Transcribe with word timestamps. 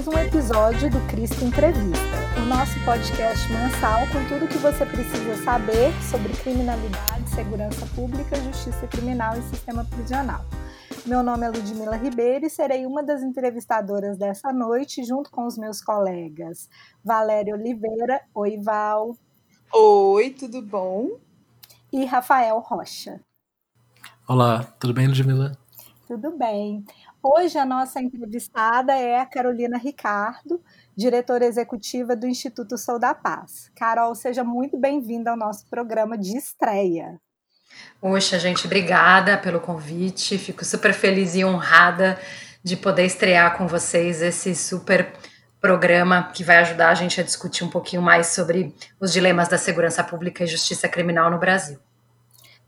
mais 0.00 0.08
um 0.08 0.18
episódio 0.18 0.90
do 0.90 0.98
Cristo 1.08 1.44
Entrevista, 1.44 2.00
o 2.38 2.46
nosso 2.46 2.72
podcast 2.86 3.46
mensal 3.52 4.00
com 4.10 4.24
tudo 4.28 4.46
o 4.46 4.48
que 4.48 4.56
você 4.56 4.86
precisa 4.86 5.36
saber 5.44 5.92
sobre 6.10 6.32
criminalidade, 6.32 7.28
segurança 7.28 7.84
pública, 7.94 8.34
justiça 8.36 8.86
criminal 8.86 9.36
e 9.36 9.42
sistema 9.42 9.84
prisional. 9.84 10.42
Meu 11.04 11.22
nome 11.22 11.44
é 11.44 11.50
Ludmila 11.50 11.96
Ribeiro 11.96 12.46
e 12.46 12.50
serei 12.50 12.86
uma 12.86 13.02
das 13.02 13.22
entrevistadoras 13.22 14.16
dessa 14.16 14.50
noite, 14.50 15.04
junto 15.04 15.30
com 15.30 15.44
os 15.46 15.58
meus 15.58 15.82
colegas 15.82 16.70
Valéria 17.04 17.54
Oliveira. 17.54 18.22
Oi, 18.34 18.56
Val. 18.56 19.14
Oi, 19.70 20.30
tudo 20.30 20.62
bom? 20.62 21.10
E 21.92 22.06
Rafael 22.06 22.58
Rocha. 22.60 23.20
Olá, 24.26 24.64
tudo 24.78 24.94
bem, 24.94 25.08
Ludmila? 25.08 25.52
Tudo 26.08 26.36
bem. 26.38 26.84
Hoje 27.22 27.58
a 27.58 27.66
nossa 27.66 28.00
entrevistada 28.00 28.94
é 28.94 29.20
a 29.20 29.26
Carolina 29.26 29.76
Ricardo, 29.76 30.58
diretora 30.96 31.44
executiva 31.44 32.16
do 32.16 32.26
Instituto 32.26 32.78
Sou 32.78 32.98
da 32.98 33.14
Paz. 33.14 33.70
Carol, 33.76 34.14
seja 34.14 34.42
muito 34.42 34.78
bem-vinda 34.78 35.30
ao 35.30 35.36
nosso 35.36 35.66
programa 35.68 36.16
de 36.16 36.34
estreia. 36.34 37.20
Poxa, 38.00 38.38
gente, 38.38 38.64
obrigada 38.64 39.36
pelo 39.36 39.60
convite. 39.60 40.38
Fico 40.38 40.64
super 40.64 40.94
feliz 40.94 41.34
e 41.34 41.44
honrada 41.44 42.18
de 42.64 42.74
poder 42.74 43.04
estrear 43.04 43.54
com 43.58 43.68
vocês 43.68 44.22
esse 44.22 44.54
super 44.54 45.12
programa 45.60 46.30
que 46.32 46.42
vai 46.42 46.56
ajudar 46.56 46.88
a 46.88 46.94
gente 46.94 47.20
a 47.20 47.24
discutir 47.24 47.64
um 47.64 47.70
pouquinho 47.70 48.00
mais 48.00 48.28
sobre 48.28 48.74
os 48.98 49.12
dilemas 49.12 49.46
da 49.46 49.58
segurança 49.58 50.02
pública 50.02 50.44
e 50.44 50.46
justiça 50.46 50.88
criminal 50.88 51.30
no 51.30 51.38
Brasil. 51.38 51.78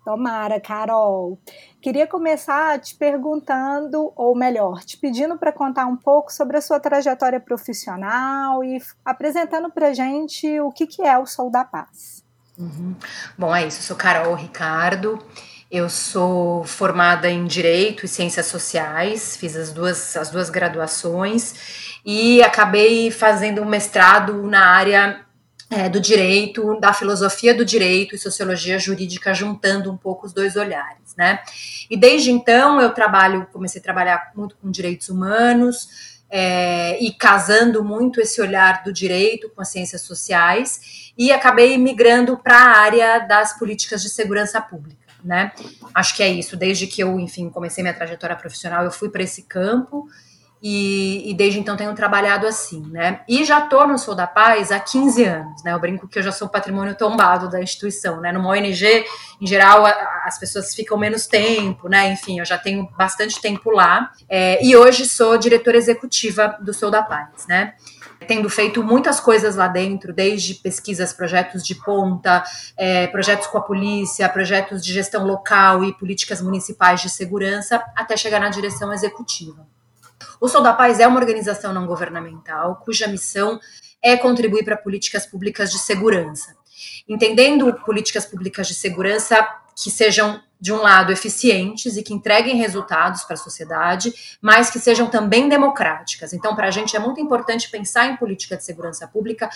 Tomara, 0.05 0.61
Carol. 0.61 1.39
Queria 1.81 2.06
começar 2.06 2.78
te 2.81 2.95
perguntando, 2.95 4.12
ou 4.17 4.34
melhor, 4.34 4.83
te 4.83 4.97
pedindo 4.97 5.39
para 5.39 5.53
contar 5.53 5.86
um 5.86 5.97
pouco 5.97 6.33
sobre 6.33 6.56
a 6.56 6.61
sua 6.61 6.81
trajetória 6.81 7.39
profissional 7.39 8.64
e 8.64 8.78
apresentando 9.05 9.70
para 9.70 9.92
gente 9.92 10.61
o 10.61 10.70
que, 10.70 10.86
que 10.86 11.03
é 11.03 11.17
o 11.19 11.27
Sou 11.27 11.50
da 11.50 11.64
Paz. 11.64 12.25
Uhum. 12.58 12.95
Bom, 13.39 13.55
é 13.55 13.67
isso. 13.67 13.78
Eu 13.78 13.83
sou 13.83 13.97
Carol 13.97 14.34
Ricardo. 14.34 15.19
Eu 15.70 15.89
sou 15.89 16.64
formada 16.64 17.30
em 17.30 17.47
Direito 17.47 18.05
e 18.05 18.08
Ciências 18.08 18.45
Sociais, 18.45 19.39
fiz 19.39 19.56
as 19.56 19.73
duas, 19.73 20.14
as 20.19 20.30
duas 20.30 20.50
graduações 20.50 21.55
e 22.05 22.42
acabei 22.42 23.11
fazendo 23.11 23.62
um 23.62 23.64
mestrado 23.64 24.42
na 24.42 24.67
área 24.67 25.25
é, 25.72 25.88
do 25.88 25.98
direito, 25.98 26.78
da 26.78 26.92
filosofia 26.92 27.54
do 27.54 27.64
direito 27.64 28.14
e 28.14 28.18
sociologia 28.18 28.78
jurídica, 28.78 29.32
juntando 29.32 29.90
um 29.90 29.96
pouco 29.96 30.26
os 30.26 30.32
dois 30.32 30.54
olhares, 30.54 31.16
né? 31.16 31.40
E 31.88 31.96
desde 31.96 32.30
então 32.30 32.78
eu 32.78 32.90
trabalho, 32.90 33.46
comecei 33.50 33.80
a 33.80 33.82
trabalhar 33.82 34.32
muito 34.36 34.54
com 34.56 34.70
direitos 34.70 35.08
humanos 35.08 36.12
é, 36.30 37.02
e 37.02 37.10
casando 37.10 37.82
muito 37.82 38.20
esse 38.20 38.38
olhar 38.42 38.84
do 38.84 38.92
direito 38.92 39.48
com 39.48 39.62
as 39.62 39.68
ciências 39.68 40.02
sociais 40.02 41.12
e 41.16 41.32
acabei 41.32 41.78
migrando 41.78 42.36
para 42.36 42.56
a 42.56 42.78
área 42.78 43.18
das 43.20 43.58
políticas 43.58 44.02
de 44.02 44.10
segurança 44.10 44.60
pública. 44.60 45.00
Né? 45.24 45.52
Acho 45.94 46.16
que 46.16 46.22
é 46.22 46.28
isso. 46.28 46.54
Desde 46.54 46.86
que 46.86 47.02
eu, 47.02 47.18
enfim, 47.18 47.48
comecei 47.48 47.82
minha 47.82 47.94
trajetória 47.94 48.36
profissional, 48.36 48.84
eu 48.84 48.90
fui 48.90 49.08
para 49.08 49.22
esse 49.22 49.44
campo 49.44 50.06
e, 50.62 51.28
e, 51.28 51.34
desde 51.34 51.58
então 51.58 51.77
tenho 51.77 51.92
trabalhado 51.92 52.46
assim, 52.46 52.86
né? 52.92 53.22
E 53.28 53.44
já 53.44 53.64
estou 53.64 53.84
no 53.84 53.98
Sou 53.98 54.14
da 54.14 54.28
Paz 54.28 54.70
há 54.70 54.78
15 54.78 55.24
anos, 55.24 55.64
né? 55.64 55.73
Eu 55.73 55.80
brinco 55.80 56.06
que 56.06 56.20
eu 56.20 56.23
já 56.23 56.30
sou 56.30 56.48
patrimônio 56.48 56.95
tombado 56.95 57.50
da 57.50 57.61
instituição, 57.61 58.20
né? 58.20 58.30
Numa 58.30 58.50
ONG, 58.50 59.05
em 59.40 59.46
geral, 59.46 59.84
a, 59.84 59.90
as 60.24 60.39
pessoas 60.39 60.73
ficam 60.73 60.96
menos 60.96 61.27
tempo, 61.27 61.89
né? 61.89 62.12
Enfim, 62.12 62.39
eu 62.39 62.45
já 62.45 62.56
tenho 62.56 62.89
bastante 62.96 63.40
tempo 63.40 63.73
lá. 63.73 64.12
É, 64.28 64.64
e 64.64 64.77
hoje 64.77 65.05
sou 65.05 65.36
diretora 65.36 65.77
executiva 65.77 66.56
do 66.61 66.73
Sou 66.73 66.92
da 66.92 67.02
Paz, 67.02 67.44
né? 67.48 67.74
Tendo 68.29 68.48
feito 68.48 68.84
muitas 68.84 69.18
coisas 69.18 69.56
lá 69.56 69.67
dentro, 69.67 70.12
desde 70.12 70.55
pesquisas, 70.55 71.12
projetos 71.12 71.64
de 71.64 71.74
ponta, 71.74 72.44
é, 72.77 73.08
projetos 73.08 73.48
com 73.48 73.58
a 73.58 73.62
polícia, 73.62 74.29
projetos 74.29 74.80
de 74.84 74.92
gestão 74.92 75.27
local 75.27 75.83
e 75.83 75.92
políticas 75.92 76.40
municipais 76.40 77.00
de 77.00 77.11
segurança, 77.11 77.83
até 77.96 78.17
chegar 78.17 78.39
na 78.39 78.48
direção 78.48 78.92
executiva. 78.92 79.67
O 80.42 80.48
Sol 80.48 80.61
da 80.61 80.73
Paz 80.73 80.98
é 80.98 81.07
uma 81.07 81.20
organização 81.20 81.73
não 81.73 81.86
governamental 81.86 82.83
cuja 82.85 83.07
missão 83.07 83.61
é 84.03 84.17
contribuir 84.17 84.64
para 84.64 84.77
políticas 84.77 85.25
públicas 85.25 85.70
de 85.70 85.79
segurança. 85.79 86.57
Entendendo 87.08 87.73
políticas 87.85 88.27
públicas 88.27 88.67
de 88.67 88.75
segurança 88.75 89.48
que 89.80 89.89
sejam, 89.89 90.42
de 90.61 90.73
um 90.73 90.79
lado, 90.79 91.13
eficientes 91.13 91.97
e 91.97 92.03
que 92.03 92.13
entreguem 92.13 92.57
resultados 92.57 93.23
para 93.23 93.35
a 93.35 93.36
sociedade, 93.36 94.13
mas 94.42 94.69
que 94.69 94.80
sejam 94.80 95.08
também 95.08 95.48
democráticas. 95.48 96.33
Então, 96.33 96.57
para 96.57 96.67
a 96.67 96.70
gente 96.73 96.97
é 96.97 96.98
muito 96.98 97.20
importante 97.20 97.70
pensar 97.70 98.07
em 98.07 98.17
política 98.17 98.57
de 98.57 98.64
segurança 98.64 99.07
pública 99.07 99.48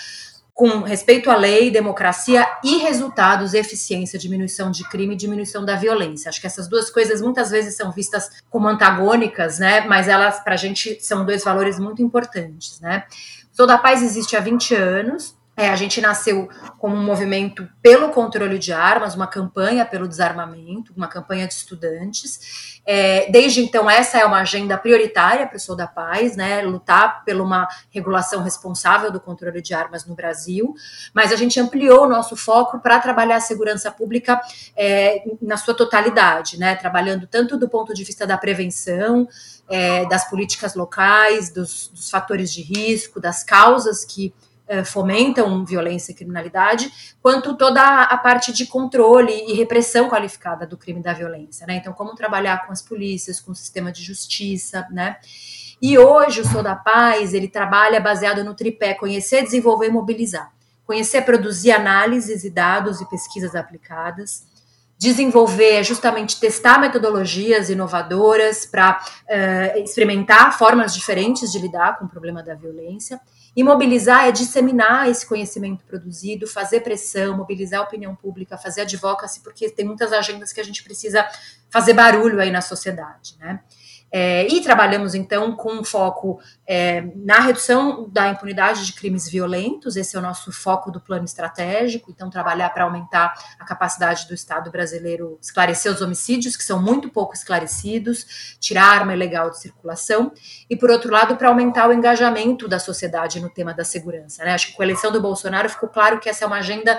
com 0.56 0.80
respeito 0.80 1.30
à 1.30 1.36
lei, 1.36 1.70
democracia 1.70 2.48
e 2.64 2.78
resultados, 2.78 3.52
eficiência, 3.52 4.18
diminuição 4.18 4.70
de 4.70 4.88
crime 4.88 5.12
e 5.12 5.16
diminuição 5.16 5.62
da 5.62 5.76
violência. 5.76 6.30
Acho 6.30 6.40
que 6.40 6.46
essas 6.46 6.66
duas 6.66 6.88
coisas 6.88 7.20
muitas 7.20 7.50
vezes 7.50 7.76
são 7.76 7.92
vistas 7.92 8.30
como 8.48 8.66
antagônicas, 8.66 9.58
né? 9.58 9.82
Mas 9.82 10.08
elas, 10.08 10.40
para 10.40 10.54
a 10.54 10.56
gente, 10.56 10.98
são 11.02 11.26
dois 11.26 11.44
valores 11.44 11.78
muito 11.78 12.02
importantes, 12.02 12.80
né? 12.80 13.04
Sou 13.52 13.66
da 13.66 13.76
Paz 13.76 14.02
existe 14.02 14.34
há 14.34 14.40
20 14.40 14.74
anos, 14.74 15.36
é, 15.56 15.70
a 15.70 15.76
gente 15.76 16.02
nasceu 16.02 16.48
como 16.78 16.94
um 16.94 17.02
movimento 17.02 17.66
pelo 17.80 18.10
controle 18.10 18.58
de 18.58 18.74
armas, 18.74 19.14
uma 19.14 19.26
campanha 19.26 19.86
pelo 19.86 20.06
desarmamento, 20.06 20.92
uma 20.94 21.08
campanha 21.08 21.46
de 21.46 21.54
estudantes. 21.54 22.80
É, 22.84 23.30
desde 23.30 23.62
então, 23.62 23.88
essa 23.88 24.18
é 24.18 24.24
uma 24.26 24.40
agenda 24.40 24.76
prioritária 24.76 25.46
para 25.46 25.56
o 25.56 25.60
Sou 25.60 25.74
da 25.74 25.86
Paz, 25.86 26.36
né? 26.36 26.60
Lutar 26.60 27.24
por 27.24 27.34
uma 27.40 27.66
regulação 27.90 28.42
responsável 28.42 29.10
do 29.10 29.18
controle 29.18 29.62
de 29.62 29.72
armas 29.72 30.04
no 30.04 30.14
Brasil. 30.14 30.74
Mas 31.14 31.32
a 31.32 31.36
gente 31.36 31.58
ampliou 31.58 32.04
o 32.04 32.08
nosso 32.08 32.36
foco 32.36 32.78
para 32.78 33.00
trabalhar 33.00 33.36
a 33.36 33.40
segurança 33.40 33.90
pública 33.90 34.38
é, 34.76 35.24
na 35.40 35.56
sua 35.56 35.72
totalidade, 35.72 36.58
né? 36.58 36.74
Trabalhando 36.74 37.26
tanto 37.26 37.56
do 37.56 37.66
ponto 37.66 37.94
de 37.94 38.04
vista 38.04 38.26
da 38.26 38.36
prevenção, 38.36 39.26
é, 39.68 40.04
das 40.06 40.28
políticas 40.28 40.74
locais, 40.74 41.48
dos, 41.48 41.88
dos 41.88 42.10
fatores 42.10 42.52
de 42.52 42.60
risco, 42.60 43.18
das 43.18 43.42
causas 43.42 44.04
que 44.04 44.34
fomentam 44.84 45.64
violência 45.64 46.12
e 46.12 46.14
criminalidade, 46.14 46.90
quanto 47.22 47.56
toda 47.56 48.02
a 48.02 48.16
parte 48.16 48.52
de 48.52 48.66
controle 48.66 49.32
e 49.32 49.54
repressão 49.54 50.08
qualificada 50.08 50.66
do 50.66 50.76
crime 50.76 51.00
e 51.00 51.02
da 51.02 51.12
violência, 51.12 51.66
né? 51.66 51.76
Então, 51.76 51.92
como 51.92 52.14
trabalhar 52.14 52.66
com 52.66 52.72
as 52.72 52.82
polícias, 52.82 53.40
com 53.40 53.52
o 53.52 53.54
sistema 53.54 53.92
de 53.92 54.02
justiça, 54.02 54.86
né? 54.90 55.16
E 55.80 55.98
hoje 55.98 56.40
o 56.40 56.46
Sou 56.46 56.62
da 56.62 56.74
Paz, 56.74 57.34
ele 57.34 57.48
trabalha 57.48 58.00
baseado 58.00 58.42
no 58.42 58.54
tripé 58.54 58.94
conhecer, 58.94 59.42
desenvolver 59.42 59.86
e 59.86 59.90
mobilizar. 59.90 60.50
Conhecer, 60.86 61.22
produzir 61.22 61.72
análises 61.72 62.44
e 62.44 62.50
dados 62.50 63.00
e 63.00 63.08
pesquisas 63.08 63.54
aplicadas. 63.54 64.46
Desenvolver 64.98 65.74
é 65.74 65.82
justamente 65.82 66.40
testar 66.40 66.80
metodologias 66.80 67.68
inovadoras 67.68 68.64
para 68.64 68.98
uh, 68.98 69.24
eh, 69.28 69.80
experimentar 69.80 70.56
formas 70.56 70.94
diferentes 70.94 71.52
de 71.52 71.58
lidar 71.58 71.98
com 71.98 72.06
o 72.06 72.08
problema 72.08 72.42
da 72.42 72.54
violência 72.54 73.20
e 73.56 73.64
mobilizar 73.64 74.26
é 74.26 74.32
disseminar 74.32 75.08
esse 75.08 75.24
conhecimento 75.24 75.82
produzido, 75.86 76.46
fazer 76.46 76.80
pressão, 76.80 77.34
mobilizar 77.34 77.80
a 77.80 77.84
opinião 77.84 78.14
pública, 78.14 78.58
fazer 78.58 78.82
advocacy, 78.82 79.40
porque 79.40 79.70
tem 79.70 79.86
muitas 79.86 80.12
agendas 80.12 80.52
que 80.52 80.60
a 80.60 80.64
gente 80.64 80.84
precisa 80.84 81.26
fazer 81.70 81.94
barulho 81.94 82.38
aí 82.38 82.50
na 82.50 82.60
sociedade, 82.60 83.34
né? 83.40 83.60
É, 84.10 84.46
e 84.46 84.60
trabalhamos 84.60 85.14
então 85.14 85.56
com 85.56 85.82
foco 85.82 86.40
é, 86.66 87.04
na 87.16 87.40
redução 87.40 88.08
da 88.08 88.28
impunidade 88.28 88.86
de 88.86 88.92
crimes 88.92 89.28
violentos, 89.28 89.96
esse 89.96 90.16
é 90.16 90.18
o 90.18 90.22
nosso 90.22 90.52
foco 90.52 90.90
do 90.90 91.00
plano 91.00 91.24
estratégico. 91.24 92.10
Então, 92.10 92.30
trabalhar 92.30 92.70
para 92.70 92.84
aumentar 92.84 93.34
a 93.58 93.64
capacidade 93.64 94.26
do 94.28 94.34
Estado 94.34 94.70
brasileiro 94.70 95.38
esclarecer 95.42 95.92
os 95.92 96.00
homicídios, 96.00 96.56
que 96.56 96.64
são 96.64 96.80
muito 96.80 97.10
pouco 97.10 97.34
esclarecidos, 97.34 98.56
tirar 98.60 99.00
arma 99.00 99.12
ilegal 99.12 99.50
de 99.50 99.60
circulação, 99.60 100.32
e 100.70 100.76
por 100.76 100.90
outro 100.90 101.12
lado, 101.12 101.36
para 101.36 101.48
aumentar 101.48 101.88
o 101.88 101.92
engajamento 101.92 102.68
da 102.68 102.78
sociedade 102.78 103.40
no 103.40 103.50
tema 103.50 103.74
da 103.74 103.84
segurança. 103.84 104.44
Né? 104.44 104.54
Acho 104.54 104.68
que 104.68 104.72
com 104.74 104.82
a 104.82 104.86
eleição 104.86 105.10
do 105.10 105.20
Bolsonaro 105.20 105.68
ficou 105.68 105.88
claro 105.88 106.20
que 106.20 106.28
essa 106.28 106.44
é 106.44 106.46
uma 106.46 106.58
agenda 106.58 106.96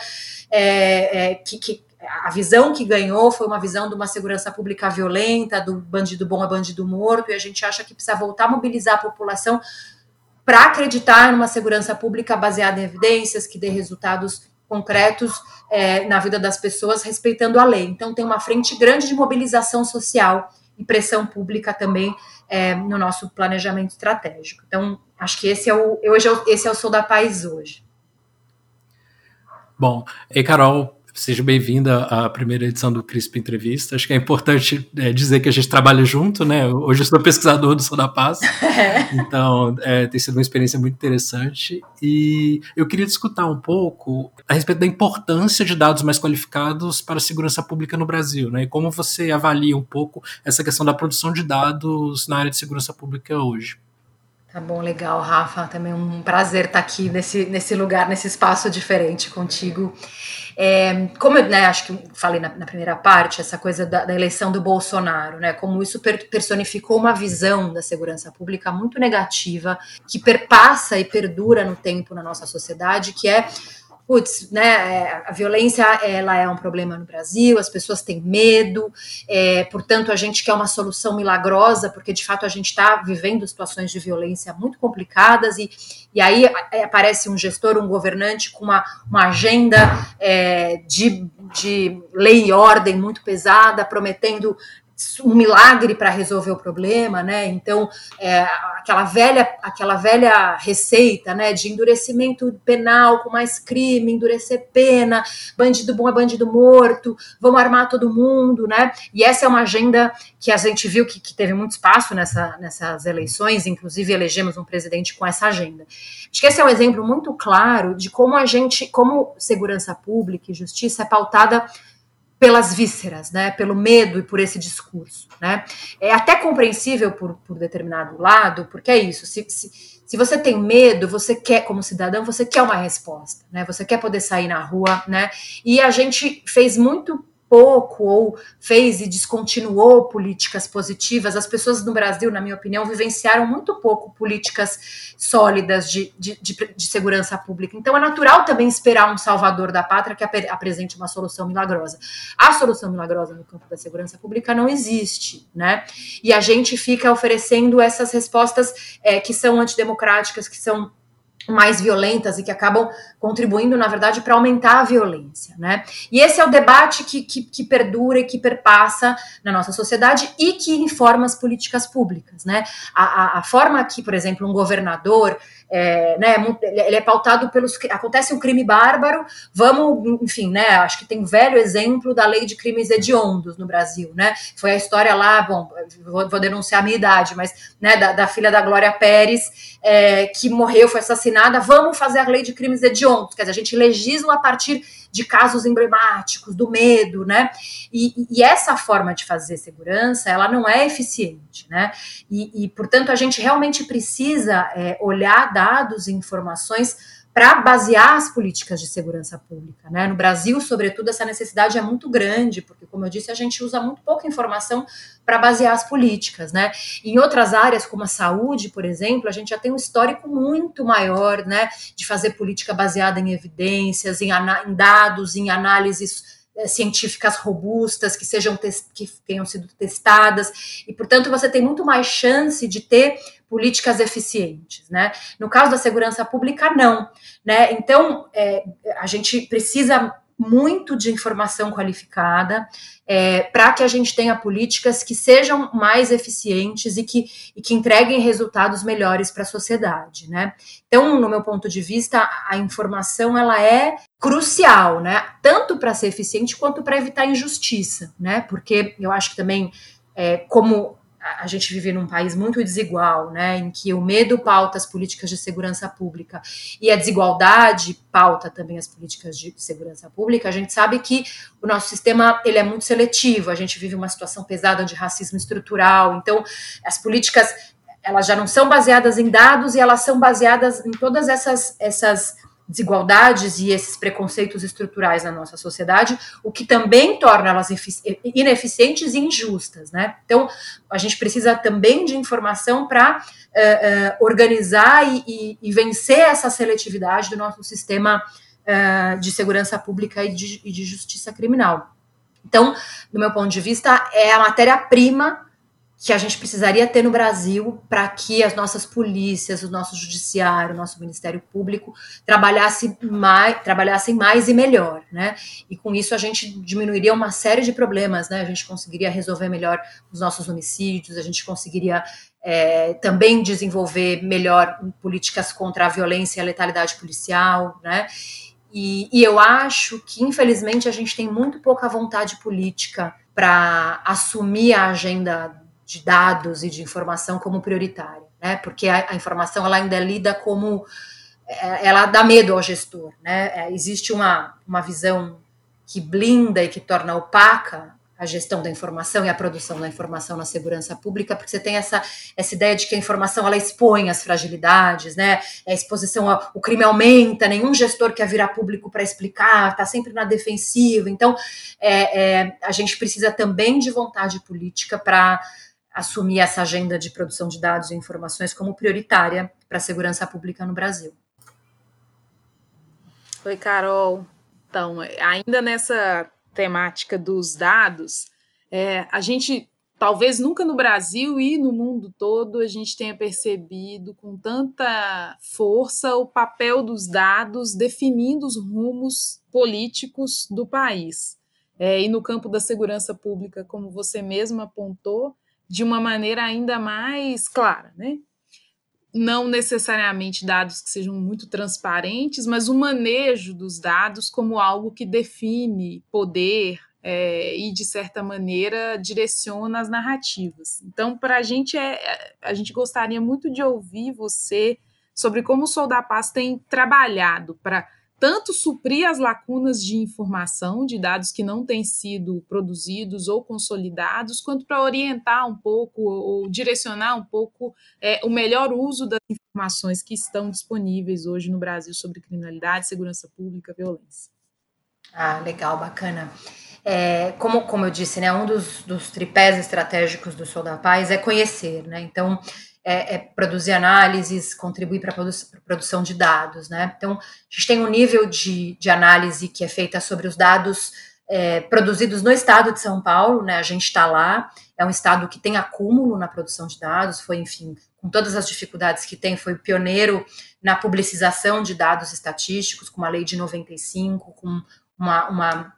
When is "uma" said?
3.48-3.60, 3.96-4.06, 18.24-18.40, 40.36-40.44, 66.98-67.14, 80.54-80.66, 88.64-88.82, 89.10-89.28, 109.48-109.62, 132.62-132.76, 150.98-151.08, 273.96-274.10, 317.14-317.32, 344.12-344.56, 344.68-344.82, 395.84-396.00, 463.02-463.10, 464.98-465.28, 465.28-465.74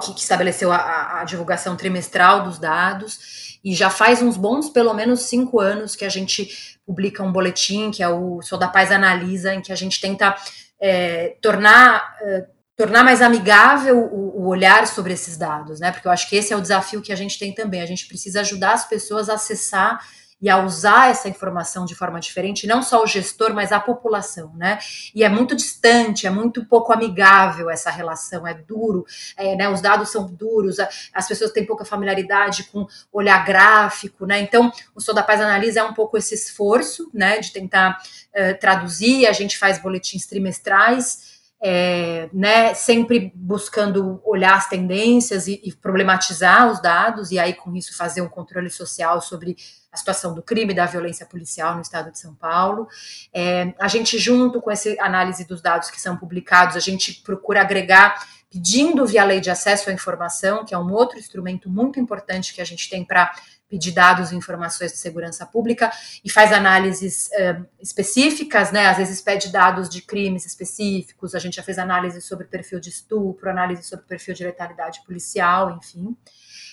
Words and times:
que, 0.00 0.20
estabeleceu 0.20 0.70
a, 0.70 1.20
a, 1.20 1.24
divulgação 1.24 1.76
trimestral 1.76 2.42
dos 2.42 2.58
dados, 2.58 3.58
e 3.64 3.74
já 3.74 3.90
faz 3.90 4.22
uns 4.22 4.36
bons, 4.36 4.68
pelo 4.68 4.92
menos 4.94 5.20
cinco 5.22 5.60
anos, 5.60 5.96
que 5.96 6.04
a 6.04 6.08
gente 6.08 6.78
publica 6.86 7.22
um 7.22 7.32
boletim, 7.32 7.90
que 7.90 8.02
é 8.02 8.08
o 8.08 8.42
Sou 8.42 8.58
da 8.58 8.68
Paz 8.68 8.90
Analisa, 8.90 9.54
em 9.54 9.60
que 9.60 9.72
a 9.72 9.76
gente 9.76 10.00
tenta 10.00 10.34
é, 10.80 11.36
tornar, 11.42 12.16
é, 12.22 12.46
tornar 12.76 13.04
mais 13.04 13.20
amigável 13.20 13.98
o, 13.98 14.42
o, 14.42 14.46
olhar 14.48 14.86
sobre 14.86 15.12
esses 15.12 15.36
dados, 15.36 15.78
né? 15.78 15.92
Porque 15.92 16.08
eu 16.08 16.12
acho 16.12 16.28
que 16.28 16.36
esse 16.36 16.52
é 16.52 16.56
o 16.56 16.60
desafio 16.60 17.02
que 17.02 17.12
a 17.12 17.16
gente 17.16 17.38
tem 17.38 17.54
também. 17.54 17.82
A 17.82 17.86
gente 17.86 18.06
precisa 18.06 18.40
ajudar 18.40 18.72
as 18.72 18.86
pessoas 18.86 19.28
a 19.28 19.34
acessar 19.34 20.00
e 20.40 20.48
a 20.48 20.58
usar 20.58 21.10
essa 21.10 21.28
informação 21.28 21.84
de 21.84 21.94
forma 21.94 22.18
diferente, 22.18 22.66
não 22.66 22.82
só 22.82 23.02
o 23.02 23.06
gestor, 23.06 23.52
mas 23.52 23.72
a 23.72 23.80
população, 23.80 24.52
né? 24.56 24.78
E 25.14 25.22
é 25.22 25.28
muito 25.28 25.54
distante, 25.54 26.26
é 26.26 26.30
muito 26.30 26.64
pouco 26.64 26.92
amigável 26.92 27.68
essa 27.68 27.90
relação, 27.90 28.46
é 28.46 28.54
duro, 28.54 29.04
é, 29.36 29.54
né? 29.54 29.68
Os 29.68 29.80
dados 29.80 30.10
são 30.10 30.26
duros, 30.26 30.76
as 31.12 31.28
pessoas 31.28 31.50
têm 31.52 31.66
pouca 31.66 31.84
familiaridade 31.84 32.64
com 32.64 32.86
olhar 33.12 33.44
gráfico, 33.44 34.24
né? 34.24 34.40
Então, 34.40 34.72
o 34.94 35.00
Sou 35.00 35.14
da 35.14 35.22
Paz 35.22 35.40
Analisa 35.40 35.84
um 35.84 35.94
pouco 35.94 36.16
esse 36.16 36.34
esforço, 36.34 37.10
né? 37.12 37.38
De 37.38 37.52
tentar 37.52 38.00
uh, 38.34 38.58
traduzir, 38.58 39.26
a 39.26 39.32
gente 39.32 39.58
faz 39.58 39.78
boletins 39.78 40.26
trimestrais. 40.26 41.39
É, 41.62 42.30
né, 42.32 42.72
sempre 42.72 43.30
buscando 43.34 44.18
olhar 44.24 44.54
as 44.54 44.66
tendências 44.66 45.46
e, 45.46 45.60
e, 45.62 45.74
problematizar 45.76 46.70
os 46.70 46.80
dados, 46.80 47.30
e 47.30 47.38
aí 47.38 47.52
com 47.52 47.76
isso 47.76 47.94
fazer 47.94 48.22
um 48.22 48.28
controle 48.28 48.70
social 48.70 49.20
sobre 49.20 49.56
a 49.92 49.96
situação 49.96 50.34
do 50.34 50.42
crime 50.42 50.72
e 50.72 50.76
da 50.76 50.86
violência 50.86 51.26
policial 51.26 51.74
no 51.74 51.82
estado 51.82 52.10
de 52.10 52.18
São 52.18 52.34
Paulo. 52.34 52.86
É, 53.32 53.74
a 53.78 53.88
gente, 53.88 54.18
junto 54.18 54.60
com 54.60 54.70
essa 54.70 54.88
análise 55.00 55.44
dos 55.44 55.60
dados 55.60 55.90
que 55.90 56.00
são 56.00 56.16
publicados, 56.16 56.76
a 56.76 56.80
gente 56.80 57.20
procura 57.22 57.60
agregar, 57.60 58.26
pedindo 58.50 59.06
via 59.06 59.24
lei 59.24 59.40
de 59.40 59.50
acesso 59.50 59.90
à 59.90 59.92
informação, 59.92 60.64
que 60.64 60.74
é 60.74 60.78
um 60.78 60.92
outro 60.92 61.18
instrumento 61.18 61.68
muito 61.68 62.00
importante 62.00 62.54
que 62.54 62.60
a 62.60 62.64
gente 62.64 62.88
tem 62.88 63.04
para 63.04 63.32
pedir 63.70 63.92
dados 63.92 64.32
e 64.32 64.36
informações 64.36 64.90
de 64.90 64.98
segurança 64.98 65.46
pública 65.46 65.90
e 66.24 66.30
faz 66.30 66.52
análises 66.52 67.28
uh, 67.28 67.64
específicas, 67.80 68.72
né? 68.72 68.88
Às 68.88 68.96
vezes 68.98 69.22
pede 69.22 69.50
dados 69.50 69.88
de 69.88 70.02
crimes 70.02 70.44
específicos. 70.44 71.34
A 71.36 71.38
gente 71.38 71.56
já 71.56 71.62
fez 71.62 71.78
análise 71.78 72.20
sobre 72.20 72.48
perfil 72.48 72.80
de 72.80 72.90
estupro, 72.90 73.48
análise 73.48 73.84
sobre 73.84 74.04
perfil 74.06 74.34
de 74.34 74.44
letalidade 74.44 75.02
policial, 75.06 75.78
enfim. 75.78 76.16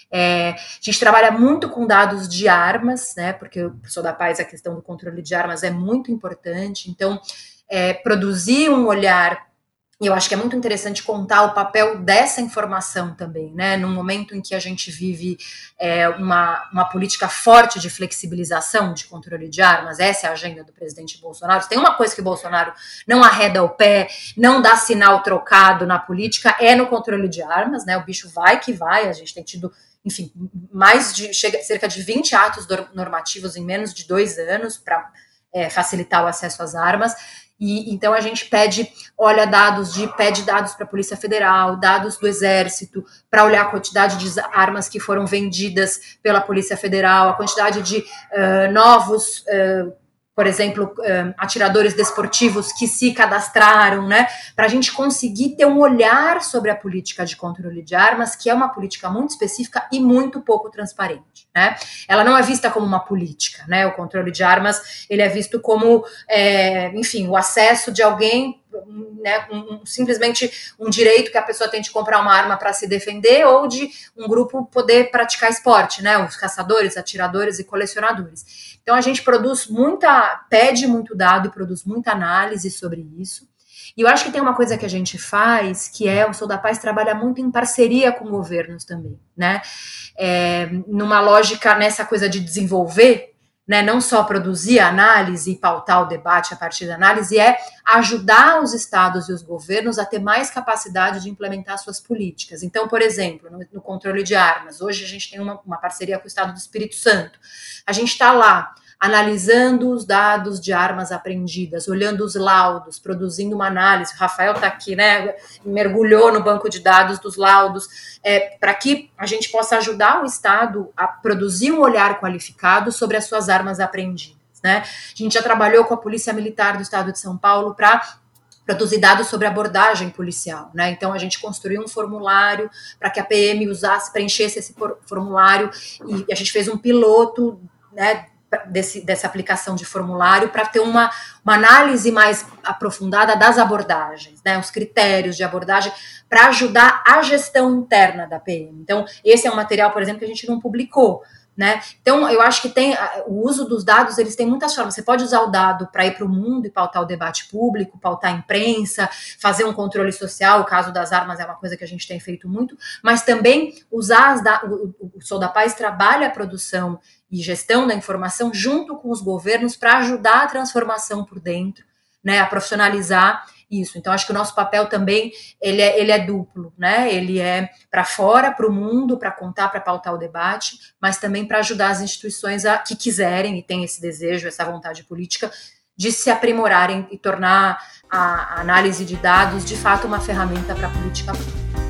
É, 0.09 0.51
a 0.51 0.55
gente 0.81 0.99
trabalha 0.99 1.31
muito 1.31 1.69
com 1.69 1.85
dados 1.85 2.27
de 2.27 2.47
armas, 2.47 3.13
né? 3.15 3.31
Porque 3.33 3.63
o 3.63 3.71
professor 3.71 4.01
da 4.01 4.13
paz, 4.13 4.39
a 4.39 4.45
questão 4.45 4.73
do 4.73 4.81
controle 4.81 5.21
de 5.21 5.35
armas 5.35 5.63
é 5.63 5.69
muito 5.69 6.11
importante. 6.11 6.89
Então, 6.89 7.21
é, 7.69 7.93
produzir 7.93 8.69
um 8.69 8.87
olhar 8.87 9.46
e 9.99 10.05
eu 10.05 10.13
acho 10.13 10.29
que 10.29 10.35
é 10.35 10.37
muito 10.37 10.55
interessante 10.55 11.01
contar 11.01 11.41
o 11.41 11.53
papel 11.55 11.97
dessa 11.97 12.39
informação 12.39 13.15
também, 13.15 13.51
né? 13.53 13.75
Num 13.77 13.89
momento 13.89 14.35
em 14.35 14.41
que 14.41 14.53
a 14.53 14.59
gente 14.59 14.91
vive 14.91 15.39
é, 15.79 16.07
uma, 16.07 16.69
uma 16.71 16.85
política 16.85 17.27
forte 17.27 17.79
de 17.79 17.89
flexibilização 17.89 18.93
de 18.93 19.05
controle 19.05 19.49
de 19.49 19.59
armas, 19.59 19.99
essa 19.99 20.27
é 20.27 20.29
a 20.29 20.33
agenda 20.33 20.63
do 20.63 20.71
presidente 20.71 21.19
Bolsonaro. 21.19 21.63
Se 21.63 21.69
tem 21.69 21.79
uma 21.79 21.95
coisa 21.95 22.13
que 22.13 22.21
o 22.21 22.23
Bolsonaro 22.23 22.73
não 23.07 23.23
arreda 23.23 23.63
o 23.63 23.69
pé, 23.69 24.07
não 24.37 24.61
dá 24.61 24.75
sinal 24.75 25.23
trocado 25.23 25.87
na 25.87 25.97
política, 25.97 26.55
é 26.59 26.75
no 26.75 26.85
controle 26.85 27.27
de 27.27 27.41
armas, 27.41 27.83
né? 27.83 27.97
O 27.97 28.05
bicho 28.05 28.29
vai 28.29 28.59
que 28.59 28.71
vai, 28.73 29.09
a 29.09 29.13
gente 29.13 29.33
tem 29.33 29.43
tido 29.43 29.71
enfim, 30.05 30.31
mais 30.71 31.13
de 31.13 31.33
chega, 31.33 31.61
cerca 31.63 31.87
de 31.87 32.01
20 32.01 32.33
atos 32.33 32.67
normativos 32.93 33.57
em 33.57 33.65
menos 33.65 33.93
de 33.93 34.07
dois 34.07 34.37
anos 34.37 34.77
para 34.77 35.11
é, 35.51 35.69
facilitar 35.69 36.23
o 36.23 36.27
acesso 36.27 36.61
às 36.61 36.75
armas. 36.75 37.13
E 37.59 37.93
então 37.93 38.13
a 38.13 38.21
gente 38.21 38.45
pede, 38.45 38.91
olha 39.17 39.45
dados 39.45 39.93
de, 39.93 40.07
pede 40.15 40.43
dados 40.43 40.73
para 40.73 40.85
a 40.85 40.87
Polícia 40.87 41.17
Federal, 41.17 41.75
dados 41.75 42.17
do 42.17 42.27
Exército, 42.27 43.03
para 43.29 43.43
olhar 43.43 43.63
a 43.63 43.69
quantidade 43.69 44.17
de 44.17 44.39
armas 44.53 44.87
que 44.87 44.99
foram 44.99 45.25
vendidas 45.25 46.17
pela 46.21 46.39
Polícia 46.39 46.77
Federal, 46.77 47.29
a 47.29 47.33
quantidade 47.33 47.81
de 47.81 47.97
uh, 47.97 48.71
novos 48.71 49.39
uh, 49.47 49.91
por 50.37 50.45
exemplo, 50.45 50.93
atiradores 51.35 51.95
desportivos 51.95 52.71
que 52.71 52.87
se 52.87 53.11
cadastraram, 53.11 54.07
né, 54.07 54.27
para 54.55 54.65
a 54.65 54.67
gente 54.67 54.91
conseguir 54.91 55.55
ter 55.55 55.65
um 55.65 55.79
olhar 55.79 56.43
sobre 56.43 56.69
a 56.69 56.75
política 56.75 57.25
de 57.25 57.35
controle 57.35 57.81
de 57.81 57.95
armas, 57.95 58.35
que 58.35 58.47
é 58.47 58.53
uma 58.53 58.69
política 58.69 59.09
muito 59.09 59.31
específica 59.31 59.87
e 59.91 59.99
muito 59.99 60.39
pouco 60.39 60.69
transparente, 60.69 61.49
né? 61.55 61.75
Ela 62.07 62.23
não 62.23 62.37
é 62.37 62.43
vista 62.43 62.69
como 62.69 62.85
uma 62.85 62.99
política, 62.99 63.65
né? 63.67 63.87
O 63.87 63.93
controle 63.93 64.31
de 64.31 64.43
armas 64.43 65.07
ele 65.09 65.23
é 65.23 65.27
visto 65.27 65.59
como, 65.59 66.05
é, 66.29 66.95
enfim, 66.95 67.27
o 67.27 67.35
acesso 67.35 67.91
de 67.91 68.03
alguém 68.03 68.61
né, 69.21 69.47
um, 69.51 69.85
simplesmente 69.85 70.75
um 70.79 70.89
direito 70.89 71.31
que 71.31 71.37
a 71.37 71.41
pessoa 71.41 71.69
tem 71.69 71.81
de 71.81 71.91
comprar 71.91 72.19
uma 72.21 72.33
arma 72.33 72.57
para 72.57 72.73
se 72.73 72.87
defender 72.87 73.45
ou 73.45 73.67
de 73.67 73.89
um 74.15 74.27
grupo 74.27 74.65
poder 74.65 75.11
praticar 75.11 75.49
esporte, 75.49 76.03
né, 76.03 76.17
os 76.17 76.35
caçadores, 76.35 76.97
atiradores 76.97 77.59
e 77.59 77.63
colecionadores. 77.63 78.77
Então 78.81 78.95
a 78.95 79.01
gente 79.01 79.21
produz 79.21 79.67
muita, 79.67 80.45
pede 80.49 80.87
muito 80.87 81.15
dado 81.15 81.47
e 81.47 81.51
produz 81.51 81.83
muita 81.83 82.11
análise 82.11 82.69
sobre 82.71 83.05
isso. 83.17 83.47
E 83.95 84.01
eu 84.01 84.07
acho 84.07 84.25
que 84.25 84.31
tem 84.31 84.41
uma 84.41 84.53
coisa 84.53 84.77
que 84.77 84.85
a 84.85 84.89
gente 84.89 85.17
faz, 85.17 85.87
que 85.87 86.07
é 86.07 86.29
o 86.29 86.33
Sou 86.33 86.47
da 86.47 86.57
Paz 86.57 86.77
trabalha 86.77 87.15
muito 87.15 87.41
em 87.41 87.49
parceria 87.49 88.11
com 88.11 88.29
governos 88.29 88.83
também, 88.83 89.19
né? 89.35 89.61
É, 90.15 90.67
numa 90.87 91.19
lógica 91.19 91.73
nessa 91.75 92.05
coisa 92.05 92.29
de 92.29 92.39
desenvolver 92.39 93.36
né, 93.67 93.81
não 93.81 93.99
só 93.99 94.23
produzir 94.23 94.79
análise 94.79 95.51
e 95.51 95.57
pautar 95.57 96.01
o 96.01 96.05
debate 96.05 96.53
a 96.53 96.57
partir 96.57 96.87
da 96.87 96.95
análise, 96.95 97.37
é 97.37 97.57
ajudar 97.85 98.61
os 98.61 98.73
estados 98.73 99.27
e 99.27 99.33
os 99.33 99.41
governos 99.41 99.99
a 99.99 100.05
ter 100.05 100.19
mais 100.19 100.49
capacidade 100.49 101.21
de 101.21 101.29
implementar 101.29 101.77
suas 101.77 101.99
políticas. 101.99 102.63
Então, 102.63 102.87
por 102.87 103.01
exemplo, 103.01 103.49
no, 103.51 103.59
no 103.73 103.81
controle 103.81 104.23
de 104.23 104.35
armas, 104.35 104.79
hoje 104.79 105.03
a 105.03 105.07
gente 105.07 105.29
tem 105.29 105.41
uma, 105.41 105.59
uma 105.65 105.77
parceria 105.77 106.17
com 106.17 106.25
o 106.25 106.27
Estado 106.27 106.53
do 106.53 106.57
Espírito 106.57 106.95
Santo. 106.95 107.37
A 107.85 107.91
gente 107.91 108.11
está 108.11 108.31
lá 108.31 108.73
analisando 108.99 109.91
os 109.91 110.05
dados 110.05 110.59
de 110.59 110.73
armas 110.73 111.11
apreendidas, 111.11 111.87
olhando 111.87 112.25
os 112.25 112.35
laudos, 112.35 112.97
produzindo 112.97 113.55
uma 113.55 113.67
análise. 113.67 114.13
O 114.13 114.17
Rafael 114.17 114.53
está 114.53 114.67
aqui, 114.67 114.95
né? 114.95 115.35
Mergulhou 115.63 116.33
no 116.33 116.43
banco 116.43 116.69
de 116.69 116.79
dados 116.79 117.19
dos 117.19 117.37
laudos, 117.37 118.19
é, 118.23 118.57
para 118.59 118.73
que 118.73 119.11
a 119.17 119.25
gente 119.25 119.49
possa 119.49 119.77
ajudar 119.77 120.23
o 120.23 120.25
Estado 120.25 120.91
a 120.97 121.07
produzir 121.07 121.71
um 121.71 121.81
olhar 121.81 122.19
qualificado 122.19 122.91
sobre 122.91 123.17
as 123.17 123.25
suas 123.25 123.49
armas 123.49 123.79
apreendidas. 123.79 124.37
Né? 124.63 124.77
A 124.77 125.15
gente 125.15 125.33
já 125.33 125.43
trabalhou 125.43 125.85
com 125.85 125.93
a 125.93 125.97
Polícia 125.97 126.33
Militar 126.33 126.77
do 126.77 126.81
Estado 126.81 127.11
de 127.11 127.19
São 127.19 127.37
Paulo 127.37 127.75
para 127.75 128.01
produzir 128.65 128.97
dados 128.97 129.27
sobre 129.27 129.47
abordagem 129.47 130.09
policial, 130.09 130.69
né? 130.73 130.89
Então 130.89 131.13
a 131.13 131.17
gente 131.17 131.39
construiu 131.39 131.81
um 131.81 131.87
formulário 131.87 132.69
para 132.99 133.09
que 133.09 133.17
a 133.17 133.23
PM 133.23 133.65
usasse, 133.69 134.11
preenchesse 134.11 134.59
esse 134.59 134.75
formulário 135.05 135.71
e 136.05 136.25
a 136.29 136.35
gente 136.35 136.51
fez 136.51 136.67
um 136.67 136.77
piloto, 136.77 137.61
né? 137.93 138.25
Desse, 138.67 139.01
dessa 139.01 139.27
aplicação 139.27 139.75
de 139.75 139.85
formulário 139.85 140.49
para 140.49 140.65
ter 140.65 140.79
uma, 140.79 141.11
uma 141.43 141.55
análise 141.55 142.11
mais 142.11 142.45
aprofundada 142.63 143.35
das 143.35 143.57
abordagens, 143.57 144.41
né, 144.43 144.57
os 144.57 144.71
critérios 144.71 145.35
de 145.35 145.43
abordagem, 145.43 145.91
para 146.29 146.47
ajudar 146.47 147.03
a 147.05 147.21
gestão 147.21 147.75
interna 147.75 148.25
da 148.25 148.39
PM. 148.39 148.79
Então, 148.81 149.05
esse 149.23 149.47
é 149.47 149.51
um 149.51 149.55
material, 149.55 149.91
por 149.91 150.01
exemplo, 150.01 150.19
que 150.19 150.25
a 150.25 150.29
gente 150.29 150.47
não 150.47 150.59
publicou. 150.59 151.21
Né? 151.57 151.81
Então, 151.99 152.29
eu 152.29 152.39
acho 152.39 152.61
que 152.61 152.69
tem 152.69 152.95
o 153.25 153.43
uso 153.43 153.65
dos 153.65 153.83
dados, 153.83 154.19
eles 154.19 154.35
têm 154.35 154.45
muitas 154.45 154.75
formas. 154.75 154.93
Você 154.93 155.01
pode 155.01 155.23
usar 155.23 155.41
o 155.41 155.47
dado 155.47 155.87
para 155.87 156.05
ir 156.05 156.11
para 156.15 156.23
o 156.23 156.29
mundo 156.29 156.67
e 156.67 156.69
pautar 156.69 157.01
o 157.01 157.05
debate 157.05 157.47
público, 157.47 157.97
pautar 157.97 158.31
a 158.31 158.37
imprensa, 158.37 159.09
fazer 159.39 159.65
um 159.65 159.73
controle 159.73 160.11
social. 160.11 160.61
O 160.61 160.65
caso 160.65 160.93
das 160.93 161.11
armas 161.11 161.39
é 161.39 161.45
uma 161.45 161.55
coisa 161.55 161.75
que 161.75 161.83
a 161.83 161.87
gente 161.87 162.07
tem 162.07 162.19
feito 162.19 162.47
muito, 162.47 162.77
mas 163.01 163.23
também 163.23 163.73
usar 163.91 164.33
as 164.33 164.43
da, 164.43 164.61
o, 164.65 164.93
o 165.15 165.19
Sou 165.19 165.39
da 165.39 165.47
Paz 165.47 165.73
trabalha 165.73 166.27
a 166.27 166.29
produção 166.29 166.99
e 167.31 167.41
gestão 167.41 167.87
da 167.87 167.95
informação 167.95 168.53
junto 168.53 168.95
com 168.95 169.09
os 169.09 169.19
governos 169.19 169.75
para 169.75 169.97
ajudar 169.97 170.43
a 170.43 170.47
transformação 170.47 171.25
por 171.25 171.39
dentro, 171.39 171.83
né, 172.23 172.39
a 172.39 172.45
profissionalizar 172.45 173.47
isso. 173.69 173.97
Então 173.97 174.13
acho 174.13 174.25
que 174.25 174.31
o 174.31 174.35
nosso 174.35 174.55
papel 174.55 174.87
também 174.87 175.31
ele 175.61 175.81
é, 175.81 175.99
ele 175.99 176.11
é 176.11 176.19
duplo, 176.19 176.73
né? 176.77 177.13
Ele 177.13 177.39
é 177.39 177.69
para 177.91 178.03
fora, 178.03 178.51
para 178.51 178.67
o 178.67 178.71
mundo, 178.71 179.17
para 179.17 179.31
contar, 179.31 179.69
para 179.69 179.81
pautar 179.81 180.13
o 180.13 180.17
debate, 180.17 180.77
mas 181.01 181.17
também 181.17 181.45
para 181.45 181.59
ajudar 181.59 181.89
as 181.89 182.01
instituições 182.01 182.65
a, 182.65 182.77
que 182.77 182.95
quiserem 182.95 183.57
e 183.57 183.63
têm 183.63 183.83
esse 183.83 184.01
desejo, 184.01 184.47
essa 184.47 184.65
vontade 184.65 185.03
política 185.03 185.51
de 185.95 186.11
se 186.11 186.29
aprimorarem 186.29 187.07
e 187.11 187.17
tornar 187.17 187.79
a 188.09 188.61
análise 188.61 189.03
de 189.03 189.15
dados 189.15 189.65
de 189.65 189.75
fato 189.75 190.07
uma 190.07 190.21
ferramenta 190.21 190.75
para 190.75 190.87
a 190.87 190.91
política 190.91 191.33
pública. 191.33 191.86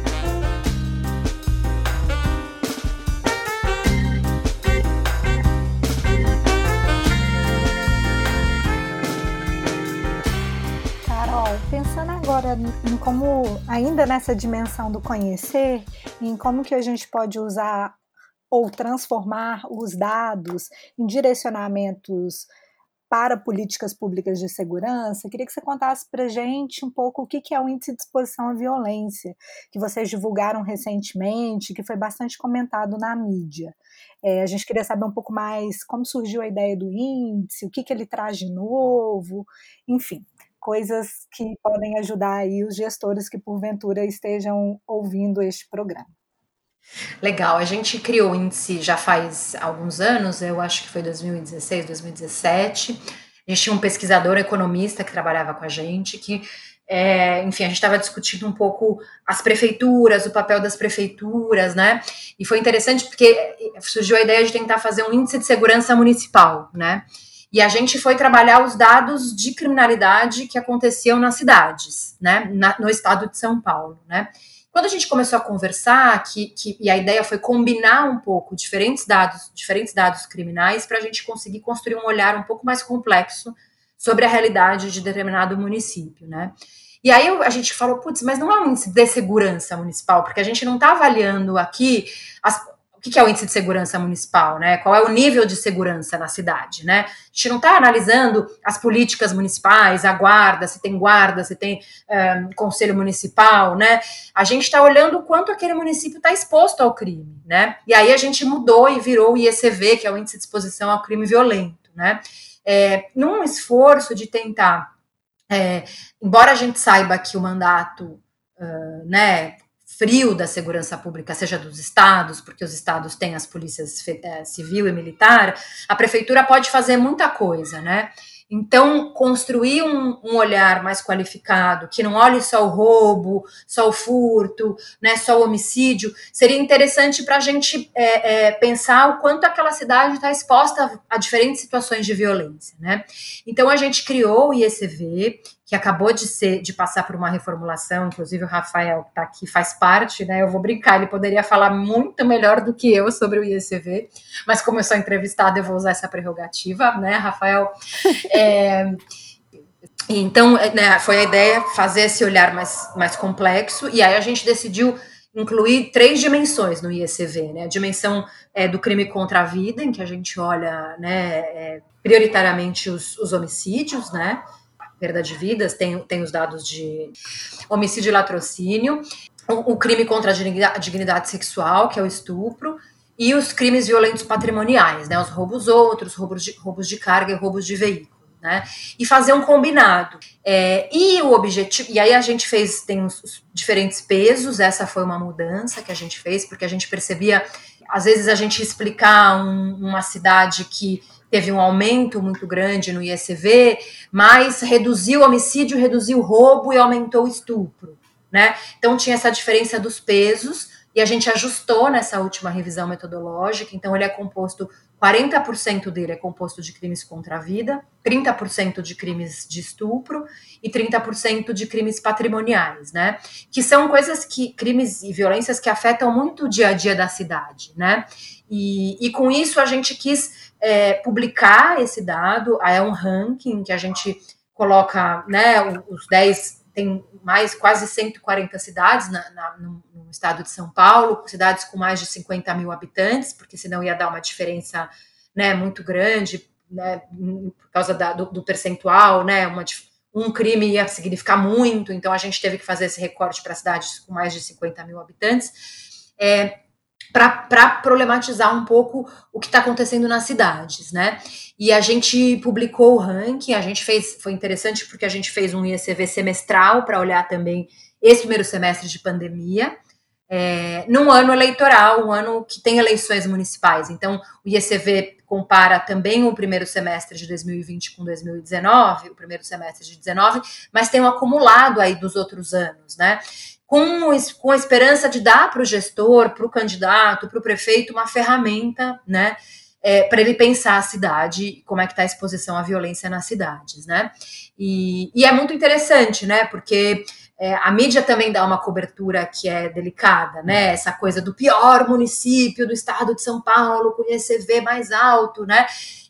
Agora 12.37 12.55
em 12.87 12.95
como, 12.97 13.41
ainda 13.67 14.05
nessa 14.05 14.35
dimensão 14.35 14.91
do 14.91 15.01
conhecer, 15.01 15.83
em 16.21 16.37
como 16.37 16.63
que 16.63 16.75
a 16.75 16.81
gente 16.81 17.07
pode 17.07 17.39
usar 17.39 17.95
ou 18.47 18.69
transformar 18.69 19.63
os 19.71 19.97
dados 19.97 20.69
em 20.99 21.07
direcionamentos 21.07 22.45
para 23.09 23.37
políticas 23.37 23.91
públicas 23.91 24.37
de 24.37 24.49
segurança, 24.49 25.27
queria 25.31 25.47
que 25.47 25.51
você 25.51 25.61
contasse 25.61 26.05
para 26.11 26.27
gente 26.27 26.85
um 26.85 26.91
pouco 26.91 27.23
o 27.23 27.27
que 27.27 27.55
é 27.55 27.59
o 27.59 27.67
índice 27.67 27.95
de 27.95 28.03
exposição 28.03 28.49
à 28.49 28.53
violência, 28.53 29.35
que 29.71 29.79
vocês 29.79 30.07
divulgaram 30.07 30.61
recentemente, 30.61 31.73
que 31.73 31.83
foi 31.83 31.95
bastante 31.95 32.37
comentado 32.37 32.99
na 32.99 33.15
mídia. 33.15 33.73
É, 34.23 34.43
a 34.43 34.45
gente 34.45 34.65
queria 34.65 34.83
saber 34.83 35.05
um 35.05 35.11
pouco 35.11 35.33
mais 35.33 35.83
como 35.83 36.05
surgiu 36.05 36.41
a 36.41 36.47
ideia 36.47 36.77
do 36.77 36.91
índice, 36.91 37.65
o 37.65 37.69
que, 37.71 37.83
que 37.83 37.91
ele 37.91 38.05
traz 38.05 38.37
de 38.37 38.53
novo, 38.53 39.43
enfim 39.87 40.23
coisas 40.67 41.07
que 41.31 41.45
podem 41.63 41.97
ajudar 41.97 42.39
aí 42.39 42.65
os 42.65 42.75
gestores 42.75 43.29
que 43.29 43.39
porventura 43.39 44.03
estejam 44.03 44.77
ouvindo 44.85 45.41
este 45.41 45.65
programa. 45.71 46.09
Legal, 47.21 47.55
a 47.55 47.63
gente 47.63 47.97
criou 47.99 48.33
o 48.33 48.35
índice 48.35 48.81
já 48.81 48.97
faz 48.97 49.55
alguns 49.61 50.01
anos, 50.01 50.41
eu 50.41 50.59
acho 50.59 50.83
que 50.83 50.89
foi 50.89 51.01
2016, 51.01 51.85
2017. 51.85 53.01
A 53.47 53.51
gente 53.51 53.61
tinha 53.61 53.73
um 53.73 53.77
pesquisador 53.79 54.37
economista 54.37 55.05
que 55.05 55.11
trabalhava 55.13 55.53
com 55.53 55.63
a 55.63 55.69
gente, 55.69 56.17
que, 56.17 56.41
é, 56.85 57.43
enfim, 57.43 57.63
a 57.63 57.67
gente 57.67 57.77
estava 57.77 57.97
discutindo 57.97 58.45
um 58.45 58.51
pouco 58.51 58.99
as 59.25 59.41
prefeituras, 59.41 60.25
o 60.25 60.31
papel 60.31 60.59
das 60.59 60.75
prefeituras, 60.75 61.75
né? 61.75 62.01
E 62.37 62.43
foi 62.43 62.59
interessante 62.59 63.05
porque 63.05 63.55
surgiu 63.79 64.17
a 64.17 64.21
ideia 64.21 64.43
de 64.43 64.51
tentar 64.51 64.79
fazer 64.79 65.03
um 65.03 65.13
índice 65.13 65.39
de 65.39 65.45
segurança 65.45 65.95
municipal, 65.95 66.69
né? 66.73 67.05
E 67.51 67.61
a 67.61 67.67
gente 67.69 67.97
foi 67.97 68.15
trabalhar 68.15 68.63
os 68.63 68.75
dados 68.75 69.35
de 69.35 69.53
criminalidade 69.53 70.47
que 70.47 70.57
aconteciam 70.57 71.17
nas 71.17 71.35
cidades, 71.35 72.17
né, 72.19 72.49
na, 72.53 72.75
no 72.79 72.89
estado 72.89 73.29
de 73.29 73.37
São 73.37 73.61
Paulo, 73.61 73.99
né. 74.07 74.29
Quando 74.71 74.85
a 74.85 74.89
gente 74.89 75.07
começou 75.07 75.37
a 75.37 75.41
conversar, 75.41 76.21
que, 76.23 76.49
que, 76.49 76.77
e 76.79 76.87
a 76.87 76.95
ideia 76.95 77.23
foi 77.23 77.39
combinar 77.39 78.07
um 78.07 78.19
pouco 78.19 78.55
diferentes 78.55 79.07
dados, 79.07 79.49
diferentes 79.55 79.91
dados 79.91 80.27
criminais, 80.27 80.85
para 80.85 80.99
a 80.99 81.01
gente 81.01 81.23
conseguir 81.23 81.61
construir 81.61 81.95
um 81.95 82.05
olhar 82.05 82.35
um 82.35 82.43
pouco 82.43 82.63
mais 82.63 82.83
complexo 82.83 83.55
sobre 83.97 84.23
a 84.23 84.27
realidade 84.27 84.91
de 84.91 85.01
determinado 85.01 85.57
município, 85.57 86.27
né. 86.27 86.51
E 87.03 87.09
aí 87.09 87.27
a 87.27 87.49
gente 87.49 87.73
falou, 87.73 87.97
putz, 87.99 88.21
mas 88.21 88.37
não 88.37 88.51
é 88.51 88.59
um 88.59 88.71
índice 88.71 88.91
de 88.91 89.07
segurança 89.07 89.77
municipal, 89.77 90.23
porque 90.23 90.41
a 90.41 90.43
gente 90.43 90.65
não 90.65 90.75
está 90.75 90.91
avaliando 90.91 91.57
aqui 91.57 92.05
as, 92.43 92.61
o 92.97 93.09
que 93.09 93.19
é 93.19 93.23
o 93.23 93.29
índice 93.29 93.45
de 93.45 93.51
segurança 93.51 93.99
municipal, 93.99 94.57
né? 94.57 94.77
Qual 94.77 94.95
é 94.95 95.01
o 95.01 95.09
nível 95.09 95.45
de 95.45 95.55
segurança 95.55 96.17
na 96.17 96.27
cidade, 96.27 96.85
né? 96.85 97.01
A 97.01 97.09
gente 97.31 97.49
não 97.49 97.57
está 97.57 97.77
analisando 97.77 98.47
as 98.63 98.77
políticas 98.77 99.31
municipais, 99.31 100.03
a 100.03 100.13
guarda, 100.13 100.67
se 100.67 100.81
tem 100.81 100.97
guarda, 100.97 101.43
se 101.43 101.55
tem 101.55 101.79
um, 102.09 102.49
conselho 102.55 102.95
municipal, 102.95 103.75
né? 103.75 104.01
A 104.33 104.43
gente 104.43 104.63
está 104.63 104.81
olhando 104.81 105.19
o 105.19 105.23
quanto 105.23 105.51
aquele 105.51 105.73
município 105.73 106.17
está 106.17 106.33
exposto 106.33 106.81
ao 106.81 106.93
crime, 106.93 107.41
né? 107.45 107.77
E 107.85 107.93
aí 107.93 108.11
a 108.11 108.17
gente 108.17 108.43
mudou 108.43 108.89
e 108.89 108.99
virou 108.99 109.33
o 109.33 109.37
IECV, 109.37 109.97
que 109.97 110.07
é 110.07 110.11
o 110.11 110.17
índice 110.17 110.37
de 110.37 110.43
exposição 110.43 110.89
ao 110.89 111.01
crime 111.03 111.25
violento, 111.25 111.91
né? 111.95 112.19
É, 112.65 113.09
num 113.15 113.43
esforço 113.43 114.15
de 114.15 114.27
tentar, 114.27 114.91
é, 115.49 115.83
embora 116.21 116.51
a 116.51 116.55
gente 116.55 116.79
saiba 116.79 117.17
que 117.17 117.37
o 117.37 117.41
mandato, 117.41 118.19
uh, 118.59 119.05
né, 119.05 119.55
frio 119.97 120.35
da 120.35 120.45
segurança 120.45 120.97
pública, 120.97 121.33
seja 121.33 121.57
dos 121.57 121.79
estados, 121.79 122.39
porque 122.39 122.63
os 122.63 122.73
estados 122.73 123.15
têm 123.15 123.35
as 123.35 123.45
polícias 123.45 124.07
é, 124.07 124.45
civil 124.45 124.87
e 124.87 124.91
militar, 124.91 125.59
a 125.87 125.95
prefeitura 125.95 126.43
pode 126.43 126.69
fazer 126.69 126.97
muita 126.97 127.27
coisa, 127.29 127.81
né? 127.81 128.11
Então, 128.49 129.11
construir 129.11 129.83
um, 129.83 130.19
um, 130.23 130.35
olhar 130.37 130.81
mais 130.81 131.01
qualificado, 131.01 131.89
que 131.89 132.01
não 132.01 132.13
olhe 132.13 132.41
só 132.41 132.65
o 132.65 132.69
roubo, 132.69 133.43
só 133.67 133.89
o 133.89 133.91
furto, 133.91 134.77
né, 135.01 135.17
só 135.17 135.37
o 135.37 135.43
homicídio, 135.43 136.13
seria 136.31 136.57
interessante 136.57 137.23
para 137.23 137.35
a 137.35 137.39
gente 137.41 137.91
é, 137.93 138.45
é, 138.45 138.51
pensar 138.51 139.09
o 139.09 139.19
quanto 139.19 139.43
aquela 139.43 139.73
cidade 139.73 140.15
está 140.15 140.31
exposta 140.31 141.01
a, 141.09 141.15
a, 141.15 141.17
diferentes 141.17 141.59
situações 141.59 142.05
de 142.05 142.13
violência. 142.13 142.77
Né? 142.79 143.03
Então, 143.45 143.67
a 143.67 143.75
gente 143.75 144.05
criou 144.05 144.49
o 144.49 144.53
IECV, 144.53 145.41
que 145.67 145.75
acabou 145.75 146.13
de 146.13 146.25
ser 146.25 146.61
de 146.61 146.71
passar 146.71 147.03
por 147.03 147.13
uma 147.13 147.29
reformulação, 147.29 148.07
inclusive 148.07 148.45
o 148.45 148.47
Rafael 148.47 149.03
que 149.03 149.09
está 149.09 149.21
aqui 149.21 149.45
faz 149.45 149.73
parte, 149.73 150.23
né? 150.23 150.41
Eu 150.41 150.49
vou 150.49 150.61
brincar, 150.61 150.95
ele 150.95 151.07
poderia 151.07 151.43
falar 151.43 151.71
muito 151.71 152.25
melhor 152.25 152.61
do 152.61 152.73
que 152.73 152.91
eu 152.91 153.11
sobre 153.11 153.37
o 153.37 153.43
IECV, 153.43 154.07
mas 154.47 154.61
como 154.61 154.79
eu 154.79 154.83
sou 154.83 154.95
entrevistada, 154.95 155.59
eu 155.59 155.63
vou 155.65 155.75
usar 155.75 155.91
essa 155.91 156.07
prerrogativa, 156.07 156.93
né, 156.93 157.17
Rafael? 157.17 157.71
É, 158.33 158.93
então, 160.09 160.53
né, 160.53 160.99
foi 160.99 161.17
a 161.17 161.23
ideia 161.23 161.61
fazer 161.75 162.01
esse 162.01 162.23
olhar 162.23 162.53
mais, 162.53 162.91
mais 162.95 163.15
complexo, 163.15 163.89
e 163.89 164.01
aí 164.01 164.15
a 164.15 164.21
gente 164.21 164.45
decidiu 164.45 164.97
incluir 165.35 165.91
três 165.91 166.19
dimensões 166.19 166.81
no 166.81 166.91
IECV, 166.91 167.53
né? 167.53 167.63
A 167.63 167.67
dimensão 167.67 168.25
é, 168.53 168.67
do 168.67 168.79
crime 168.79 169.05
contra 169.05 169.41
a 169.41 169.43
vida, 169.43 169.83
em 169.83 169.91
que 169.91 170.01
a 170.01 170.05
gente 170.05 170.39
olha, 170.39 170.95
né, 170.97 171.39
é, 171.39 171.81
prioritariamente 172.01 172.89
os, 172.89 173.17
os 173.17 173.33
homicídios, 173.33 174.11
né? 174.13 174.41
Perda 174.99 175.21
de 175.21 175.35
vidas, 175.35 175.73
tem, 175.73 175.99
tem 175.99 176.21
os 176.21 176.31
dados 176.31 176.67
de 176.67 177.11
homicídio 177.69 178.09
e 178.09 178.11
latrocínio, 178.11 179.01
o, 179.47 179.73
o 179.73 179.77
crime 179.77 180.05
contra 180.05 180.31
a 180.31 180.77
dignidade, 180.77 181.29
sexual, 181.29 181.89
que 181.89 181.99
é 181.99 182.03
o 182.03 182.05
estupro, 182.05 182.77
e 183.17 183.33
os 183.33 183.51
crimes 183.51 183.87
violentos 183.87 184.23
patrimoniais, 184.23 185.09
né, 185.09 185.19
os 185.19 185.29
roubos 185.29 185.67
outros, 185.67 186.13
roubos 186.13 186.43
de, 186.43 186.51
roubos 186.59 186.87
de 186.87 186.97
carga 186.97 187.33
e 187.33 187.35
roubos 187.35 187.65
de 187.65 187.75
veículo. 187.75 188.15
né? 188.41 188.63
E 188.99 189.05
fazer 189.05 189.33
um 189.33 189.41
combinado. 189.41 190.19
É, 190.45 190.87
e 190.95 191.21
o 191.23 191.33
objetivo, 191.33 191.91
e 191.91 191.99
aí 191.99 192.13
a 192.13 192.21
gente 192.21 192.47
fez, 192.47 192.81
tem 192.81 193.03
os 193.03 193.43
diferentes 193.53 193.99
pesos, 194.01 194.59
essa 194.59 194.85
foi 194.85 195.03
uma 195.03 195.17
mudança 195.17 195.81
que 195.81 195.91
a 195.91 195.95
gente 195.95 196.19
fez, 196.19 196.45
porque 196.45 196.63
a 196.63 196.67
gente 196.67 196.87
percebia, 196.87 197.43
às 197.89 198.05
vezes 198.05 198.27
a 198.27 198.35
gente 198.35 198.61
explicar 198.61 199.43
um, 199.43 199.75
uma 199.75 200.01
cidade 200.01 200.65
que 200.65 201.01
teve 201.29 201.51
um 201.51 201.59
aumento 201.59 202.21
muito 202.21 202.47
grande 202.47 202.93
no 202.93 203.01
ISV, 203.01 203.77
mas 204.11 204.61
reduziu 204.61 205.21
o 205.21 205.23
homicídio, 205.23 205.77
reduziu 205.77 206.19
o 206.19 206.21
roubo 206.21 206.71
e 206.71 206.77
aumentou 206.77 207.25
o 207.25 207.27
estupro, 207.27 207.97
né? 208.31 208.55
Então 208.77 208.95
tinha 208.97 209.15
essa 209.15 209.29
diferença 209.29 209.79
dos 209.79 209.99
pesos, 209.99 210.69
e 210.97 211.01
a 211.01 211.05
gente 211.05 211.29
ajustou 211.29 211.91
nessa 211.91 212.19
última 212.19 212.49
revisão 212.49 212.87
metodológica, 212.87 213.75
então 213.75 213.95
ele 213.95 214.03
é 214.03 214.09
composto 214.09 214.67
40% 215.01 215.91
dele 215.91 216.11
é 216.11 216.15
composto 216.15 216.61
de 216.61 216.73
crimes 216.73 217.03
contra 217.03 217.35
a 217.35 217.39
vida, 217.39 217.83
30% 218.03 218.81
de 218.81 218.95
crimes 218.95 219.47
de 219.47 219.59
estupro 219.59 220.25
e 220.61 220.69
30% 220.69 221.53
de 221.53 221.67
crimes 221.67 221.99
patrimoniais, 221.99 222.91
né? 222.91 223.19
Que 223.51 223.61
são 223.61 223.87
coisas 223.89 224.25
que, 224.25 224.53
crimes 224.53 225.03
e 225.03 225.13
violências 225.13 225.59
que 225.59 225.69
afetam 225.69 226.11
muito 226.11 226.45
o 226.45 226.49
dia 226.49 226.69
a 226.69 226.73
dia 226.73 226.95
da 226.95 227.07
cidade, 227.07 227.73
né? 227.75 228.05
E, 228.49 229.05
e 229.05 229.11
com 229.11 229.29
isso 229.29 229.59
a 229.59 229.65
gente 229.65 229.93
quis 229.93 230.51
é, 230.59 230.93
publicar 230.93 231.79
esse 231.81 232.03
dado, 232.03 232.59
é 232.63 232.81
um 232.81 232.91
ranking 232.91 233.63
que 233.63 233.71
a 233.71 233.77
gente 233.77 234.19
coloca, 234.53 235.23
né, 235.27 235.61
os 235.87 236.07
10, 236.07 236.65
tem 236.77 237.03
mais 237.23 237.55
quase 237.55 237.87
140 237.87 238.59
cidades 238.59 239.09
na, 239.09 239.27
na, 239.31 239.57
no, 239.57 239.83
estado 240.11 240.43
de 240.43 240.49
São 240.51 240.69
Paulo, 240.69 241.23
cidades 241.25 241.65
com 241.65 241.75
mais 241.75 241.99
de 241.99 242.05
50 242.05 242.53
mil 242.53 242.71
habitantes, 242.71 243.33
porque 243.33 243.57
senão 243.57 243.83
ia 243.83 243.95
dar 243.95 244.09
uma 244.09 244.19
diferença 244.19 244.87
né, 245.35 245.55
muito 245.55 245.83
grande, 245.83 246.47
né, 246.69 247.01
por 247.57 247.71
causa 247.71 247.95
da, 247.95 248.13
do, 248.13 248.27
do, 248.27 248.43
percentual, 248.43 249.23
né, 249.25 249.47
uma, 249.47 249.65
um 250.13 250.31
crime 250.31 250.67
ia 250.67 250.87
significar 250.87 251.35
muito, 251.35 251.91
então 251.91 252.13
a 252.13 252.17
gente 252.19 252.39
teve 252.39 252.59
que 252.59 252.65
fazer 252.65 252.85
esse 252.85 253.01
recorte 253.01 253.41
para 253.41 253.55
cidades 253.55 253.97
com 253.97 254.13
mais 254.13 254.31
de 254.31 254.39
50 254.39 254.85
mil 254.85 254.99
habitantes, 254.99 256.13
é, 256.15 256.59
para 257.11 257.69
problematizar 257.81 258.55
um 258.55 258.65
pouco 258.65 259.09
o 259.31 259.39
que 259.39 259.47
está 259.47 259.59
acontecendo 259.59 260.07
nas 260.07 260.23
cidades, 260.23 260.91
né? 260.91 261.19
E 261.57 261.71
a 261.71 261.81
gente 261.81 262.37
publicou 262.37 262.95
o 262.95 262.97
ranking, 262.97 263.53
a 263.53 263.61
gente 263.61 263.83
fez, 263.83 264.17
foi 264.21 264.31
interessante 264.31 264.85
porque 264.87 265.05
a 265.05 265.09
gente 265.09 265.31
fez 265.31 265.53
um 265.53 265.65
IECV 265.65 266.05
semestral 266.05 266.85
para 266.85 266.99
olhar 266.99 267.27
também 267.27 267.67
esse 268.01 268.21
primeiro 268.21 268.43
semestre 268.43 268.87
de 268.87 268.99
pandemia, 268.99 269.75
é, 270.29 270.85
num 270.89 271.09
ano 271.09 271.31
eleitoral, 271.31 272.05
um 272.05 272.11
ano 272.11 272.43
que 272.43 272.61
tem 272.61 272.77
eleições 272.77 273.25
municipais. 273.25 273.89
Então, 273.89 274.21
o 274.45 274.49
IECV 274.49 275.17
compara 275.25 275.79
também 275.79 276.25
o 276.25 276.35
primeiro 276.35 276.65
semestre 276.67 277.17
de 277.17 277.27
2020 277.27 277.95
com 277.95 278.03
2019, 278.03 279.09
o 279.09 279.15
primeiro 279.15 279.43
semestre 279.43 279.85
de 279.85 279.97
19, 279.97 280.41
mas 280.71 280.89
tem 280.89 281.01
um 281.01 281.07
acumulado 281.07 281.79
aí 281.79 281.95
dos 281.95 282.15
outros 282.15 282.53
anos, 282.53 282.97
né? 282.97 283.19
Com, 283.67 284.09
com 284.39 284.51
a 284.51 284.55
esperança 284.55 285.09
de 285.09 285.19
dar 285.19 285.51
para 285.51 285.61
o 285.61 285.65
gestor, 285.65 286.31
para 286.31 286.45
o 286.45 286.49
candidato, 286.49 287.27
para 287.27 287.37
o 287.37 287.41
prefeito 287.41 287.91
uma 287.93 288.07
ferramenta, 288.07 288.99
né? 289.05 289.35
É, 289.83 290.03
para 290.03 290.19
ele 290.19 290.33
pensar 290.33 290.77
a 290.77 290.81
cidade, 290.81 291.61
como 291.65 291.79
é 291.79 291.85
que 291.85 291.93
está 291.93 292.01
a 292.01 292.05
exposição 292.05 292.57
à 292.57 292.63
violência 292.63 293.09
nas 293.09 293.25
cidades, 293.25 293.85
né? 293.85 294.11
E, 294.57 295.11
e 295.13 295.23
é 295.25 295.31
muito 295.31 295.53
interessante, 295.53 296.25
né? 296.25 296.45
Porque 296.45 297.05
é, 297.39 297.53
a 297.55 297.71
mídia 297.71 298.01
também 298.01 298.31
dá 298.31 298.43
uma 298.43 298.57
cobertura 298.57 299.23
que 299.25 299.47
é 299.47 299.69
delicada, 299.69 300.41
né? 300.41 300.73
Essa 300.73 300.91
coisa 300.91 301.21
do 301.21 301.35
pior 301.35 301.87
município 301.87 302.65
do 302.65 302.73
estado 302.73 303.13
de 303.13 303.21
São 303.21 303.39
Paulo, 303.41 303.91
com 303.91 304.03
ICV 304.03 304.61
mais 304.61 304.91
alto, 304.91 305.45
né? 305.45 305.67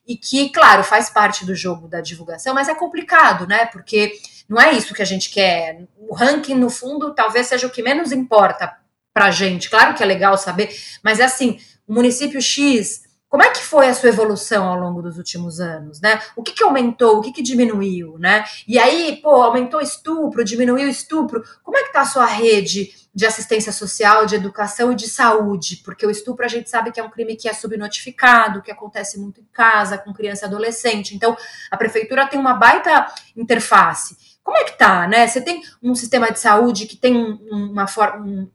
E 0.08 0.16
que, 0.16 0.50
claro, 0.50 0.86
faz 0.86 1.10
parte 1.10 1.46
do 1.46 1.54
jogo 1.54 1.88
da 1.90 2.00
divulgação, 2.00 2.54
mas 2.54 2.70
é 2.70 2.76
complicado, 2.76 3.46
né? 3.46 3.66
Porque 3.66 4.14
não 4.48 4.62
é 4.62 4.74
isso 4.74 4.94
que 4.94 5.02
a 5.02 5.06
gente 5.06 5.30
quer. 5.30 5.84
O 5.98 6.14
ranking, 6.14 6.56
no 6.56 6.70
fundo, 6.70 7.14
talvez 7.14 7.48
seja 7.48 7.68
o 7.68 7.70
que 7.70 7.84
menos 7.84 8.12
importa 8.12 8.76
para 9.14 9.26
a 9.26 9.32
gente. 9.32 9.70
Claro 9.70 9.94
que 9.94 10.04
é 10.04 10.06
legal 10.06 10.38
saber, 10.38 10.70
mas 11.04 11.20
é 11.20 11.26
assim: 11.26 11.60
o 11.88 11.94
município 11.94 12.42
X 12.42 13.08
como 13.30 13.44
é 13.44 13.50
que 13.50 13.62
foi 13.62 13.90
a 13.90 13.94
sua 13.94 14.10
evolução 14.10 14.66
ao 14.66 14.80
longo 14.80 15.02
dos 15.02 15.18
últimos 15.18 15.60
anos, 15.60 16.00
né? 16.00 16.22
O 16.36 16.42
que, 16.42 16.54
que 16.54 16.64
aumentou, 16.64 17.18
o 17.18 17.22
que, 17.22 17.34
que 17.34 17.44
diminuiu, 17.44 18.18
né? 18.18 18.46
E 18.66 18.80
aí, 18.80 19.20
pô, 19.22 19.42
aumentou 19.42 19.82
estupro, 19.82 20.46
diminuiu 20.46 20.88
estupro. 20.88 21.44
Como 21.62 21.78
é 21.78 21.84
que 21.84 21.92
tá 21.92 22.02
a 22.02 22.06
sua 22.06 22.26
rede 22.26 22.90
de 23.18 23.26
assistência 23.26 23.72
social, 23.72 24.28
de 24.28 24.36
educação 24.36 24.92
e 24.92 24.96
de 24.96 25.10
saúde? 25.10 25.78
Porque 25.84 26.06
o 26.06 26.12
estupro 26.12 26.46
a 26.46 26.48
gente 26.48 26.70
sabe 26.70 26.92
que 26.92 27.00
é 27.00 27.04
um 27.04 27.10
crime 27.10 27.36
que 27.36 27.50
é 27.50 27.54
subnotificado, 27.54 28.62
que 28.62 28.70
acontece 28.70 29.20
muito 29.20 29.42
em 29.42 29.48
casa, 29.52 29.98
com 29.98 30.14
criança 30.14 30.46
e 30.46 30.48
adolescente. 30.48 31.16
Então, 31.16 31.36
a 31.72 31.76
prefeitura 31.76 32.28
tem 32.28 32.40
uma 32.40 32.54
baita 32.54 33.08
interface. 33.36 34.16
Como 34.44 34.56
é 34.56 34.66
que 34.66 34.78
tá, 34.78 35.08
né? 35.08 35.26
Você 35.26 35.42
tem 35.42 35.64
um 35.82 35.96
sistema 35.96 36.32
de 36.32 36.40
saúde 36.40 36.86
que 36.86 36.96
tem 36.96 37.40
uma 37.50 37.88
forma, 37.88 38.48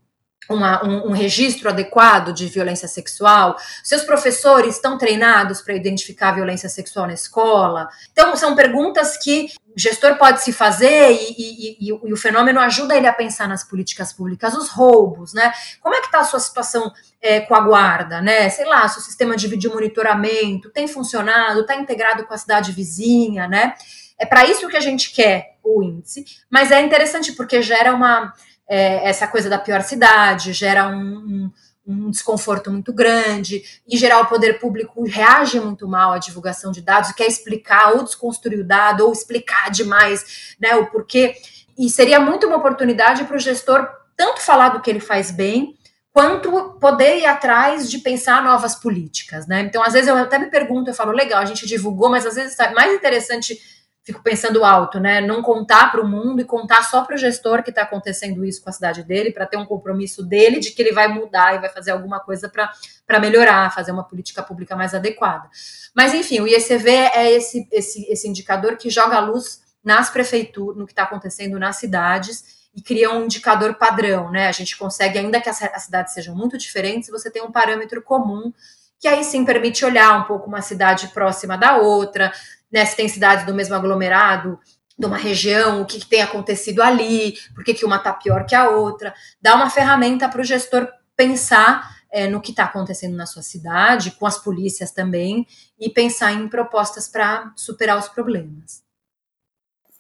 uma, 0.49 0.85
um, 0.85 1.09
um, 1.09 1.13
registro 1.13 1.69
adequado 1.69 2.33
de 2.33 2.47
violência 2.47 2.89
sexual? 2.89 3.57
Seus 3.83 4.03
professores 4.03 4.77
estão 4.77 4.99
treinados 4.99 5.61
para 5.61 5.75
identificar 5.75 6.33
violência 6.33 6.69
sexual 6.69 7.07
na 7.07 7.15
escola? 7.15 7.89
Então, 8.13 8.35
são 8.37 8.55
perguntas 8.55 9.17
que 9.17 9.49
o 9.75 9.79
gestor 9.79 10.17
pode 10.17 10.43
se 10.43 10.53
fazer 10.53 11.13
e, 11.13 11.35
e, 11.39 11.77
e, 11.81 11.89
e 11.89 12.13
o 12.13 12.17
fenômeno 12.17 12.61
ajuda 12.61 12.97
ele 12.97 13.07
a 13.07 13.13
pensar 13.13 13.49
nas 13.49 13.65
políticas 13.65 14.13
públicas, 14.13 14.55
os 14.55 14.69
roubos, 14.69 15.33
né? 15.33 15.53
Como 15.81 15.95
é 15.95 16.01
que 16.01 16.07
está 16.07 16.21
a 16.21 16.25
sua 16.25 16.41
situação 16.41 16.93
é, 17.21 17.41
com 17.41 17.55
a 17.55 17.61
guarda, 17.61 18.21
né? 18.21 18.49
Sei 18.51 18.65
lá, 18.65 18.87
seu 18.89 19.01
sistema 19.01 19.37
de 19.37 19.49
vídeo 19.49 19.73
monitoramento 19.73 20.71
tem 20.71 20.87
funcionado, 20.87 21.61
está 21.61 21.75
integrado 21.77 22.27
com 22.27 22.35
a 22.35 22.39
cidade 22.39 22.73
vizinha, 22.73 23.49
né? 23.49 23.75
É 24.19 24.27
para 24.27 24.45
isso 24.45 24.69
que 24.69 24.77
a 24.77 24.81
gente 24.81 25.13
quer 25.13 25.57
o 25.65 25.83
índice, 25.83 26.25
mas 26.51 26.71
é 26.71 26.81
interessante 26.81 27.33
porque 27.33 27.63
gera 27.63 27.95
uma 27.95 28.33
é, 28.73 29.07
essa 29.07 29.27
coisa 29.27 29.51
da 29.51 29.59
pior 29.59 29.83
cidade, 29.83 30.55
gera 30.55 30.89
um, 30.89 30.97
um, 30.97 31.51
um, 31.87 32.11
desconforto 32.11 32.71
muito 32.71 32.91
grande. 32.91 33.63
Em 33.87 33.99
geral, 33.99 34.23
o 34.23 34.27
poder 34.27 34.59
público 34.59 35.05
reage 35.05 35.61
muito 35.61 35.87
mal 35.87 36.13
à 36.13 36.17
divulgação 36.19 36.73
de 36.73 36.81
dados, 36.81 37.13
quer 37.13 37.27
explicar 37.27 37.93
ou 37.93 38.03
desconstruir 38.03 38.61
o 38.61 38.65
dado, 38.65 39.05
ou 39.05 39.13
explicar 39.13 39.71
demais 39.71 40.55
né, 40.59 40.75
o 40.75 40.87
porquê. 40.87 41.35
E 41.79 41.91
seria 41.91 42.19
muito 42.19 42.47
uma 42.47 42.57
oportunidade 42.57 43.25
para 43.25 43.37
o 43.37 43.39
gestor 43.39 43.87
tanto 44.17 44.41
falar 44.41 44.71
do 44.71 44.81
que 44.81 44.89
ele 44.89 45.01
faz 45.01 45.31
bem, 45.31 45.77
quanto 46.11 46.79
poder 46.81 47.19
ir 47.19 47.27
atrás 47.27 47.91
de 47.91 47.99
pensar 47.99 48.43
novas 48.43 48.75
políticas, 48.75 49.47
né? 49.47 49.61
Então, 49.61 49.83
às 49.83 49.93
vezes 49.93 50.09
eu 50.09 50.17
até 50.17 50.39
me 50.39 50.47
pergunto, 50.47 50.89
eu 50.89 50.95
falo, 50.95 51.13
legal, 51.13 51.43
a 51.43 51.47
gente 51.47 51.67
divulgou, 51.67 52.09
mas 52.09 52.25
às 52.25 52.37
vezes 52.37 52.59
é 52.59 52.73
mais 52.73 52.95
interessante 52.95 53.59
fico 54.05 54.23
pensando 54.23 54.65
alto, 54.65 54.99
né? 54.99 55.21
Não 55.21 55.43
contar 55.43 55.91
para 55.91 56.01
o 56.01 56.09
mundo 56.09 56.41
e 56.41 56.45
contar 56.45 56.83
só 56.83 57.05
para 57.05 57.15
o 57.15 57.19
gestor 57.19 57.63
que 57.63 57.71
está 57.71 57.83
acontecendo 57.83 58.45
isso 58.45 58.63
com 58.63 58.69
a 58.69 58.73
cidade 58.73 59.05
dele, 59.05 59.31
para 59.31 59.47
ter 59.47 59.57
um 59.57 59.65
compromisso 59.65 60.25
dele 60.25 60.59
de 60.59 60.73
que 60.73 60.83
ele 60.83 60.93
vai 60.93 61.07
mudar 61.07 61.55
e 61.55 61.59
vai 61.59 61.69
fazer 61.69 61.93
alguma 61.93 62.19
coisa 62.19 62.49
para 62.49 63.21
melhorar, 63.21 63.73
fazer 63.73 63.93
uma 63.93 64.05
política 64.05 64.43
pública 64.43 64.75
mais 64.75 64.95
adequada. 64.95 65.49
Mas, 65.95 66.15
enfim, 66.15 66.41
o 66.41 66.49
IECV 66.49 66.91
é 66.91 67.31
esse, 67.31 67.69
esse, 67.71 68.11
esse 68.11 68.29
indicador 68.29 68.77
que 68.77 68.91
joga 68.91 69.17
a 69.17 69.21
luz 69.21 69.63
nas 69.85 70.11
prefeituras, 70.11 70.77
no 70.77 70.87
que 70.87 70.93
está 70.93 71.05
acontecendo 71.05 71.59
nas 71.59 71.77
cidades 71.77 72.63
e 72.75 72.81
cria 72.83 73.11
um 73.11 73.25
indicador 73.25 73.75
padrão, 73.75 74.31
né? 74.31 74.49
A 74.49 74.53
gente 74.53 74.77
consegue, 74.77 75.19
ainda 75.19 75.41
que 75.41 75.49
as, 75.49 75.63
as 75.63 75.85
cidades 75.85 76.15
sejam 76.15 76.35
muito 76.35 76.59
diferentes, 76.59 77.11
você 77.11 77.31
tem 77.31 77.43
um 77.43 77.53
parâmetro 77.53 78.03
comum 78.03 78.53
que 78.99 79.09
aí 79.09 79.25
sim 79.25 79.45
permite 79.45 79.85
olhar 79.85 80.17
um 80.21 80.25
pouco 80.25 80.47
uma 80.47 80.63
cidade 80.63 81.09
próxima 81.09 81.59
da 81.59 81.77
outra, 81.77 82.33
né, 82.73 82.85
se 82.85 82.97
tem 82.97 83.09
cidades 83.09 83.45
do 83.45 83.55
mesmo 83.55 83.75
aglomerado, 83.75 84.59
de 84.99 85.07
uma 85.07 85.17
região, 85.17 85.83
o 85.83 85.87
que, 85.87 85.99
que 85.99 86.07
tem 86.07 86.23
acontecido 86.23 86.83
ali, 86.83 87.35
por 87.55 87.65
que, 87.65 87.75
que 87.75 87.85
uma 87.85 87.97
está 87.97 88.13
pior 88.13 88.47
que 88.47 88.55
a 88.55 88.69
outra, 88.69 89.15
dá 89.41 89.55
uma 89.55 89.71
ferramenta 89.71 90.29
para 90.29 90.41
o 90.41 90.45
gestor 90.45 90.89
pensar 91.17 91.97
é, 92.11 92.29
no 92.29 92.41
que 92.41 92.51
está 92.51 92.65
acontecendo 92.65 93.17
na 93.17 93.27
sua 93.27 93.43
cidade, 93.43 94.13
com 94.13 94.27
as 94.27 94.39
polícias 94.39 94.93
também, 94.93 95.47
e 95.81 95.89
pensar 95.89 96.33
em 96.33 96.47
propostas 96.49 97.09
para 97.09 97.53
superar 97.57 97.99
os 97.99 98.09
problemas. 98.09 98.82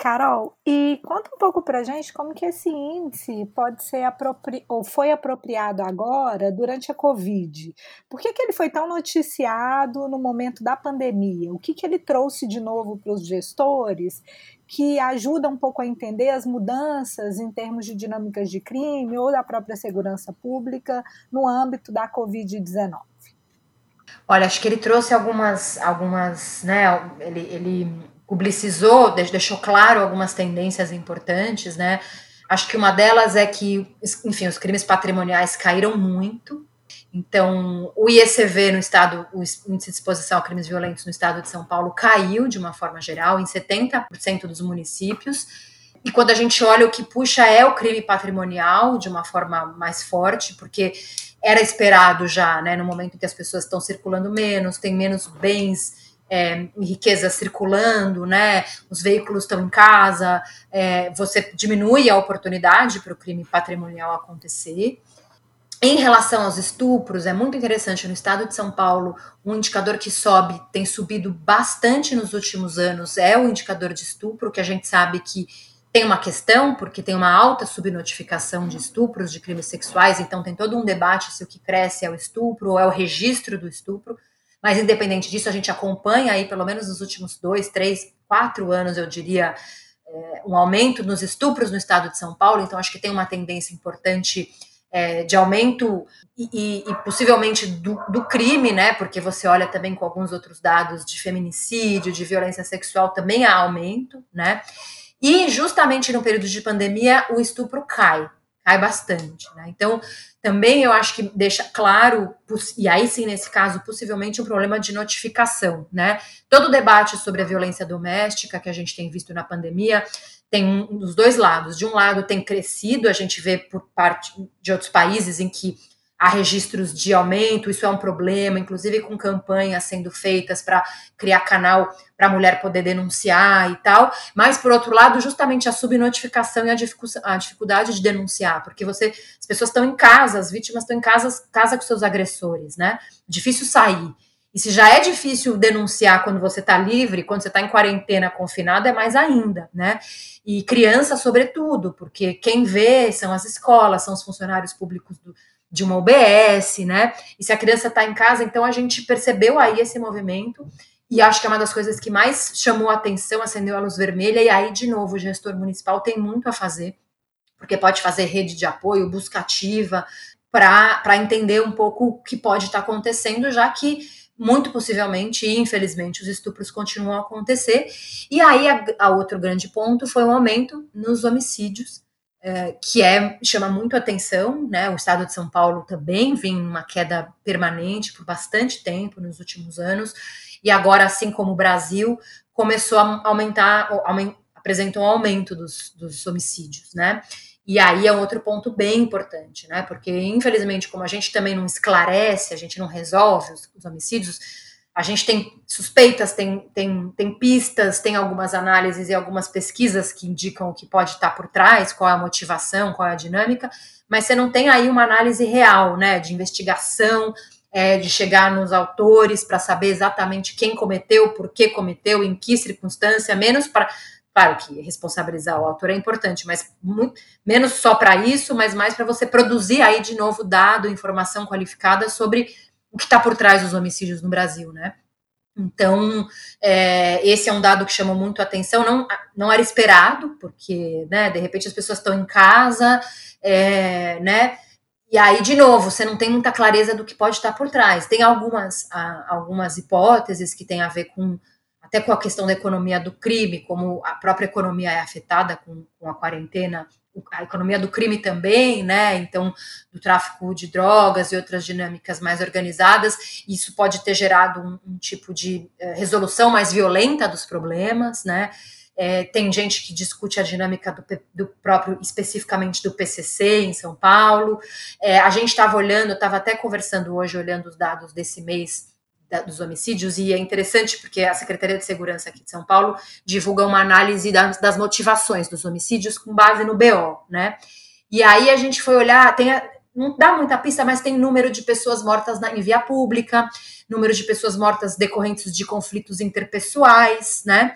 Carol, 0.03 0.59
e 0.67 1.01
conta 1.05 1.31
um 1.33 1.38
pouco 1.38 1.62
para 1.62 1.85
gente 1.85 2.12
como 2.12 2.35
que 2.35 2.45
esse 2.45 2.69
índice 2.69 3.47
pode 3.55 3.85
ser 3.85 4.03
apropri... 4.03 4.65
ou 4.69 4.83
foi 4.83 5.12
apropriado 5.12 5.81
agora 5.81 6.51
durante 6.51 6.91
a 6.91 6.95
Covid. 6.95 7.73
Por 8.11 8.19
que, 8.19 8.33
que 8.33 8.43
ele 8.43 8.53
foi 8.53 8.69
tão 8.69 8.88
noticiado 8.88 10.09
no 10.09 10.19
momento 10.19 10.65
da 10.65 10.75
pandemia? 10.75 11.53
O 11.53 11.59
que, 11.59 11.73
que 11.73 11.87
ele 11.87 12.01
trouxe 12.01 12.49
de 12.49 12.59
novo 12.59 12.99
para 12.99 13.12
os 13.12 13.25
gestores 13.25 14.21
que 14.67 14.99
ajuda 14.99 15.49
um 15.49 15.57
pouco 15.57 15.81
a 15.81 15.87
entender 15.87 16.31
as 16.31 16.45
mudanças 16.45 17.38
em 17.38 17.53
termos 17.53 17.87
de 17.87 17.95
dinâmicas 17.95 18.51
de 18.51 18.59
crime 18.59 19.17
ou 19.17 19.31
da 19.31 19.45
própria 19.45 19.77
segurança 19.77 20.33
pública 20.33 21.05
no 21.31 21.47
âmbito 21.47 21.93
da 21.93 22.12
Covid-19? 22.12 22.99
Olha, 24.27 24.47
acho 24.47 24.61
que 24.61 24.67
ele 24.67 24.79
trouxe 24.79 25.15
algumas, 25.15 25.79
algumas, 25.79 26.65
né? 26.65 26.87
Ele, 27.21 27.41
ele 27.41 28.12
publicizou, 28.33 29.11
deixou 29.11 29.59
claro 29.59 30.01
algumas 30.01 30.33
tendências 30.33 30.90
importantes, 30.90 31.77
né? 31.77 32.01
Acho 32.49 32.66
que 32.66 32.79
uma 32.79 32.90
delas 32.90 33.37
é 33.37 33.45
que, 33.45 33.87
enfim, 34.25 34.47
os 34.47 34.57
crimes 34.57 34.83
patrimoniais 34.83 35.55
caíram 35.55 35.99
muito 35.99 36.66
Então, 37.12 37.92
o 37.95 38.09
IECV 38.09 38.73
no 38.73 38.79
estado, 38.79 39.27
o 39.35 39.42
índice 39.42 39.90
de 39.90 39.97
exposição 39.97 40.38
a 40.38 40.40
crimes 40.40 40.66
violentos 40.66 41.05
no 41.05 41.11
estado 41.11 41.42
de 41.42 41.49
São 41.51 41.62
Paulo 41.62 41.90
caiu 41.90 42.49
de 42.49 42.57
uma 42.57 42.73
forma 42.73 43.03
geral 43.03 43.38
em 43.38 43.45
70% 43.45 44.47
dos 44.47 44.62
municípios. 44.62 45.47
E 46.03 46.11
quando 46.11 46.31
a 46.31 46.35
gente 46.35 46.64
olha 46.64 46.87
o 46.87 46.90
que 46.90 47.03
puxa 47.03 47.45
é 47.47 47.66
o 47.66 47.75
crime 47.75 48.01
patrimonial 48.01 48.97
de 48.97 49.11
uma 49.11 49.25
forma 49.27 49.66
mais 49.77 50.03
forte, 50.03 50.55
porque 50.55 50.95
era 51.45 51.61
esperado 51.61 52.27
já, 52.27 52.62
né, 52.62 52.77
no 52.77 52.85
momento 52.85 53.14
em 53.14 53.18
que 53.18 53.27
as 53.27 53.35
pessoas 53.35 53.64
estão 53.64 53.79
circulando 53.79 54.31
menos, 54.31 54.79
tem 54.79 54.95
menos 54.95 55.27
bens 55.27 56.02
é, 56.33 56.66
riqueza 56.81 57.29
circulando, 57.29 58.25
né, 58.25 58.64
os 58.88 59.03
veículos 59.03 59.45
estão 59.45 59.62
em 59.62 59.68
casa, 59.68 60.42
é, 60.71 61.11
você 61.11 61.53
diminui 61.55 62.09
a 62.09 62.16
oportunidade 62.16 63.01
para 63.01 63.12
o 63.12 63.16
crime 63.16 63.45
patrimonial 63.45 64.14
acontecer. 64.14 64.99
Em 65.83 65.97
relação 65.97 66.45
aos 66.45 66.57
estupros, 66.57 67.27
é 67.27 67.35
muito 67.35 67.59
interessante 67.59 68.09
no 68.09 68.14
estado 68.14 68.49
de 68.49 68.55
São 68.55 68.71
Paulo, 68.71 69.14
um 69.45 69.55
indicador 69.55 69.99
que 69.99 70.11
sobe, 70.11 70.59
tem 70.73 70.87
subido 70.87 71.31
bastante 71.31 72.16
nos 72.16 72.33
últimos 72.33 72.79
anos, 72.79 73.18
é 73.18 73.37
o 73.37 73.47
indicador 73.47 73.92
de 73.92 74.03
estupro, 74.03 74.51
que 74.51 74.61
a 74.61 74.64
gente 74.64 74.88
sabe 74.88 75.21
que 75.21 75.47
tem 75.92 76.07
uma 76.07 76.16
questão, 76.16 76.75
porque 76.75 77.03
tem 77.03 77.14
uma 77.14 77.31
alta 77.31 77.66
subnotificação 77.66 78.66
de 78.66 78.79
estupros, 78.79 79.31
de 79.31 79.38
crimes 79.38 79.66
sexuais, 79.66 80.18
então 80.18 80.42
tem 80.42 80.55
todo 80.55 80.79
um 80.79 80.85
debate 80.85 81.31
se 81.31 81.45
o 81.45 81.47
que 81.47 81.59
cresce 81.59 82.07
é 82.07 82.11
o 82.11 82.14
estupro 82.14 82.71
ou 82.71 82.79
é 82.79 82.87
o 82.87 82.90
registro 82.90 83.59
do 83.59 83.68
estupro. 83.68 84.16
Mas 84.62 84.79
independente 84.79 85.31
disso, 85.31 85.48
a 85.48 85.53
gente 85.53 85.70
acompanha 85.70 86.33
aí, 86.33 86.46
pelo 86.46 86.64
menos 86.64 86.88
nos 86.88 87.01
últimos 87.01 87.37
dois, 87.38 87.68
três, 87.68 88.12
quatro 88.29 88.70
anos, 88.70 88.96
eu 88.96 89.07
diria, 89.07 89.55
é, 90.07 90.42
um 90.46 90.57
aumento 90.57 91.03
nos 91.03 91.22
estupros 91.22 91.70
no 91.70 91.77
estado 91.77 92.11
de 92.11 92.18
São 92.18 92.35
Paulo, 92.35 92.62
então 92.62 92.79
acho 92.79 92.92
que 92.92 92.98
tem 92.98 93.11
uma 93.11 93.27
tendência 93.27 93.75
importante 93.75 94.51
é, 94.92 95.25
de 95.25 95.35
aumento 95.35 96.07
e, 96.37 96.85
e 96.87 96.94
possivelmente 96.96 97.66
do, 97.66 97.98
do, 98.11 98.25
crime, 98.27 98.72
né? 98.72 98.92
Porque 98.92 99.20
você 99.20 99.48
olha 99.48 99.66
também 99.66 99.94
com 99.94 100.05
alguns 100.05 100.33
outros 100.33 100.61
dados 100.61 101.05
de 101.05 101.18
feminicídio, 101.18 102.12
de 102.12 102.25
violência 102.25 102.62
sexual, 102.62 103.09
também 103.09 103.46
há 103.46 103.57
aumento, 103.57 104.22
né? 104.33 104.61
E 105.20 105.48
justamente 105.48 106.12
no 106.12 106.22
período 106.22 106.46
de 106.46 106.61
pandemia 106.61 107.25
o 107.31 107.40
estupro 107.40 107.83
cai, 107.87 108.29
cai 108.62 108.79
bastante, 108.79 109.48
né? 109.57 109.64
Então 109.68 109.98
também 110.42 110.83
eu 110.83 110.90
acho 110.90 111.14
que 111.14 111.22
deixa 111.22 111.62
claro, 111.62 112.35
e 112.76 112.88
aí 112.88 113.07
sim, 113.07 113.24
nesse 113.26 113.48
caso, 113.48 113.81
possivelmente 113.85 114.42
um 114.42 114.44
problema 114.44 114.78
de 114.78 114.92
notificação, 114.92 115.87
né? 115.92 116.20
Todo 116.50 116.66
o 116.66 116.70
debate 116.70 117.16
sobre 117.16 117.42
a 117.42 117.44
violência 117.44 117.87
doméstica 117.87 118.59
que 118.59 118.68
a 118.68 118.72
gente 118.72 118.96
tem 118.96 119.09
visto 119.09 119.33
na 119.33 119.44
pandemia 119.44 120.05
tem 120.50 120.66
um 120.66 120.98
dos 120.98 121.14
dois 121.14 121.37
lados. 121.37 121.78
De 121.78 121.87
um 121.87 121.94
lado, 121.94 122.24
tem 122.24 122.44
crescido, 122.44 123.09
a 123.09 123.12
gente 123.12 123.40
vê 123.40 123.57
por 123.57 123.88
parte 123.94 124.35
de 124.61 124.72
outros 124.72 124.90
países 124.90 125.38
em 125.38 125.48
que 125.48 125.78
há 126.23 126.29
registros 126.29 126.95
de 126.95 127.13
aumento, 127.13 127.69
isso 127.69 127.85
é 127.85 127.89
um 127.89 127.97
problema, 127.97 128.57
inclusive 128.57 129.01
com 129.01 129.19
campanhas 129.19 129.83
sendo 129.83 130.09
feitas 130.09 130.63
para 130.63 130.85
criar 131.17 131.41
canal 131.41 131.93
para 132.17 132.29
a 132.29 132.31
mulher 132.31 132.63
poder 132.63 132.81
denunciar 132.83 133.73
e 133.73 133.77
tal. 133.83 134.13
Mas, 134.33 134.57
por 134.57 134.71
outro 134.71 134.95
lado, 134.95 135.21
justamente 135.21 135.69
a 135.69 135.73
subnotificação 135.73 136.65
e 136.65 136.71
a, 136.71 136.77
a 137.25 137.37
dificuldade 137.37 137.93
de 137.93 138.01
denunciar, 138.01 138.63
porque 138.63 138.85
você, 138.85 139.07
as 139.41 139.47
pessoas 139.49 139.71
estão 139.71 139.85
em 139.85 139.97
casa, 139.97 140.39
as 140.39 140.49
vítimas 140.49 140.85
estão 140.85 140.97
em 140.97 141.01
casa, 141.01 141.43
casa 141.51 141.77
com 141.77 141.83
seus 141.83 142.05
agressores, 142.05 142.77
né? 142.77 143.01
Difícil 143.29 143.67
sair. 143.67 144.15
E 144.55 144.61
se 144.61 144.71
já 144.71 144.91
é 144.91 145.01
difícil 145.01 145.57
denunciar 145.57 146.23
quando 146.23 146.39
você 146.39 146.61
está 146.61 146.79
livre, 146.79 147.25
quando 147.25 147.43
você 147.43 147.49
está 147.49 147.61
em 147.61 147.69
quarentena, 147.69 148.31
confinado, 148.31 148.87
é 148.87 148.93
mais 148.93 149.17
ainda, 149.17 149.69
né? 149.75 149.99
E 150.47 150.63
criança, 150.63 151.17
sobretudo, 151.17 151.93
porque 151.93 152.35
quem 152.35 152.63
vê 152.63 153.11
são 153.11 153.33
as 153.33 153.45
escolas, 153.45 154.03
são 154.05 154.15
os 154.15 154.23
funcionários 154.23 154.73
públicos 154.73 155.19
do, 155.19 155.35
de 155.73 155.83
uma 155.83 155.97
UBS, 155.97 156.79
né? 156.87 157.15
E 157.41 157.45
se 157.45 157.53
a 157.53 157.57
criança 157.57 157.89
está 157.89 158.05
em 158.05 158.13
casa, 158.13 158.45
então 158.45 158.63
a 158.63 158.71
gente 158.71 159.03
percebeu 159.03 159.59
aí 159.59 159.81
esse 159.81 159.99
movimento. 159.99 160.69
E 161.11 161.21
acho 161.21 161.41
que 161.41 161.47
é 161.47 161.51
uma 161.51 161.59
das 161.59 161.73
coisas 161.73 161.99
que 161.99 162.11
mais 162.11 162.53
chamou 162.55 162.91
a 162.91 162.95
atenção, 162.95 163.43
acendeu 163.43 163.77
a 163.77 163.81
luz 163.81 163.97
vermelha. 163.97 164.43
E 164.43 164.51
aí, 164.51 164.71
de 164.71 164.87
novo, 164.87 165.17
o 165.17 165.19
gestor 165.19 165.57
municipal 165.57 166.01
tem 166.01 166.19
muito 166.19 166.49
a 166.49 166.53
fazer, 166.53 166.95
porque 167.57 167.77
pode 167.77 168.03
fazer 168.03 168.25
rede 168.25 168.55
de 168.55 168.67
apoio, 168.67 169.11
busca 169.11 169.39
ativa, 169.39 170.07
para 170.51 171.17
entender 171.17 171.63
um 171.63 171.73
pouco 171.73 172.07
o 172.07 172.23
que 172.23 172.37
pode 172.37 172.67
estar 172.67 172.83
tá 172.83 172.85
acontecendo, 172.85 173.51
já 173.51 173.71
que 173.71 174.07
muito 174.39 174.71
possivelmente 174.71 175.47
e 175.47 175.59
infelizmente 175.59 176.23
os 176.23 176.29
estupros 176.29 176.71
continuam 176.71 177.17
a 177.17 177.21
acontecer. 177.21 177.87
E 178.31 178.41
aí 178.41 178.69
a, 178.69 178.85
a 178.99 179.11
outro 179.11 179.39
grande 179.39 179.69
ponto 179.69 180.07
foi 180.07 180.25
o 180.25 180.27
um 180.27 180.33
aumento 180.33 180.87
nos 180.93 181.25
homicídios, 181.25 182.03
é, 182.42 182.72
que 182.72 183.02
é 183.02 183.38
chama 183.42 183.68
muito 183.68 183.96
atenção, 183.96 184.68
né? 184.68 184.90
O 184.90 184.96
estado 184.96 185.24
de 185.24 185.33
São 185.33 185.48
Paulo 185.48 185.83
também 185.83 186.35
vem 186.35 186.61
uma 186.61 186.83
queda 186.83 187.33
permanente 187.44 188.12
por 188.12 188.24
bastante 188.24 188.83
tempo 188.83 189.20
nos 189.20 189.38
últimos 189.38 189.78
anos, 189.78 190.12
e 190.62 190.70
agora, 190.70 191.05
assim 191.05 191.31
como 191.31 191.52
o 191.52 191.57
Brasil, 191.57 192.18
começou 192.52 192.98
a 192.98 193.22
aumentar, 193.24 193.88
aument, 194.05 194.35
apresentou 194.55 195.02
um 195.02 195.07
aumento 195.07 195.55
dos, 195.55 195.92
dos 195.96 196.26
homicídios, 196.26 196.94
né? 196.94 197.22
E 197.64 197.78
aí 197.78 198.09
é 198.09 198.12
outro 198.12 198.40
ponto 198.40 198.70
bem 198.72 199.00
importante, 199.00 199.68
né? 199.68 199.83
Porque, 199.83 200.11
infelizmente, 200.11 200.88
como 200.88 201.05
a 201.05 201.07
gente 201.07 201.33
também 201.33 201.55
não 201.55 201.64
esclarece, 201.64 202.52
a 202.52 202.57
gente 202.57 202.78
não 202.78 202.87
resolve 202.87 203.52
os, 203.52 203.70
os 203.74 203.85
homicídios, 203.85 204.40
a 204.94 205.02
gente 205.02 205.24
tem 205.24 205.59
suspeitas, 205.66 206.33
tem, 206.35 206.68
tem, 206.74 207.11
tem 207.16 207.38
pistas, 207.38 208.00
tem 208.00 208.14
algumas 208.14 208.52
análises 208.52 209.09
e 209.09 209.14
algumas 209.14 209.48
pesquisas 209.48 210.12
que 210.12 210.26
indicam 210.26 210.68
o 210.68 210.74
que 210.74 210.85
pode 210.85 211.12
estar 211.12 211.31
por 211.31 211.48
trás, 211.48 211.92
qual 211.92 212.11
é 212.11 212.12
a 212.12 212.18
motivação, 212.18 212.92
qual 212.92 213.09
é 213.09 213.12
a 213.12 213.16
dinâmica, 213.16 213.70
mas 214.09 214.26
você 214.26 214.35
não 214.35 214.52
tem 214.52 214.68
aí 214.68 214.90
uma 214.90 215.05
análise 215.05 215.44
real, 215.44 215.96
né? 215.96 216.18
De 216.18 216.35
investigação, 216.35 217.33
é, 217.72 217.96
de 217.96 218.11
chegar 218.11 218.55
nos 218.55 218.70
autores 218.70 219.42
para 219.42 219.59
saber 219.59 219.88
exatamente 219.88 220.55
quem 220.55 220.76
cometeu, 220.76 221.31
por 221.31 221.48
que 221.48 221.70
cometeu, 221.70 222.22
em 222.22 222.35
que 222.35 222.57
circunstância, 222.59 223.35
menos 223.35 223.66
para 223.66 223.88
Claro 224.35 224.57
que 224.57 224.81
responsabilizar 224.81 225.61
o 225.61 225.66
autor 225.66 225.90
é 225.90 225.94
importante, 225.94 226.46
mas 226.46 226.72
muito, 226.83 227.20
menos 227.44 227.74
só 227.74 227.94
para 227.94 228.16
isso, 228.16 228.55
mas 228.55 228.72
mais 228.72 228.94
para 228.94 229.05
você 229.05 229.26
produzir 229.26 229.83
aí 229.83 230.00
de 230.00 230.14
novo 230.14 230.42
dado, 230.42 230.88
informação 230.88 231.44
qualificada 231.44 232.09
sobre 232.09 232.48
o 232.92 232.98
que 232.98 233.05
está 233.05 233.18
por 233.18 233.37
trás 233.37 233.62
dos 233.62 233.74
homicídios 233.74 234.22
no 234.22 234.28
Brasil, 234.28 234.72
né? 234.72 234.94
Então, 235.57 236.26
é, 236.62 237.26
esse 237.26 237.48
é 237.48 237.52
um 237.52 237.61
dado 237.61 237.85
que 237.85 237.92
chamou 237.92 238.14
muito 238.14 238.40
atenção, 238.40 238.85
não, 238.85 239.07
não 239.37 239.52
era 239.52 239.61
esperado, 239.61 240.37
porque, 240.40 241.07
né, 241.11 241.31
de 241.31 241.38
repente 241.38 241.68
as 241.68 241.74
pessoas 241.74 241.98
estão 241.98 242.18
em 242.18 242.24
casa, 242.24 243.00
é, 243.42 244.18
né, 244.20 244.59
e 245.12 245.18
aí, 245.18 245.42
de 245.42 245.55
novo, 245.55 245.90
você 245.90 246.07
não 246.07 246.16
tem 246.16 246.31
muita 246.31 246.50
clareza 246.50 246.94
do 246.94 247.05
que 247.05 247.14
pode 247.14 247.37
estar 247.37 247.52
por 247.52 247.68
trás. 247.68 248.07
Tem 248.07 248.22
algumas, 248.22 248.88
algumas 249.28 249.76
hipóteses 249.76 250.55
que 250.55 250.64
têm 250.64 250.81
a 250.81 250.88
ver 250.88 251.05
com 251.14 251.38
até 251.83 252.00
com 252.00 252.12
a 252.12 252.16
questão 252.16 252.46
da 252.46 252.55
economia 252.55 252.98
do 252.98 253.12
crime, 253.12 253.61
como 253.61 254.00
a 254.07 254.14
própria 254.14 254.46
economia 254.46 254.90
é 254.90 255.00
afetada 255.00 255.59
com, 255.59 255.85
com 255.98 256.09
a 256.09 256.14
quarentena, 256.14 256.88
a 257.33 257.42
economia 257.42 257.79
do 257.79 257.88
crime 257.88 258.18
também, 258.18 258.83
né? 258.83 259.16
Então, 259.16 259.55
do 259.92 260.01
tráfico 260.01 260.55
de 260.55 260.66
drogas 260.66 261.33
e 261.33 261.37
outras 261.37 261.64
dinâmicas 261.64 262.20
mais 262.20 262.40
organizadas, 262.40 263.44
isso 263.46 263.75
pode 263.75 264.03
ter 264.05 264.14
gerado 264.14 264.61
um, 264.61 264.92
um 264.92 264.98
tipo 264.98 265.35
de 265.35 265.70
eh, 265.79 265.94
resolução 265.94 266.51
mais 266.51 266.72
violenta 266.72 267.29
dos 267.29 267.44
problemas, 267.44 268.25
né? 268.25 268.51
É, 268.94 269.25
tem 269.25 269.51
gente 269.51 269.83
que 269.87 269.94
discute 269.94 270.38
a 270.38 270.42
dinâmica 270.42 270.92
do, 270.92 271.05
do, 271.35 271.46
próprio, 271.62 271.98
especificamente 272.03 272.83
do 272.83 272.92
PCC 272.92 273.62
em 273.62 273.72
São 273.72 273.94
Paulo. 273.94 274.61
É, 275.01 275.18
a 275.18 275.31
gente 275.31 275.48
estava 275.48 275.77
olhando, 275.77 276.12
estava 276.12 276.37
até 276.37 276.55
conversando 276.55 277.14
hoje, 277.16 277.38
olhando 277.38 277.68
os 277.68 277.77
dados 277.77 278.12
desse 278.12 278.42
mês 278.42 278.91
da, 279.33 279.40
dos 279.40 279.61
homicídios, 279.61 280.18
e 280.18 280.31
é 280.31 280.37
interessante 280.37 280.99
porque 280.99 281.23
a 281.23 281.33
Secretaria 281.33 281.79
de 281.79 281.85
Segurança 281.87 282.29
aqui 282.29 282.45
de 282.45 282.51
São 282.51 282.62
Paulo 282.62 282.95
divulga 283.25 283.66
uma 283.66 283.81
análise 283.81 284.31
das, 284.31 284.61
das 284.61 284.77
motivações 284.77 285.49
dos 285.49 285.64
homicídios 285.64 286.18
com 286.18 286.35
base 286.35 286.62
no 286.64 286.77
BO, 286.77 287.18
né? 287.31 287.57
E 288.11 288.23
aí 288.23 288.51
a 288.51 288.57
gente 288.57 288.83
foi 288.83 288.95
olhar, 288.95 289.35
tem 289.35 289.51
a, 289.51 289.66
não 289.97 290.14
dá 290.18 290.37
muita 290.37 290.59
pista, 290.59 290.85
mas 290.85 291.01
tem 291.01 291.16
número 291.16 291.51
de 291.51 291.62
pessoas 291.62 292.03
mortas 292.03 292.38
na, 292.40 292.55
em 292.55 292.61
via 292.61 292.79
pública, 292.79 293.49
número 293.88 294.12
de 294.12 294.23
pessoas 294.25 294.55
mortas 294.55 294.97
decorrentes 294.97 295.51
de 295.57 295.64
conflitos 295.64 296.21
interpessoais, 296.21 297.42
né? 297.47 297.75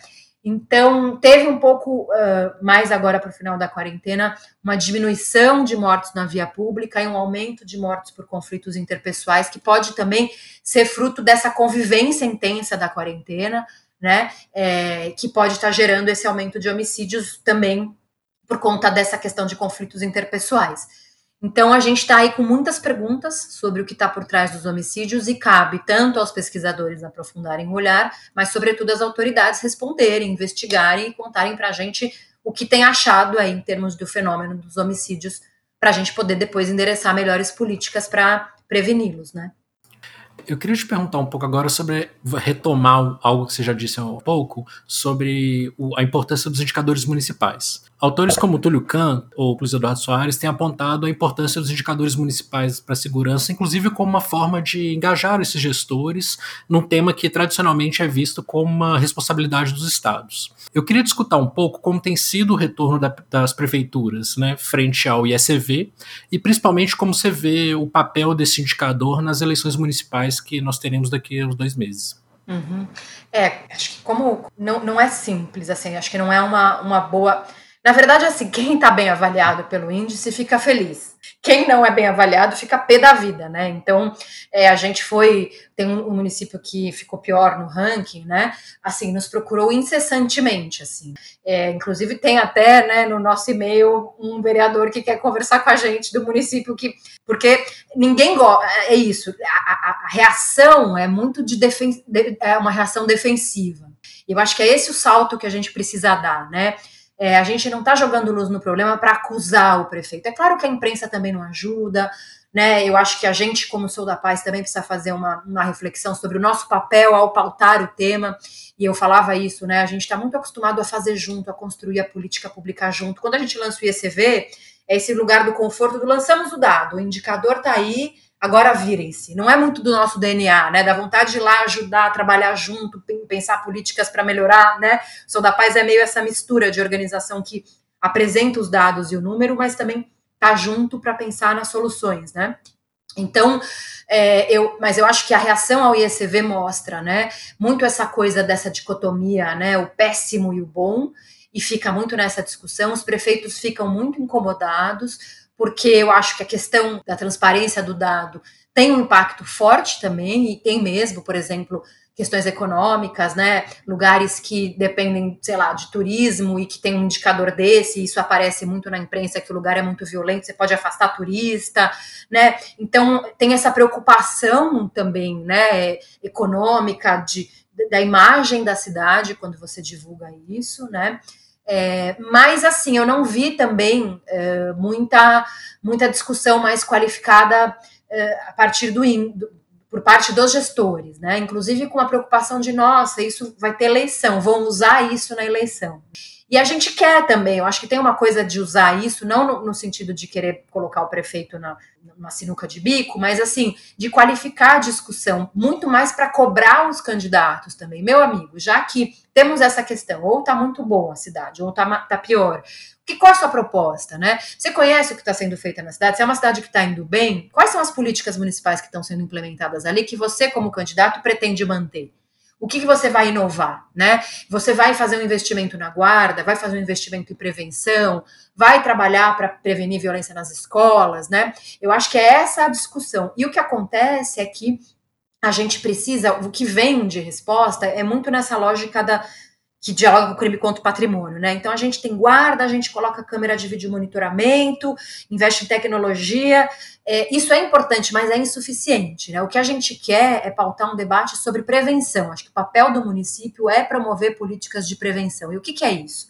Então, 0.49 1.17
teve 1.17 1.49
um 1.49 1.59
pouco 1.59 2.03
uh, 2.03 2.65
mais 2.65 2.93
agora 2.93 3.19
para 3.19 3.31
o 3.31 3.33
final 3.33 3.59
da 3.59 3.67
quarentena, 3.67 4.39
uma 4.63 4.77
diminuição 4.77 5.65
de 5.65 5.75
mortes 5.75 6.15
na 6.15 6.25
via 6.25 6.47
pública 6.47 7.03
e 7.03 7.07
um 7.09 7.17
aumento 7.17 7.67
de 7.67 7.77
mortes 7.77 8.13
por 8.13 8.29
conflitos 8.29 8.77
interpessoais, 8.77 9.51
que 9.51 9.59
pode 9.59 9.97
também 9.97 10.31
ser 10.63 10.85
fruto 10.85 11.21
dessa 11.21 11.51
convivência 11.51 12.25
intensa 12.25 12.77
da 12.77 12.89
quarentena, 12.89 13.67
né? 14.01 14.31
É, 14.55 15.11
que 15.19 15.29
pode 15.29 15.55
estar 15.55 15.67
tá 15.67 15.73
gerando 15.73 16.11
esse 16.11 16.29
aumento 16.29 16.61
de 16.61 16.69
homicídios 16.69 17.39
também 17.39 17.93
por 18.47 18.61
conta 18.61 18.89
dessa 18.89 19.19
questão 19.19 19.47
de 19.47 19.57
conflitos 19.57 20.01
interpessoais. 20.01 20.87
Então, 21.43 21.73
a 21.73 21.81
gente 21.81 21.99
está 21.99 22.17
aí 22.17 22.33
com 22.33 22.43
muitas 22.43 22.79
perguntas 22.79 23.49
sobre 23.51 23.83
o 23.83 23.85
que 23.85 23.93
está 23.93 24.09
por 24.09 24.25
trás 24.25 24.53
dos 24.53 24.65
homicídios 24.65 25.29
e 25.29 25.35
cabe 25.35 25.81
tanto 25.87 26.19
aos 26.19 26.33
pesquisadores 26.33 27.05
aprofundarem 27.05 27.69
o 27.69 27.73
olhar, 27.73 28.11
mas, 28.35 28.49
sobretudo, 28.49 28.91
às 28.91 29.03
autoridades 29.03 29.61
responderem, 29.61 30.33
investigarem 30.33 31.09
e 31.09 31.15
contarem 31.15 31.55
para 31.55 31.69
a 31.69 31.73
gente 31.73 32.13
o 32.43 32.53
que 32.53 32.65
tem 32.65 32.85
achado 32.85 33.39
aí 33.39 33.51
em 33.51 33.61
termos 33.61 33.95
do 33.97 34.07
fenômeno 34.07 34.57
dos 34.57 34.77
homicídios, 34.77 35.41
para 35.79 35.91
a 35.91 35.93
gente 35.93 36.15
poder 36.15 36.37
depois 36.37 36.71
endereçar 36.71 37.15
melhores 37.15 37.51
políticas 37.51 38.09
para 38.09 38.55
preveni-los, 38.67 39.33
né? 39.35 39.53
Eu 40.47 40.57
queria 40.57 40.77
te 40.77 40.87
perguntar 40.87 41.19
um 41.19 41.27
pouco 41.27 41.45
agora 41.45 41.69
sobre 41.69 42.11
retomar 42.37 43.19
algo 43.23 43.47
que 43.47 43.53
você 43.53 43.63
já 43.63 43.73
disse 43.73 43.99
há 43.99 44.05
pouco 44.05 44.65
sobre 44.87 45.73
a 45.97 46.03
importância 46.03 46.49
dos 46.49 46.61
indicadores 46.61 47.05
municipais. 47.05 47.85
Autores 47.99 48.37
como 48.37 48.59
Túlio 48.59 48.83
Kahn 48.83 49.23
ou 49.35 49.57
Luiz 49.59 49.73
Eduardo 49.73 49.99
Soares 49.99 50.37
têm 50.37 50.51
apontado 50.51 51.07
a 51.07 51.11
importância 51.11 51.61
dos 51.61 51.71
indicadores 51.71 52.15
municipais 52.15 52.79
para 52.79 52.93
a 52.93 52.97
segurança, 52.97 53.53
inclusive 53.53 53.89
como 53.89 54.11
uma 54.11 54.21
forma 54.21 54.61
de 54.61 54.95
engajar 54.95 55.41
esses 55.41 55.59
gestores 55.59 56.37
num 56.69 56.83
tema 56.83 57.15
que 57.15 57.31
tradicionalmente 57.31 58.03
é 58.03 58.07
visto 58.07 58.43
como 58.43 58.71
uma 58.71 58.99
responsabilidade 58.99 59.73
dos 59.73 59.89
estados. 59.89 60.53
Eu 60.75 60.85
queria 60.85 61.03
discutir 61.03 61.37
um 61.37 61.47
pouco 61.47 61.81
como 61.81 61.99
tem 61.99 62.17
sido 62.17 62.53
o 62.53 62.57
retorno 62.57 62.99
da, 62.99 63.15
das 63.31 63.55
prefeituras 63.55 64.37
né, 64.37 64.57
frente 64.59 65.09
ao 65.09 65.27
ISV 65.27 65.91
e 66.31 66.39
principalmente 66.39 66.95
como 66.95 67.15
você 67.15 67.31
vê 67.31 67.75
o 67.75 67.87
papel 67.87 68.35
desse 68.35 68.61
indicador 68.61 69.23
nas 69.23 69.41
eleições 69.41 69.75
municipais 69.75 70.39
que 70.39 70.61
nós 70.61 70.79
teremos 70.79 71.09
daqui 71.09 71.41
a 71.41 71.47
uns 71.47 71.55
dois 71.55 71.75
meses. 71.75 72.21
Uhum. 72.47 72.87
É, 73.33 73.63
acho 73.71 73.91
que 73.91 74.03
como 74.03 74.45
não, 74.57 74.85
não 74.85 75.01
é 75.01 75.09
simples, 75.09 75.71
assim, 75.71 75.97
acho 75.97 76.11
que 76.11 76.19
não 76.19 76.33
é 76.33 76.41
uma, 76.43 76.81
uma 76.81 77.01
boa 77.01 77.45
na 77.87 77.93
verdade, 77.93 78.25
assim, 78.25 78.51
quem 78.51 78.75
está 78.75 78.91
bem 78.91 79.09
avaliado 79.09 79.63
pelo 79.63 79.93
índice 79.93 80.33
fica 80.33 80.59
feliz. 80.59 81.15
Quem 81.41 81.69
não 81.69 81.87
é 81.87 81.91
bem 81.93 82.09
avaliado 82.09 82.57
fica 82.57 82.77
pé 82.77 82.99
da 82.99 83.13
vida, 83.13 83.49
né? 83.49 83.69
Então, 83.69 84.13
é, 84.53 84.69
a 84.69 84.75
gente 84.75 85.05
foi. 85.05 85.53
Tem 85.77 85.87
um, 85.87 86.09
um, 86.09 86.11
município 86.11 86.59
que 86.59 86.91
ficou 86.91 87.21
pior 87.21 87.61
no 87.61 87.69
ranking, 87.69 88.25
né? 88.25 88.53
Assim, 88.83 89.13
nos 89.13 89.29
procurou 89.29 89.71
incessantemente, 89.71 90.83
assim. 90.83 91.15
É, 91.45 91.71
inclusive, 91.71 92.17
tem 92.17 92.39
até, 92.39 92.89
né, 92.89 93.07
no 93.07 93.21
nosso 93.21 93.53
e-mail, 93.53 94.15
um 94.19 94.43
vereador 94.43 94.91
que 94.91 95.01
quer 95.01 95.21
conversar 95.21 95.61
com 95.61 95.71
a 95.71 95.77
gente 95.77 96.13
do 96.13 96.25
município 96.25 96.75
que. 96.75 96.93
Porque 97.25 97.65
ninguém 97.95 98.37
gosta. 98.37 98.67
É 98.89 98.97
isso. 98.97 99.33
A, 99.45 99.73
a, 99.73 99.91
a 100.07 100.09
reação 100.09 100.99
é 100.99 101.07
muito 101.07 101.41
de, 101.41 101.55
defen 101.55 102.03
de, 102.05 102.37
é 102.41 102.59
uma 102.59 102.73
reação 102.73 103.07
defensiva. 103.07 103.87
E 104.27 104.33
eu 104.33 104.41
acho 104.41 104.57
que 104.57 104.63
é 104.65 104.75
esse 104.75 104.91
o 104.91 104.95
salto 104.95 105.39
que 105.39 105.47
a 105.47 105.51
gente 105.51 105.73
precisa 105.73 106.17
dar, 106.17 106.51
né? 106.51 106.75
É, 107.19 107.37
a 107.37 107.45
gente 107.45 107.71
não 107.71 107.81
está 107.81 107.95
jogando 107.95 108.33
luz 108.33 108.49
no 108.49 108.61
problema 108.61 108.99
para 108.99 109.13
acusar 109.13 109.81
o 109.81 109.87
prefeito. 109.87 110.27
É 110.27 110.33
claro 110.33 110.59
que 110.59 110.67
a 110.67 110.69
imprensa 110.69 111.09
também 111.09 111.33
não 111.33 111.43
ajuda, 111.43 112.11
né? 112.53 112.85
Eu 112.87 112.97
acho 112.97 113.19
que 113.19 113.27
a 113.27 113.33
gente, 113.33 113.69
como 113.69 113.89
Sou 113.89 114.05
da 114.05 114.17
Paz, 114.17 114.43
também 114.43 114.61
precisa 114.61 114.83
fazer 114.83 115.13
uma, 115.13 115.43
uma 115.47 115.65
reflexão 115.65 116.15
sobre 116.15 116.37
o 116.37 116.41
nosso 116.41 116.69
papel 116.69 117.15
ao 117.15 117.33
pautar 117.33 117.83
o 117.83 117.89
tema. 117.89 118.37
E 118.79 118.85
eu 118.85 118.95
falava 118.95 119.35
isso, 119.35 119.67
né? 119.67 119.81
A 119.81 119.87
gente 119.87 120.03
está 120.03 120.17
muito 120.17 120.37
acostumado 120.37 120.81
a 120.81 120.85
fazer 120.85 121.17
junto, 121.17 121.51
a 121.51 121.55
construir 121.55 122.01
a 122.01 122.05
política 122.05 122.51
pública 122.51 122.91
junto. 122.91 123.21
Quando 123.21 123.35
a 123.35 123.39
gente 123.39 123.59
lança 123.59 123.79
o 123.81 123.85
IECV, 123.85 124.49
é 124.89 124.97
esse 124.97 125.13
lugar 125.15 125.45
do 125.45 125.55
conforto 125.55 125.99
do 125.99 126.07
lançamos 126.07 126.53
o 126.53 126.57
dado, 126.57 126.97
o 126.97 127.01
indicador 127.01 127.57
está 127.57 127.73
aí, 127.73 128.15
agora 128.41 128.73
virem-se. 128.73 129.35
Não 129.35 129.51
é 129.51 129.57
muito 129.57 129.83
do 129.83 129.91
nosso 129.91 130.19
DNA, 130.19 130.71
né? 130.71 130.83
Da 130.83 130.95
vontade 130.95 131.33
de 131.33 131.39
ir 131.39 131.41
lá 131.41 131.63
ajudar, 131.63 132.13
trabalhar 132.13 132.55
junto, 132.55 133.03
pensar 133.29 133.65
políticas 133.65 134.09
para 134.09 134.25
melhorar, 134.25 134.79
né? 134.79 135.01
Sou 135.27 135.43
da 135.43 135.53
Paz 135.53 135.77
é 135.77 135.83
meio 135.83 136.01
essa 136.01 136.23
mistura 136.23 136.71
de 136.71 136.81
organização 136.81 137.43
que 137.43 137.65
apresenta 138.01 138.61
os 138.61 138.71
dados 138.71 139.11
e 139.11 139.17
o 139.17 139.21
número, 139.21 139.57
mas 139.57 139.75
também 139.75 140.11
tá 140.39 140.55
junto 140.55 141.01
para 141.01 141.15
pensar 141.15 141.55
nas 141.55 141.69
soluções, 141.69 142.33
né? 142.33 142.57
Então, 143.17 143.61
é, 144.09 144.53
eu, 144.53 144.77
mas 144.79 144.99
eu 144.99 145.07
acho 145.07 145.27
que 145.27 145.33
a 145.33 145.39
reação 145.39 145.83
ao 145.83 145.97
IECV 145.97 146.43
mostra, 146.43 147.01
né, 147.01 147.31
muito 147.59 147.85
essa 147.85 148.07
coisa 148.07 148.43
dessa 148.43 148.71
dicotomia, 148.71 149.55
né, 149.55 149.79
o 149.79 149.87
péssimo 149.87 150.53
e 150.53 150.61
o 150.61 150.67
bom, 150.67 151.13
e 151.53 151.61
fica 151.61 151.91
muito 151.91 152.15
nessa 152.17 152.43
discussão. 152.43 152.93
Os 152.93 153.03
prefeitos 153.03 153.59
ficam 153.59 153.89
muito 153.89 154.21
incomodados, 154.21 155.46
porque 155.57 155.89
eu 155.89 156.11
acho 156.11 156.37
que 156.37 156.43
a 156.43 156.47
questão 156.47 157.01
da 157.07 157.17
transparência 157.17 157.83
do 157.83 157.95
dado 157.95 158.43
tem 158.75 158.93
um 158.93 159.01
impacto 159.01 159.45
forte 159.45 160.01
também, 160.01 160.53
e 160.53 160.57
tem 160.61 160.83
mesmo, 160.83 161.23
por 161.23 161.35
exemplo, 161.35 161.83
questões 162.15 162.47
econômicas, 162.47 163.35
né? 163.35 163.67
Lugares 163.87 164.41
que 164.41 164.75
dependem, 164.79 165.39
sei 165.43 165.57
lá, 165.57 165.75
de 165.75 165.91
turismo 165.91 166.59
e 166.59 166.65
que 166.67 166.79
tem 166.79 166.95
um 166.95 167.05
indicador 167.05 167.53
desse, 167.53 168.03
isso 168.03 168.19
aparece 168.19 168.65
muito 168.65 168.91
na 168.91 168.97
imprensa 168.99 169.41
que 169.41 169.53
o 169.53 169.55
lugar 169.55 169.77
é 169.77 169.83
muito 169.83 170.05
violento, 170.07 170.47
você 170.47 170.55
pode 170.55 170.73
afastar 170.73 171.15
turista, 171.15 171.91
né? 172.31 172.57
Então 172.79 173.23
tem 173.37 173.53
essa 173.53 173.71
preocupação 173.71 174.89
também, 174.89 175.39
né, 175.43 175.99
econômica 176.23 177.17
de 177.19 177.51
da 177.91 178.01
imagem 178.01 178.65
da 178.65 178.75
cidade 178.75 179.35
quando 179.35 179.59
você 179.59 179.83
divulga 179.83 180.33
isso, 180.49 180.91
né? 180.91 181.21
É, 181.69 182.17
mas 182.31 182.65
assim, 182.65 182.97
eu 182.97 183.05
não 183.05 183.25
vi 183.25 183.53
também 183.53 184.23
é, 184.29 184.73
muita, 184.73 185.45
muita 185.83 186.09
discussão 186.09 186.59
mais 186.61 186.85
qualificada 186.85 187.77
é, 188.09 188.49
a 188.49 188.53
partir 188.53 188.93
do, 188.93 189.03
do, 189.35 189.51
por 189.91 190.01
parte 190.03 190.33
dos 190.33 190.53
gestores, 190.53 191.19
né? 191.19 191.39
Inclusive 191.39 191.89
com 191.89 191.99
a 191.99 192.05
preocupação 192.05 192.61
de 192.61 192.73
nossa, 192.73 193.23
isso 193.23 193.57
vai 193.59 193.77
ter 193.77 193.87
eleição, 193.87 194.41
vão 194.41 194.63
usar 194.69 195.13
isso 195.13 195.35
na 195.35 195.45
eleição. 195.45 196.03
E 196.49 196.57
a 196.57 196.63
gente 196.63 196.93
quer 196.93 197.27
também, 197.27 197.59
eu 197.59 197.65
acho 197.65 197.81
que 197.81 197.89
tem 197.89 197.99
uma 197.99 198.15
coisa 198.15 198.45
de 198.45 198.61
usar 198.61 199.05
isso, 199.05 199.27
não 199.27 199.45
no, 199.45 199.67
no 199.67 199.75
sentido 199.75 200.15
de 200.15 200.29
querer 200.29 200.65
colocar 200.71 201.03
o 201.03 201.09
prefeito 201.09 201.59
na, 201.59 201.77
numa 202.17 202.31
sinuca 202.31 202.69
de 202.69 202.79
bico, 202.79 203.19
mas 203.19 203.41
assim, 203.41 203.75
de 203.99 204.09
qualificar 204.09 204.77
a 204.77 204.79
discussão, 204.79 205.51
muito 205.53 205.89
mais 205.89 206.13
para 206.13 206.29
cobrar 206.29 206.89
os 206.89 207.01
candidatos 207.01 207.75
também. 207.75 208.01
Meu 208.01 208.23
amigo, 208.23 208.61
já 208.61 208.81
que 208.83 209.15
temos 209.35 209.61
essa 209.61 209.83
questão, 209.83 210.23
ou 210.23 210.39
está 210.39 210.55
muito 210.55 210.85
boa 210.85 211.15
a 211.15 211.17
cidade, 211.17 211.65
ou 211.65 211.71
está 211.71 211.85
tá 212.03 212.17
pior. 212.17 212.63
Que, 213.05 213.17
qual 213.17 213.33
é 213.33 213.35
a 213.35 213.39
sua 213.39 213.49
proposta, 213.49 214.17
né? 214.17 214.39
Você 214.57 214.71
conhece 214.71 215.13
o 215.13 215.17
que 215.17 215.23
está 215.23 215.35
sendo 215.35 215.57
feito 215.57 215.83
na 215.83 215.91
cidade? 215.91 216.17
Se 216.17 216.23
é 216.23 216.25
uma 216.25 216.35
cidade 216.35 216.61
que 216.61 216.69
está 216.69 216.85
indo 216.85 217.05
bem, 217.05 217.49
quais 217.53 217.71
são 217.71 217.81
as 217.81 217.91
políticas 217.91 218.37
municipais 218.37 218.81
que 218.81 218.87
estão 218.87 219.03
sendo 219.03 219.23
implementadas 219.23 219.85
ali 219.85 220.05
que 220.05 220.17
você, 220.17 220.49
como 220.49 220.71
candidato, 220.71 221.23
pretende 221.23 221.65
manter? 221.65 222.13
O 222.59 222.67
que, 222.67 222.81
que 222.81 222.87
você 222.87 223.11
vai 223.11 223.29
inovar, 223.29 223.87
né? 223.95 224.23
Você 224.49 224.73
vai 224.73 224.95
fazer 224.95 225.19
um 225.19 225.23
investimento 225.23 225.77
na 225.77 225.91
guarda, 225.91 226.43
vai 226.43 226.57
fazer 226.57 226.79
um 226.79 226.81
investimento 226.81 227.33
em 227.33 227.37
prevenção, 227.37 228.25
vai 228.55 228.83
trabalhar 228.83 229.37
para 229.37 229.49
prevenir 229.49 230.01
violência 230.01 230.35
nas 230.35 230.51
escolas, 230.51 231.29
né? 231.29 231.53
Eu 231.83 231.93
acho 231.93 232.11
que 232.11 232.17
é 232.17 232.25
essa 232.27 232.65
a 232.65 232.69
discussão. 232.69 233.31
E 233.37 233.45
o 233.45 233.51
que 233.51 233.59
acontece 233.59 234.41
é 234.41 234.47
que 234.47 234.81
a 235.43 235.51
gente 235.51 235.81
precisa, 235.81 236.33
o 236.33 236.51
que 236.51 236.65
vem 236.65 237.07
de 237.07 237.21
resposta 237.21 237.87
é 237.87 238.03
muito 238.03 238.31
nessa 238.31 238.57
lógica 238.57 239.03
da 239.03 239.25
que 239.87 239.93
dialoga 239.93 240.27
com 240.27 240.33
o 240.33 240.37
crime 240.37 240.59
contra 240.59 240.81
o 240.81 240.83
patrimônio, 240.83 241.39
né? 241.39 241.53
Então 241.53 241.71
a 241.71 241.77
gente 241.77 242.03
tem 242.03 242.17
guarda, 242.17 242.65
a 242.65 242.67
gente 242.67 242.91
coloca 242.91 243.23
câmera 243.23 243.57
de 243.57 243.69
vídeo 243.69 243.89
monitoramento, 243.89 244.97
investe 245.31 245.65
em 245.65 245.69
tecnologia. 245.69 246.69
É, 247.07 247.33
isso 247.33 247.53
é 247.53 247.65
importante, 247.65 248.13
mas 248.13 248.29
é 248.29 248.37
insuficiente. 248.37 249.31
Né? 249.31 249.41
O 249.41 249.47
que 249.47 249.57
a 249.57 249.63
gente 249.63 249.95
quer 249.95 250.45
é 250.45 250.51
pautar 250.51 250.93
um 250.93 250.97
debate 250.97 251.37
sobre 251.37 251.63
prevenção. 251.63 252.33
Acho 252.33 252.43
que 252.43 252.51
o 252.51 252.53
papel 252.53 252.93
do 252.93 253.05
município 253.05 253.71
é 253.71 253.85
promover 253.85 254.37
políticas 254.37 254.89
de 254.89 254.97
prevenção. 254.97 255.53
E 255.53 255.57
o 255.57 255.61
que, 255.61 255.73
que 255.73 255.85
é 255.85 255.93
isso? 255.93 256.27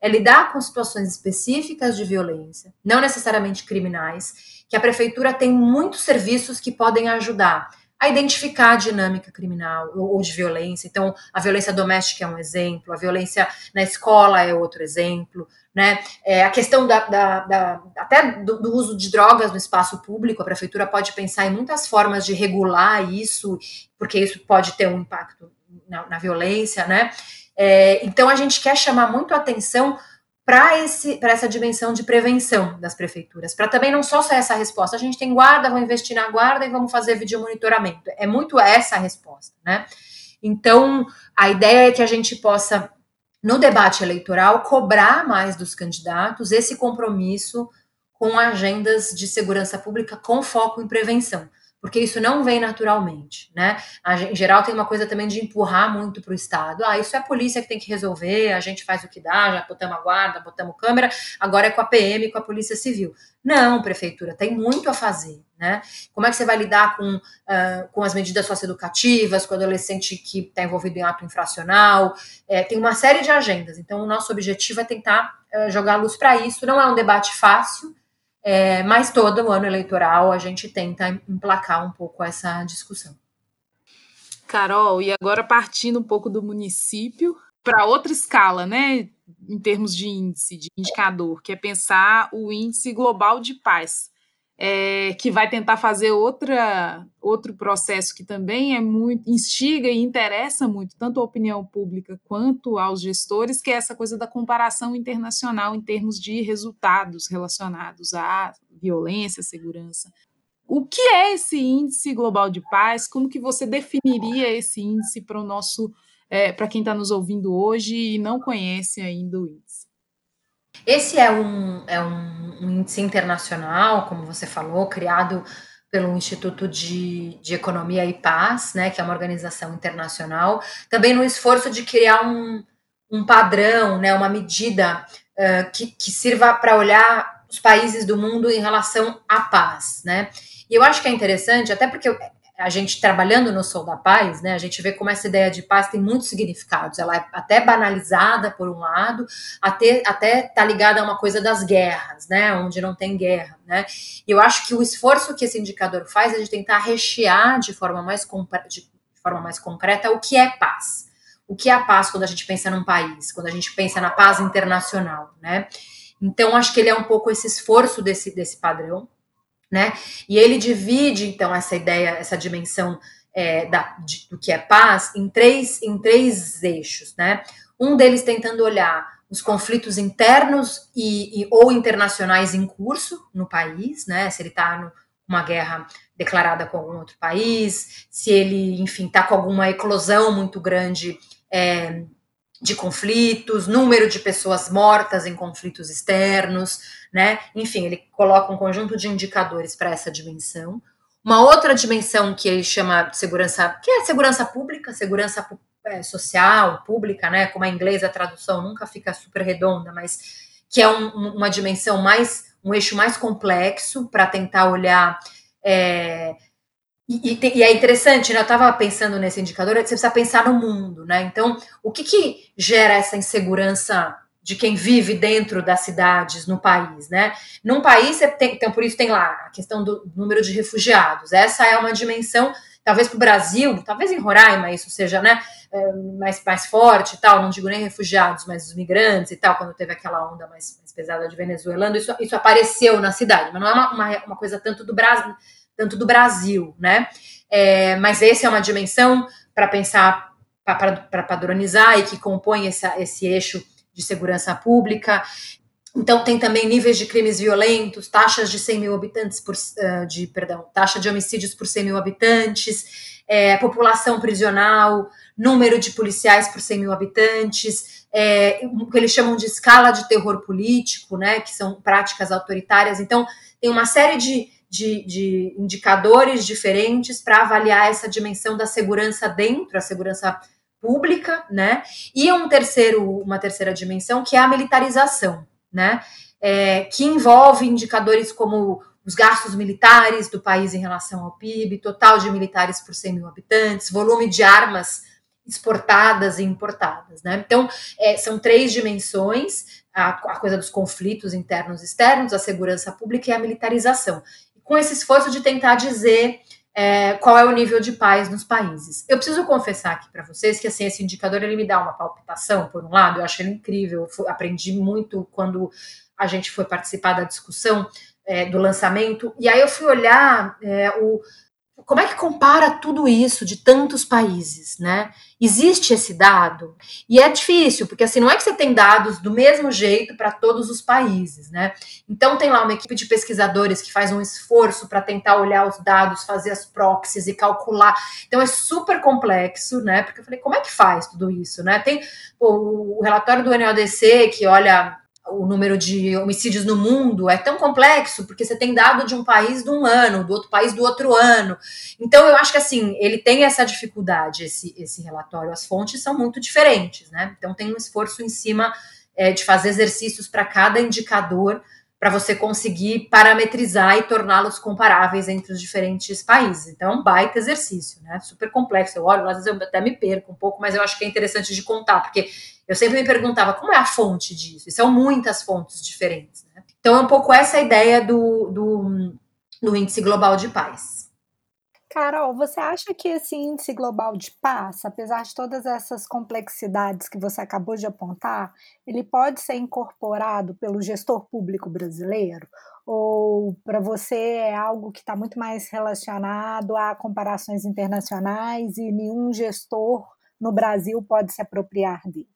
É 0.00 0.08
lidar 0.08 0.50
com 0.50 0.58
situações 0.58 1.10
específicas 1.10 1.98
de 1.98 2.04
violência, 2.04 2.72
não 2.82 3.02
necessariamente 3.02 3.64
criminais, 3.64 4.64
que 4.66 4.76
a 4.76 4.80
prefeitura 4.80 5.34
tem 5.34 5.52
muitos 5.52 6.00
serviços 6.00 6.58
que 6.58 6.72
podem 6.72 7.10
ajudar 7.10 7.68
a 8.04 8.08
identificar 8.08 8.72
a 8.72 8.76
dinâmica 8.76 9.32
criminal 9.32 9.90
ou, 9.94 10.20
de 10.20 10.32
violência. 10.32 10.86
Então, 10.86 11.14
a 11.32 11.40
violência 11.40 11.72
doméstica 11.72 12.24
é 12.24 12.28
um 12.28 12.38
exemplo, 12.38 12.92
a 12.92 12.96
violência 12.96 13.48
na 13.74 13.82
escola 13.82 14.42
é 14.42 14.52
outro 14.54 14.82
exemplo, 14.82 15.48
né? 15.74 15.98
É, 16.24 16.44
a 16.44 16.50
questão 16.50 16.86
da, 16.86 17.00
da, 17.00 17.40
da 17.40 17.82
até 17.96 18.32
do, 18.42 18.60
do, 18.60 18.74
uso 18.74 18.96
de 18.96 19.10
drogas 19.10 19.50
no 19.50 19.56
espaço 19.56 20.02
público, 20.02 20.42
a 20.42 20.44
prefeitura 20.44 20.86
pode 20.86 21.12
pensar 21.12 21.46
em 21.46 21.50
muitas 21.50 21.86
formas 21.86 22.24
de 22.24 22.34
regular 22.34 23.12
isso, 23.12 23.58
porque 23.98 24.18
isso 24.18 24.40
pode 24.40 24.72
ter 24.72 24.86
um 24.86 25.00
impacto 25.00 25.50
na, 25.88 26.06
na 26.06 26.18
violência, 26.18 26.86
né? 26.86 27.10
É, 27.56 28.04
então, 28.04 28.28
a 28.28 28.36
gente 28.36 28.60
quer 28.60 28.76
chamar 28.76 29.10
muito 29.10 29.34
atenção 29.34 29.98
para 30.44 30.74
essa 30.74 31.48
dimensão 31.48 31.92
de 31.92 32.02
prevenção 32.02 32.78
das 32.78 32.94
prefeituras, 32.94 33.54
para 33.54 33.66
também 33.66 33.90
não 33.90 34.02
só 34.02 34.20
ser 34.20 34.34
essa 34.34 34.54
resposta, 34.54 34.94
a 34.94 34.98
gente 34.98 35.18
tem 35.18 35.32
guarda, 35.32 35.70
vamos 35.70 35.84
investir 35.84 36.14
na 36.14 36.30
guarda 36.30 36.66
e 36.66 36.70
vamos 36.70 36.92
fazer 36.92 37.14
vídeo 37.14 37.40
monitoramento. 37.40 38.10
É 38.18 38.26
muito 38.26 38.60
essa 38.60 38.96
a 38.96 38.98
resposta, 38.98 39.54
né? 39.64 39.86
Então, 40.42 41.06
a 41.34 41.48
ideia 41.48 41.88
é 41.88 41.92
que 41.92 42.02
a 42.02 42.06
gente 42.06 42.36
possa, 42.36 42.90
no 43.42 43.58
debate 43.58 44.04
eleitoral, 44.04 44.62
cobrar 44.62 45.26
mais 45.26 45.56
dos 45.56 45.74
candidatos 45.74 46.52
esse 46.52 46.76
compromisso 46.76 47.70
com 48.12 48.38
agendas 48.38 49.14
de 49.14 49.26
segurança 49.26 49.78
pública 49.78 50.16
com 50.16 50.42
foco 50.42 50.82
em 50.82 50.86
prevenção 50.86 51.48
porque 51.84 52.00
isso 52.00 52.18
não 52.18 52.42
vem 52.42 52.58
naturalmente, 52.58 53.52
né? 53.54 53.76
A, 54.02 54.14
em 54.14 54.34
geral 54.34 54.62
tem 54.62 54.72
uma 54.72 54.86
coisa 54.86 55.06
também 55.06 55.28
de 55.28 55.44
empurrar 55.44 55.92
muito 55.92 56.22
para 56.22 56.30
o 56.30 56.34
Estado. 56.34 56.82
Ah, 56.82 56.98
isso 56.98 57.14
é 57.14 57.18
a 57.18 57.22
polícia 57.22 57.60
que 57.60 57.68
tem 57.68 57.78
que 57.78 57.90
resolver, 57.90 58.54
a 58.54 58.60
gente 58.60 58.86
faz 58.86 59.04
o 59.04 59.08
que 59.08 59.20
dá, 59.20 59.52
já 59.52 59.66
botamos 59.68 59.98
a 59.98 60.00
guarda, 60.00 60.40
botamos 60.40 60.76
câmera, 60.78 61.10
agora 61.38 61.66
é 61.66 61.70
com 61.70 61.82
a 61.82 61.84
PM, 61.84 62.32
com 62.32 62.38
a 62.38 62.40
Polícia 62.40 62.74
Civil. 62.74 63.14
Não, 63.44 63.82
prefeitura, 63.82 64.34
tem 64.34 64.56
muito 64.56 64.88
a 64.88 64.94
fazer, 64.94 65.44
né? 65.58 65.82
Como 66.14 66.26
é 66.26 66.30
que 66.30 66.36
você 66.36 66.46
vai 66.46 66.56
lidar 66.56 66.96
com, 66.96 67.16
uh, 67.16 67.88
com 67.92 68.02
as 68.02 68.14
medidas 68.14 68.46
socioeducativas, 68.46 69.44
com 69.44 69.52
o 69.52 69.58
adolescente 69.58 70.16
que 70.16 70.38
está 70.38 70.62
envolvido 70.62 70.98
em 70.98 71.02
ato 71.02 71.22
infracional? 71.22 72.14
É, 72.48 72.62
tem 72.62 72.78
uma 72.78 72.94
série 72.94 73.20
de 73.20 73.30
agendas. 73.30 73.76
Então, 73.76 74.00
o 74.00 74.06
nosso 74.06 74.32
objetivo 74.32 74.80
é 74.80 74.84
tentar 74.84 75.38
uh, 75.54 75.70
jogar 75.70 75.96
luz 75.96 76.16
para 76.16 76.34
isso. 76.38 76.64
Não 76.64 76.80
é 76.80 76.86
um 76.86 76.94
debate 76.94 77.36
fácil, 77.36 77.94
é, 78.44 78.82
mas 78.82 79.10
todo 79.10 79.42
o 79.42 79.50
ano 79.50 79.64
eleitoral 79.64 80.30
a 80.30 80.36
gente 80.36 80.68
tenta 80.68 81.08
emplacar 81.26 81.84
um 81.84 81.90
pouco 81.90 82.22
essa 82.22 82.62
discussão. 82.64 83.16
Carol, 84.46 85.00
e 85.00 85.10
agora 85.10 85.42
partindo 85.42 85.98
um 85.98 86.02
pouco 86.02 86.28
do 86.28 86.42
município 86.42 87.34
para 87.62 87.86
outra 87.86 88.12
escala, 88.12 88.66
né, 88.66 89.08
em 89.48 89.58
termos 89.58 89.96
de 89.96 90.06
índice, 90.06 90.58
de 90.58 90.68
indicador, 90.76 91.40
que 91.42 91.52
é 91.52 91.56
pensar 91.56 92.28
o 92.30 92.52
índice 92.52 92.92
global 92.92 93.40
de 93.40 93.54
paz 93.54 94.10
é, 94.56 95.14
que 95.14 95.30
vai 95.30 95.50
tentar 95.50 95.76
fazer 95.76 96.12
outra, 96.12 97.04
outro 97.20 97.54
processo 97.54 98.14
que 98.14 98.24
também 98.24 98.76
é 98.76 98.80
muito 98.80 99.28
instiga 99.28 99.88
e 99.88 99.98
interessa 99.98 100.68
muito 100.68 100.96
tanto 100.96 101.18
a 101.18 101.24
opinião 101.24 101.64
pública 101.64 102.20
quanto 102.24 102.78
aos 102.78 103.00
gestores, 103.00 103.60
que 103.60 103.70
é 103.70 103.74
essa 103.74 103.96
coisa 103.96 104.16
da 104.16 104.26
comparação 104.26 104.94
internacional 104.94 105.74
em 105.74 105.80
termos 105.80 106.20
de 106.20 106.40
resultados 106.42 107.26
relacionados 107.28 108.14
à 108.14 108.52
violência, 108.80 109.42
segurança. 109.42 110.12
O 110.66 110.86
que 110.86 111.00
é 111.00 111.34
esse 111.34 111.58
índice 111.58 112.14
global 112.14 112.48
de 112.48 112.60
paz? 112.70 113.06
Como 113.06 113.28
que 113.28 113.40
você 113.40 113.66
definiria 113.66 114.48
esse 114.50 114.80
índice 114.80 115.20
para 115.20 115.40
o 115.40 115.44
nosso, 115.44 115.92
é, 116.30 116.52
para 116.52 116.68
quem 116.68 116.80
está 116.80 116.94
nos 116.94 117.10
ouvindo 117.10 117.54
hoje 117.54 117.96
e 118.14 118.18
não 118.18 118.40
conhece 118.40 119.00
ainda 119.00 119.40
o 119.40 119.46
índice? 119.46 119.86
Esse 120.86 121.18
é 121.18 121.30
um, 121.30 121.84
é 121.86 122.00
um, 122.00 122.58
um 122.60 122.70
índice 122.70 123.00
internacional, 123.00 124.06
como 124.06 124.26
você 124.26 124.46
falou, 124.46 124.86
criado 124.88 125.44
pelo 125.90 126.16
Instituto 126.16 126.66
de, 126.66 127.38
de 127.40 127.54
Economia 127.54 128.04
e 128.04 128.12
Paz, 128.12 128.74
né, 128.74 128.90
que 128.90 129.00
é 129.00 129.04
uma 129.04 129.12
organização 129.12 129.74
internacional, 129.74 130.60
também 130.90 131.14
no 131.14 131.22
esforço 131.22 131.70
de 131.70 131.84
criar 131.84 132.26
um, 132.26 132.64
um 133.10 133.24
padrão, 133.24 133.98
né, 133.98 134.12
uma 134.12 134.28
medida 134.28 135.06
uh, 135.38 135.70
que, 135.72 135.86
que 135.86 136.10
sirva 136.10 136.52
para 136.54 136.76
olhar 136.76 137.44
os 137.48 137.60
países 137.60 138.04
do 138.04 138.16
mundo 138.16 138.50
em 138.50 138.58
relação 138.58 139.20
à 139.28 139.42
paz, 139.42 140.02
né? 140.04 140.30
E 140.68 140.74
eu 140.74 140.82
acho 140.82 141.00
que 141.00 141.06
é 141.06 141.12
interessante, 141.12 141.72
até 141.72 141.86
porque 141.86 142.08
a 142.56 142.70
gente 142.70 143.00
trabalhando 143.00 143.50
no 143.50 143.64
Sol 143.64 143.84
da 143.84 143.96
Paz, 143.96 144.40
né, 144.40 144.54
a 144.54 144.58
gente 144.58 144.80
vê 144.80 144.92
como 144.92 145.10
essa 145.10 145.26
ideia 145.26 145.50
de 145.50 145.60
paz 145.62 145.88
tem 145.88 146.00
muitos 146.00 146.28
significados. 146.28 146.98
Ela 146.98 147.16
é 147.16 147.24
até 147.32 147.60
banalizada 147.60 148.50
por 148.50 148.68
um 148.68 148.78
lado, 148.78 149.26
até 149.60 150.02
até 150.06 150.42
tá 150.42 150.64
ligada 150.64 151.00
a 151.00 151.04
uma 151.04 151.18
coisa 151.18 151.40
das 151.40 151.64
guerras, 151.64 152.28
né, 152.28 152.54
onde 152.54 152.80
não 152.80 152.94
tem 152.94 153.16
guerra, 153.16 153.58
né. 153.66 153.84
E 154.26 154.30
eu 154.30 154.40
acho 154.40 154.66
que 154.66 154.74
o 154.74 154.82
esforço 154.82 155.34
que 155.34 155.44
esse 155.44 155.58
indicador 155.58 156.06
faz 156.06 156.32
é 156.32 156.38
de 156.38 156.48
tentar 156.48 156.78
rechear 156.78 157.58
de 157.58 157.72
forma 157.72 158.02
mais 158.02 158.26
de 158.68 158.88
forma 159.20 159.40
mais 159.40 159.58
concreta 159.58 160.10
o 160.10 160.20
que 160.20 160.36
é 160.36 160.50
paz. 160.50 161.12
O 161.46 161.56
que 161.56 161.68
é 161.68 161.72
a 161.72 161.82
paz 161.82 162.10
quando 162.10 162.22
a 162.22 162.26
gente 162.26 162.46
pensa 162.46 162.70
num 162.70 162.84
país, 162.84 163.32
quando 163.32 163.48
a 163.48 163.50
gente 163.50 163.74
pensa 163.74 164.00
na 164.00 164.10
paz 164.10 164.40
internacional, 164.40 165.34
né? 165.42 165.68
Então 166.22 166.56
acho 166.56 166.72
que 166.72 166.80
ele 166.80 166.88
é 166.88 166.94
um 166.94 167.04
pouco 167.04 167.30
esse 167.30 167.46
esforço 167.46 168.00
desse 168.00 168.34
desse 168.34 168.56
padrão 168.56 169.08
né? 169.70 169.92
E 170.28 170.38
ele 170.38 170.58
divide 170.58 171.26
então 171.26 171.54
essa 171.54 171.76
ideia, 171.76 172.10
essa 172.10 172.36
dimensão 172.36 172.98
é, 173.34 173.66
da, 173.66 173.96
de, 174.04 174.28
do 174.30 174.38
que 174.38 174.52
é 174.52 174.58
paz 174.58 175.12
em 175.16 175.28
três, 175.28 175.82
em 175.82 175.98
três 175.98 176.62
eixos, 176.62 177.14
né? 177.16 177.42
Um 177.78 177.96
deles 177.96 178.22
tentando 178.22 178.62
olhar 178.62 179.14
os 179.28 179.42
conflitos 179.42 179.98
internos 179.98 180.90
e, 180.94 181.42
e 181.42 181.48
ou 181.50 181.72
internacionais 181.72 182.54
em 182.54 182.66
curso 182.66 183.28
no 183.34 183.48
país, 183.48 184.06
né? 184.06 184.30
Se 184.30 184.42
ele 184.42 184.50
está 184.50 184.92
numa 185.28 185.42
guerra 185.42 185.86
declarada 186.16 186.66
com 186.66 186.78
algum 186.78 186.98
outro 186.98 187.16
país, 187.18 188.06
se 188.10 188.30
ele, 188.30 188.80
enfim, 188.80 189.06
está 189.06 189.24
com 189.24 189.34
alguma 189.34 189.68
eclosão 189.68 190.30
muito 190.32 190.60
grande 190.60 191.18
é, 191.52 192.04
de 192.62 192.74
conflitos, 192.74 193.66
número 193.66 194.08
de 194.08 194.20
pessoas 194.20 194.70
mortas 194.70 195.26
em 195.26 195.34
conflitos 195.34 195.90
externos, 195.90 197.03
né? 197.14 197.38
Enfim, 197.54 197.86
ele 197.86 198.02
coloca 198.10 198.52
um 198.52 198.56
conjunto 198.56 198.96
de 198.96 199.06
indicadores 199.06 199.76
para 199.76 199.90
essa 199.90 200.10
dimensão. 200.10 200.82
Uma 201.24 201.40
outra 201.42 201.72
dimensão 201.72 202.34
que 202.34 202.48
ele 202.48 202.64
chama 202.64 203.04
de 203.04 203.16
segurança, 203.16 203.68
que 203.80 203.88
é 203.88 204.04
segurança 204.04 204.44
pública, 204.44 204.92
segurança 204.92 205.46
é, 205.86 206.02
social, 206.02 206.82
pública, 206.84 207.30
né? 207.30 207.46
Como 207.46 207.64
é 207.64 207.68
em 207.68 207.74
inglês 207.74 208.02
a 208.02 208.08
tradução 208.08 208.60
nunca 208.60 208.84
fica 208.84 209.14
super 209.14 209.42
redonda, 209.42 209.92
mas 209.92 210.18
que 210.68 210.82
é 210.82 210.88
um, 210.88 211.36
uma 211.36 211.48
dimensão 211.48 212.02
mais, 212.02 212.52
um 212.64 212.74
eixo 212.74 212.96
mais 212.96 213.16
complexo 213.16 214.08
para 214.08 214.26
tentar 214.26 214.68
olhar 214.68 215.20
é, 215.64 216.34
e, 217.08 217.32
e, 217.32 217.58
e, 217.58 217.62
é 217.62 217.72
interessante, 217.72 218.32
né? 218.32 218.40
Eu 218.40 218.42
estava 218.42 218.72
pensando 218.72 219.18
nesse 219.20 219.40
indicador, 219.40 219.74
você 219.74 219.82
precisa 219.82 220.10
pensar 220.10 220.48
no 220.48 220.54
mundo, 220.54 221.06
né? 221.06 221.22
Então, 221.22 221.56
o 221.82 221.92
que, 221.92 222.02
que 222.02 222.52
gera 222.56 222.94
essa 222.94 223.16
insegurança 223.16 224.16
de 224.44 224.54
quem 224.54 224.74
vive 224.74 225.14
dentro 225.14 225.62
das 225.62 225.80
cidades 225.80 226.46
no 226.46 226.58
país, 226.58 227.08
né? 227.08 227.32
Num 227.64 227.80
país, 227.80 228.20
tem, 228.38 228.54
então 228.54 228.70
por 228.70 228.84
isso 228.84 228.94
tem 228.94 229.10
lá 229.10 229.30
a 229.46 229.50
questão 229.50 229.82
do 229.82 230.04
número 230.14 230.42
de 230.42 230.52
refugiados. 230.52 231.32
Essa 231.32 231.66
é 231.66 231.78
uma 231.78 231.94
dimensão, 231.94 232.52
talvez 232.84 233.08
para 233.08 233.16
o 233.16 233.18
Brasil, 233.18 233.82
talvez 233.82 234.12
em 234.12 234.18
Roraima 234.18 234.70
isso 234.70 234.90
seja, 234.90 235.22
né, 235.22 235.40
é, 235.72 235.92
mais, 236.18 236.42
mais 236.44 236.66
forte 236.66 237.14
e 237.14 237.18
tal, 237.18 237.40
não 237.40 237.48
digo 237.48 237.68
nem 237.68 237.82
refugiados, 237.82 238.44
mas 238.46 238.68
os 238.68 238.74
migrantes 238.74 239.32
e 239.32 239.36
tal, 239.36 239.56
quando 239.56 239.72
teve 239.72 239.92
aquela 239.92 240.30
onda 240.30 240.46
mais, 240.46 240.76
mais 240.78 240.92
pesada 240.92 241.26
de 241.26 241.34
venezuelano, 241.34 241.96
isso, 241.96 242.14
isso 242.20 242.36
apareceu 242.36 243.00
na 243.00 243.12
cidade, 243.12 243.50
mas 243.50 243.62
não 243.62 243.68
é 243.68 243.72
uma, 243.72 243.94
uma, 243.94 244.24
uma 244.26 244.36
coisa 244.36 244.60
tanto 244.60 244.84
do 244.84 244.94
Brasil 244.94 245.34
tanto 245.76 245.96
do 245.96 246.06
Brasil, 246.06 246.74
né? 246.78 247.08
É, 247.50 247.96
mas 247.96 248.22
essa 248.22 248.46
é 248.46 248.48
uma 248.48 248.60
dimensão 248.60 249.26
para 249.52 249.66
pensar, 249.68 250.32
para 250.64 251.22
padronizar 251.22 251.98
e 251.98 252.04
que 252.04 252.18
compõe 252.18 252.68
essa, 252.68 252.94
esse 253.00 253.26
eixo 253.26 253.60
de 253.94 254.02
segurança 254.02 254.54
pública. 254.54 255.22
Então 255.96 256.24
tem 256.24 256.38
também 256.38 256.68
níveis 256.68 256.98
de 256.98 257.06
crimes 257.06 257.38
violentos, 257.38 258.08
taxas 258.08 258.50
de 258.50 258.58
100 258.58 258.80
mil 258.80 258.94
habitantes 258.94 259.40
por, 259.40 259.54
uh, 259.54 260.06
de, 260.06 260.26
perdão, 260.26 260.66
taxa 260.74 260.98
de 260.98 261.08
homicídios 261.08 261.54
por 261.54 261.66
100 261.66 261.84
mil 261.84 261.96
habitantes, 261.96 263.22
é, 263.28 263.56
população 263.56 264.20
prisional, 264.20 265.08
número 265.38 265.78
de 265.78 265.92
policiais 265.92 266.48
por 266.48 266.60
100 266.60 266.80
mil 266.80 266.92
habitantes, 266.92 268.06
é, 268.12 268.60
o 268.64 268.86
que 268.90 268.98
eles 268.98 269.12
chamam 269.12 269.36
de 269.36 269.46
escala 269.46 269.92
de 269.92 270.08
terror 270.08 270.42
político, 270.44 271.16
né, 271.16 271.40
que 271.40 271.54
são 271.54 271.80
práticas 271.80 272.30
autoritárias. 272.30 273.00
Então 273.00 273.26
tem 273.60 273.70
uma 273.70 273.86
série 273.86 274.18
de 274.18 274.52
de, 274.74 275.04
de 275.06 275.54
indicadores 275.56 276.44
diferentes 276.44 277.22
para 277.22 277.42
avaliar 277.42 277.88
essa 277.88 278.08
dimensão 278.08 278.56
da 278.56 278.66
segurança 278.66 279.28
dentro, 279.28 279.78
a 279.78 279.80
segurança 279.80 280.36
pública, 280.84 281.44
né? 281.50 281.82
E 282.14 282.30
um 282.30 282.46
terceiro, 282.46 283.18
uma 283.20 283.38
terceira 283.38 283.72
dimensão 283.72 284.22
que 284.22 284.36
é 284.36 284.38
a 284.38 284.46
militarização, 284.46 285.46
né? 285.72 286.04
É, 286.38 286.84
que 286.84 287.04
envolve 287.04 287.66
indicadores 287.66 288.30
como 288.30 288.82
os 289.06 289.14
gastos 289.14 289.54
militares 289.54 290.28
do 290.28 290.38
país 290.38 290.74
em 290.74 290.78
relação 290.78 291.24
ao 291.24 291.32
PIB, 291.38 291.78
total 291.78 292.18
de 292.18 292.30
militares 292.30 292.80
por 292.80 292.94
100 292.94 293.14
mil 293.14 293.26
habitantes, 293.26 293.90
volume 293.90 294.28
de 294.28 294.42
armas 294.42 295.04
exportadas 295.46 296.38
e 296.38 296.42
importadas, 296.42 297.22
né? 297.22 297.42
Então, 297.46 297.66
é, 297.98 298.18
são 298.18 298.38
três 298.38 298.70
dimensões, 298.70 299.84
a, 299.94 300.10
a, 300.10 300.38
coisa 300.38 300.58
dos 300.58 300.68
conflitos 300.68 301.32
internos 301.32 301.80
e 301.80 301.86
externos, 301.86 302.34
a 302.34 302.38
segurança 302.38 302.92
pública 302.92 303.30
e 303.30 303.32
a 303.32 303.38
militarização 303.38 304.22
com 304.64 304.78
esse 304.78 304.94
esforço 304.94 305.30
de 305.30 305.42
tentar 305.42 305.74
dizer 305.76 306.40
é, 306.74 307.14
qual 307.14 307.38
é 307.38 307.44
o 307.44 307.52
nível 307.52 307.78
de 307.80 307.92
paz 307.92 308.28
nos 308.28 308.42
países. 308.42 309.04
Eu 309.08 309.16
preciso 309.16 309.44
confessar 309.44 309.92
aqui 309.92 310.10
para 310.10 310.24
vocês 310.24 310.58
que 310.58 310.66
assim, 310.66 310.84
esse 310.84 311.02
indicador 311.02 311.42
ele 311.42 311.56
me 311.56 311.66
dá 311.66 311.80
uma 311.80 311.92
palpitação, 311.92 312.68
por 312.68 312.84
um 312.84 312.90
lado, 312.90 313.20
eu 313.20 313.24
acho 313.24 313.42
ele 313.42 313.50
incrível, 313.50 314.08
eu 314.18 314.28
aprendi 314.28 314.72
muito 314.72 315.28
quando 315.30 315.70
a 316.18 316.26
gente 316.26 316.50
foi 316.50 316.64
participar 316.64 317.14
da 317.14 317.24
discussão 317.24 317.88
é, 318.26 318.46
do 318.46 318.58
lançamento, 318.58 319.34
e 319.38 319.48
aí 319.48 319.60
eu 319.60 319.68
fui 319.68 319.86
olhar 319.86 320.56
é, 320.62 320.90
o, 321.00 321.20
como 321.86 322.00
é 322.00 322.06
que 322.06 322.14
compara 322.14 322.70
tudo 322.72 323.06
isso 323.06 323.44
de 323.44 323.58
tantos 323.58 324.04
países, 324.04 324.78
né? 324.78 325.12
Existe 325.40 325.92
esse 325.92 326.14
dado 326.14 326.76
e 327.08 327.20
é 327.20 327.28
difícil, 327.28 327.86
porque 327.86 328.04
assim 328.04 328.20
não 328.20 328.30
é 328.30 328.36
que 328.36 328.42
você 328.42 328.54
tem 328.54 328.72
dados 328.72 329.18
do 329.18 329.30
mesmo 329.30 329.70
jeito 329.70 330.16
para 330.16 330.30
todos 330.30 330.70
os 330.70 330.80
países, 330.80 331.50
né? 331.50 331.74
Então 332.08 332.38
tem 332.38 332.50
lá 332.50 332.62
uma 332.62 332.72
equipe 332.72 332.94
de 332.94 333.06
pesquisadores 333.06 333.82
que 333.82 333.92
faz 333.92 334.12
um 334.12 334.20
esforço 334.20 334.88
para 334.88 335.02
tentar 335.02 335.36
olhar 335.36 335.66
os 335.66 335.78
dados, 335.84 336.24
fazer 336.24 336.50
as 336.50 336.64
proxies 336.64 337.26
e 337.26 337.34
calcular. 337.34 337.94
Então 338.26 338.40
é 338.40 338.46
super 338.46 339.00
complexo, 339.00 339.80
né? 339.82 340.02
Porque 340.02 340.20
eu 340.20 340.24
falei, 340.24 340.40
como 340.40 340.54
é 340.54 340.60
que 340.60 340.70
faz 340.70 341.06
tudo 341.06 341.30
isso, 341.30 341.62
né? 341.62 341.78
Tem 341.80 342.00
pô, 342.38 342.98
o 342.98 343.02
relatório 343.02 343.44
do 343.44 343.56
NODC 343.56 344.28
que 344.28 344.46
olha 344.46 345.03
o 345.26 345.46
número 345.46 345.78
de 345.78 346.16
homicídios 346.16 346.64
no 346.64 346.76
mundo 346.76 347.30
é 347.30 347.36
tão 347.36 347.56
complexo, 347.56 348.26
porque 348.26 348.44
você 348.44 348.56
tem 348.56 348.74
dado 348.74 349.06
de 349.06 349.14
um 349.14 349.24
país 349.24 349.64
de 349.64 349.70
um 349.70 349.86
ano, 349.86 350.24
do 350.24 350.32
outro 350.32 350.50
país 350.50 350.72
do 350.72 350.82
outro 350.82 351.14
ano. 351.14 351.56
Então, 351.98 352.26
eu 352.28 352.36
acho 352.36 352.52
que 352.52 352.58
assim, 352.58 352.96
ele 353.00 353.18
tem 353.18 353.44
essa 353.44 353.64
dificuldade, 353.64 354.44
esse, 354.44 354.74
esse 354.76 355.02
relatório. 355.02 355.50
As 355.50 355.66
fontes 355.66 356.02
são 356.02 356.16
muito 356.16 356.38
diferentes, 356.38 357.10
né? 357.10 357.34
Então, 357.38 357.54
tem 357.54 357.72
um 357.72 357.76
esforço 357.76 358.22
em 358.22 358.28
cima 358.28 358.72
é, 359.16 359.32
de 359.32 359.44
fazer 359.44 359.70
exercícios 359.70 360.28
para 360.28 360.44
cada 360.44 360.80
indicador 360.80 361.62
para 361.98 362.10
você 362.10 362.34
conseguir 362.34 363.08
parametrizar 363.08 363.96
e 363.96 364.02
torná-los 364.02 364.58
comparáveis 364.58 365.26
entre 365.26 365.54
os 365.54 365.60
diferentes 365.60 366.22
países. 366.22 366.68
Então, 366.68 366.92
é 366.92 366.94
um 366.96 367.02
baita 367.02 367.38
exercício, 367.38 368.02
né? 368.02 368.20
Super 368.20 368.50
complexo. 368.50 368.98
Eu 368.98 369.06
olho, 369.06 369.26
às 369.26 369.38
vezes 369.38 369.46
eu 369.46 369.54
até 369.54 369.80
me 369.80 369.96
perco 369.96 370.32
um 370.32 370.34
pouco, 370.34 370.60
mas 370.60 370.74
eu 370.74 370.82
acho 370.82 370.98
que 370.98 371.04
é 371.06 371.08
interessante 371.08 371.54
de 371.54 371.62
contar, 371.62 372.00
porque 372.00 372.28
eu 372.66 372.74
sempre 372.74 373.00
me 373.00 373.06
perguntava 373.06 373.54
como 373.54 373.72
é 373.72 373.76
a 373.76 373.86
fonte 373.86 374.34
disso, 374.34 374.68
e 374.68 374.72
são 374.72 374.90
muitas 374.90 375.42
fontes 375.42 375.84
diferentes. 375.84 376.46
Né? 376.54 376.62
Então 376.80 376.96
é 376.96 377.00
um 377.00 377.06
pouco 377.06 377.32
essa 377.32 377.60
ideia 377.60 378.04
do, 378.04 378.50
do, 378.50 379.14
do 379.62 379.76
índice 379.76 380.00
global 380.00 380.36
de 380.36 380.48
paz. 380.48 381.04
Carol, 381.94 382.34
você 382.34 382.58
acha 382.58 382.92
que 382.92 383.06
esse 383.06 383.36
índice 383.36 383.72
global 383.72 384.16
de 384.16 384.32
paz, 384.42 384.84
apesar 384.84 385.22
de 385.22 385.32
todas 385.32 385.64
essas 385.64 386.08
complexidades 386.08 387.08
que 387.08 387.16
você 387.16 387.40
acabou 387.40 387.76
de 387.76 387.86
apontar, 387.86 388.52
ele 388.84 389.04
pode 389.04 389.40
ser 389.40 389.54
incorporado 389.54 390.56
pelo 390.56 390.82
gestor 390.82 391.24
público 391.30 391.70
brasileiro? 391.70 392.48
Ou 392.84 393.54
para 393.64 393.78
você 393.78 394.16
é 394.16 394.56
algo 394.56 394.90
que 394.90 394.98
está 394.98 395.14
muito 395.14 395.38
mais 395.38 395.70
relacionado 395.70 396.76
a 396.76 396.96
comparações 396.96 397.64
internacionais 397.64 398.76
e 398.76 398.90
nenhum 398.90 399.32
gestor 399.32 400.04
no 400.40 400.50
Brasil 400.50 401.00
pode 401.00 401.32
se 401.32 401.40
apropriar 401.40 402.02
dele? 402.06 402.33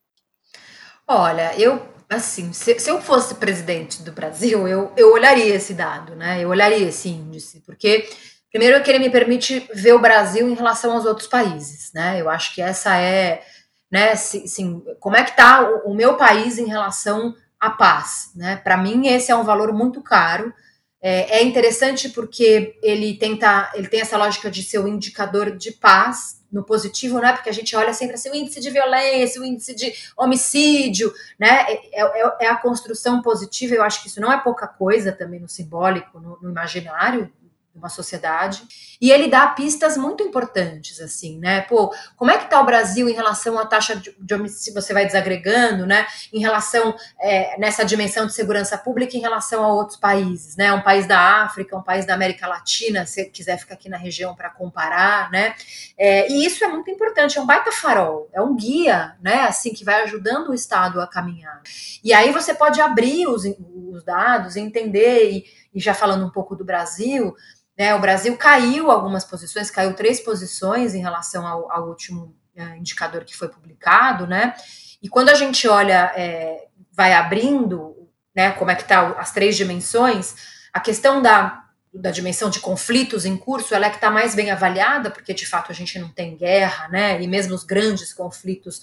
Olha, 1.09 1.59
eu, 1.59 1.83
assim, 2.09 2.53
se, 2.53 2.79
se 2.79 2.91
eu 2.91 3.01
fosse 3.01 3.37
presidente 3.37 4.03
do 4.03 4.13
Brasil, 4.13 4.69
eu, 4.69 4.93
eu 4.97 5.13
olharia 5.13 5.55
esse 5.55 5.73
dado, 5.73 6.15
né? 6.15 6.45
Eu 6.45 6.51
olharia 6.51 6.87
esse 6.87 7.09
índice, 7.09 7.63
porque 7.65 8.07
Primeiro 8.51 8.77
é 8.77 8.81
que 8.81 8.91
ele 8.91 8.99
me 8.99 9.11
permite 9.11 9.69
ver 9.75 9.93
o 9.93 9.99
Brasil 9.99 10.49
em 10.49 10.55
relação 10.55 10.93
aos 10.93 11.05
outros 11.05 11.29
países, 11.29 11.93
né? 11.93 12.21
Eu 12.21 12.31
acho 12.31 12.55
que 12.55 12.63
essa 12.63 12.97
é, 12.97 13.43
né, 13.91 14.17
sim, 14.17 14.83
como 14.99 15.17
é 15.17 15.23
que 15.23 15.31
está 15.31 15.63
o, 15.63 15.91
o, 15.91 15.95
meu 15.95 16.17
país 16.17 16.59
em 16.59 16.67
relação 16.67 17.35
à 17.61 17.71
paz, 17.71 18.31
né? 18.35 18.57
Para 18.57 18.77
mim 18.77 19.07
esse 19.07 19.31
é 19.31 19.37
um 19.37 19.45
valor 19.45 19.73
muito 19.73 20.03
caro. 20.03 20.53
É, 21.01 21.39
é, 21.39 21.43
interessante 21.45 22.09
porque 22.09 22.77
ele 22.83 23.17
tenta, 23.17 23.71
ele 23.75 23.87
tem 23.87 24.01
essa 24.01 24.17
lógica 24.17 24.51
de 24.51 24.65
ser 24.65 24.79
o 24.79 24.89
indicador 24.89 25.57
de 25.57 25.71
paz 25.71 26.43
no 26.51 26.65
positivo, 26.65 27.21
né? 27.21 27.33
Porque 27.33 27.49
a 27.49 27.53
gente 27.53 27.77
olha 27.77 27.93
sempre 27.93 28.15
assim 28.15 28.31
o 28.31 28.35
índice 28.35 28.61
de 28.61 28.71
violência, 28.71 29.41
o 29.41 29.45
índice 29.45 29.77
de 29.77 29.93
homicídio, 30.17 31.13
né? 31.39 31.67
É, 31.69 32.03
é, 32.03 32.37
é 32.41 32.49
a 32.49 32.57
construção 32.57 33.23
positiva. 33.23 33.75
Eu 33.75 33.83
acho 33.85 34.03
que 34.03 34.09
isso 34.09 34.21
não 34.21 34.33
é 34.33 34.41
pouca 34.41 34.67
coisa 34.67 35.13
também 35.13 35.39
no 35.39 35.49
simbólico, 35.49 36.19
no, 36.19 36.39
no 36.43 36.51
imaginário 36.51 37.31
uma 37.79 37.89
sociedade, 37.89 38.63
e 39.01 39.11
ele 39.11 39.29
dá 39.29 39.47
pistas 39.47 39.97
muito 39.97 40.23
importantes, 40.23 41.01
assim, 41.01 41.39
né? 41.39 41.61
Pô, 41.63 41.95
como 42.17 42.31
é 42.31 42.39
que 42.39 42.51
tá 42.51 42.61
o 42.61 42.67
Brasil 42.67 43.09
em 43.09 43.13
relação 43.13 43.59
à 43.59 43.65
taxa 43.65 43.95
de, 43.97 44.35
homicídio, 44.35 44.81
você 44.81 44.93
vai 44.93 45.07
desagregando, 45.07 45.87
né? 45.87 46.07
Em 46.33 46.41
relação, 46.41 46.97
é, 47.21 47.59
nessa 47.59 47.85
dimensão 47.85 48.27
de 48.27 48.35
segurança 48.35 48.77
pública 48.77 49.17
em 49.17 49.21
relação 49.21 49.65
a 49.65 49.73
outros 49.73 49.97
países, 49.97 50.57
né? 50.57 50.73
Um 50.73 50.83
país 50.83 51.07
da 51.07 51.45
África, 51.45 51.77
um 51.77 51.83
país 51.83 52.05
da 52.05 52.15
América 52.15 52.49
Latina, 52.49 53.07
se 53.07 53.25
quiser 53.27 53.57
ficar 53.59 53.75
aqui 53.75 53.89
na 53.89 53.97
região 53.97 54.35
para 54.35 54.51
comparar, 54.51 55.31
né? 55.31 55.55
É, 55.97 56.31
e 56.31 56.45
isso 56.45 56.65
é 56.65 56.69
muito 56.69 56.91
importante, 56.91 57.39
é 57.39 57.41
um 57.41 57.47
baita 57.47 57.71
farol, 57.71 58.29
é 58.33 58.43
um 58.43 58.57
guia, 58.57 59.17
né? 59.23 59.43
Assim, 59.43 59.73
que 59.73 59.85
vai 59.85 60.03
ajudando 60.03 60.49
o 60.49 60.55
Estado 60.55 61.01
a 61.01 61.07
caminhar. 61.07 61.63
E 62.03 62.13
aí 62.13 62.33
você 62.33 62.53
pode 62.53 62.81
abrir 62.81 63.29
os, 63.29 63.45
os 63.45 64.03
dados, 64.03 64.57
entender, 64.57 65.31
e, 65.31 65.45
e 65.73 65.81
já 65.81 65.95
falando 65.95 66.27
um 66.27 66.31
pouco 66.31 66.57
do 66.57 66.65
Brasil, 66.65 67.35
né, 67.79 67.95
o 67.95 68.01
Brasil 68.01 68.37
caiu 68.37 68.91
algumas 68.91 69.25
posições, 69.25 69.71
caiu 69.71 69.95
três 69.95 70.21
posições 70.21 70.95
em 70.95 71.01
relação 71.01 71.47
ao, 71.47 71.71
ao 71.71 71.89
último 71.89 72.35
é, 72.57 72.77
indicador 72.77 73.25
que 73.25 73.37
foi 73.37 73.49
publicado, 73.49 74.27
né? 74.27 74.55
E 75.01 75.09
quando 75.09 75.29
a 75.29 75.35
gente 75.35 75.69
olha, 75.69 76.13
é, 76.17 76.67
vai 76.91 77.13
abrindo, 77.13 78.09
né, 78.35 78.51
como 78.51 78.73
é 78.73 78.75
que 78.75 78.83
tá 78.83 79.11
as 79.11 79.31
três 79.31 79.57
dimensões, 79.57 80.35
a 80.73 80.81
questão 80.81 81.23
da, 81.23 81.65
da 81.95 82.11
dimensão 82.11 82.51
de 82.51 82.59
conflitos 82.59 83.25
em 83.25 83.37
curso, 83.37 83.75
ela 83.75 83.87
é 83.87 83.91
que 83.91 83.97
está 83.97 84.11
mais 84.11 84.35
bem 84.35 84.51
avaliada, 84.51 85.09
porque 85.09 85.33
de 85.33 85.47
fato 85.47 85.71
a 85.71 85.75
gente 85.75 86.01
não 86.01 86.09
tem 86.09 86.37
guerra, 86.37 86.89
né? 86.89 87.23
E 87.23 87.29
mesmo 87.29 87.55
os 87.55 87.63
grandes 87.63 88.13
conflitos 88.13 88.83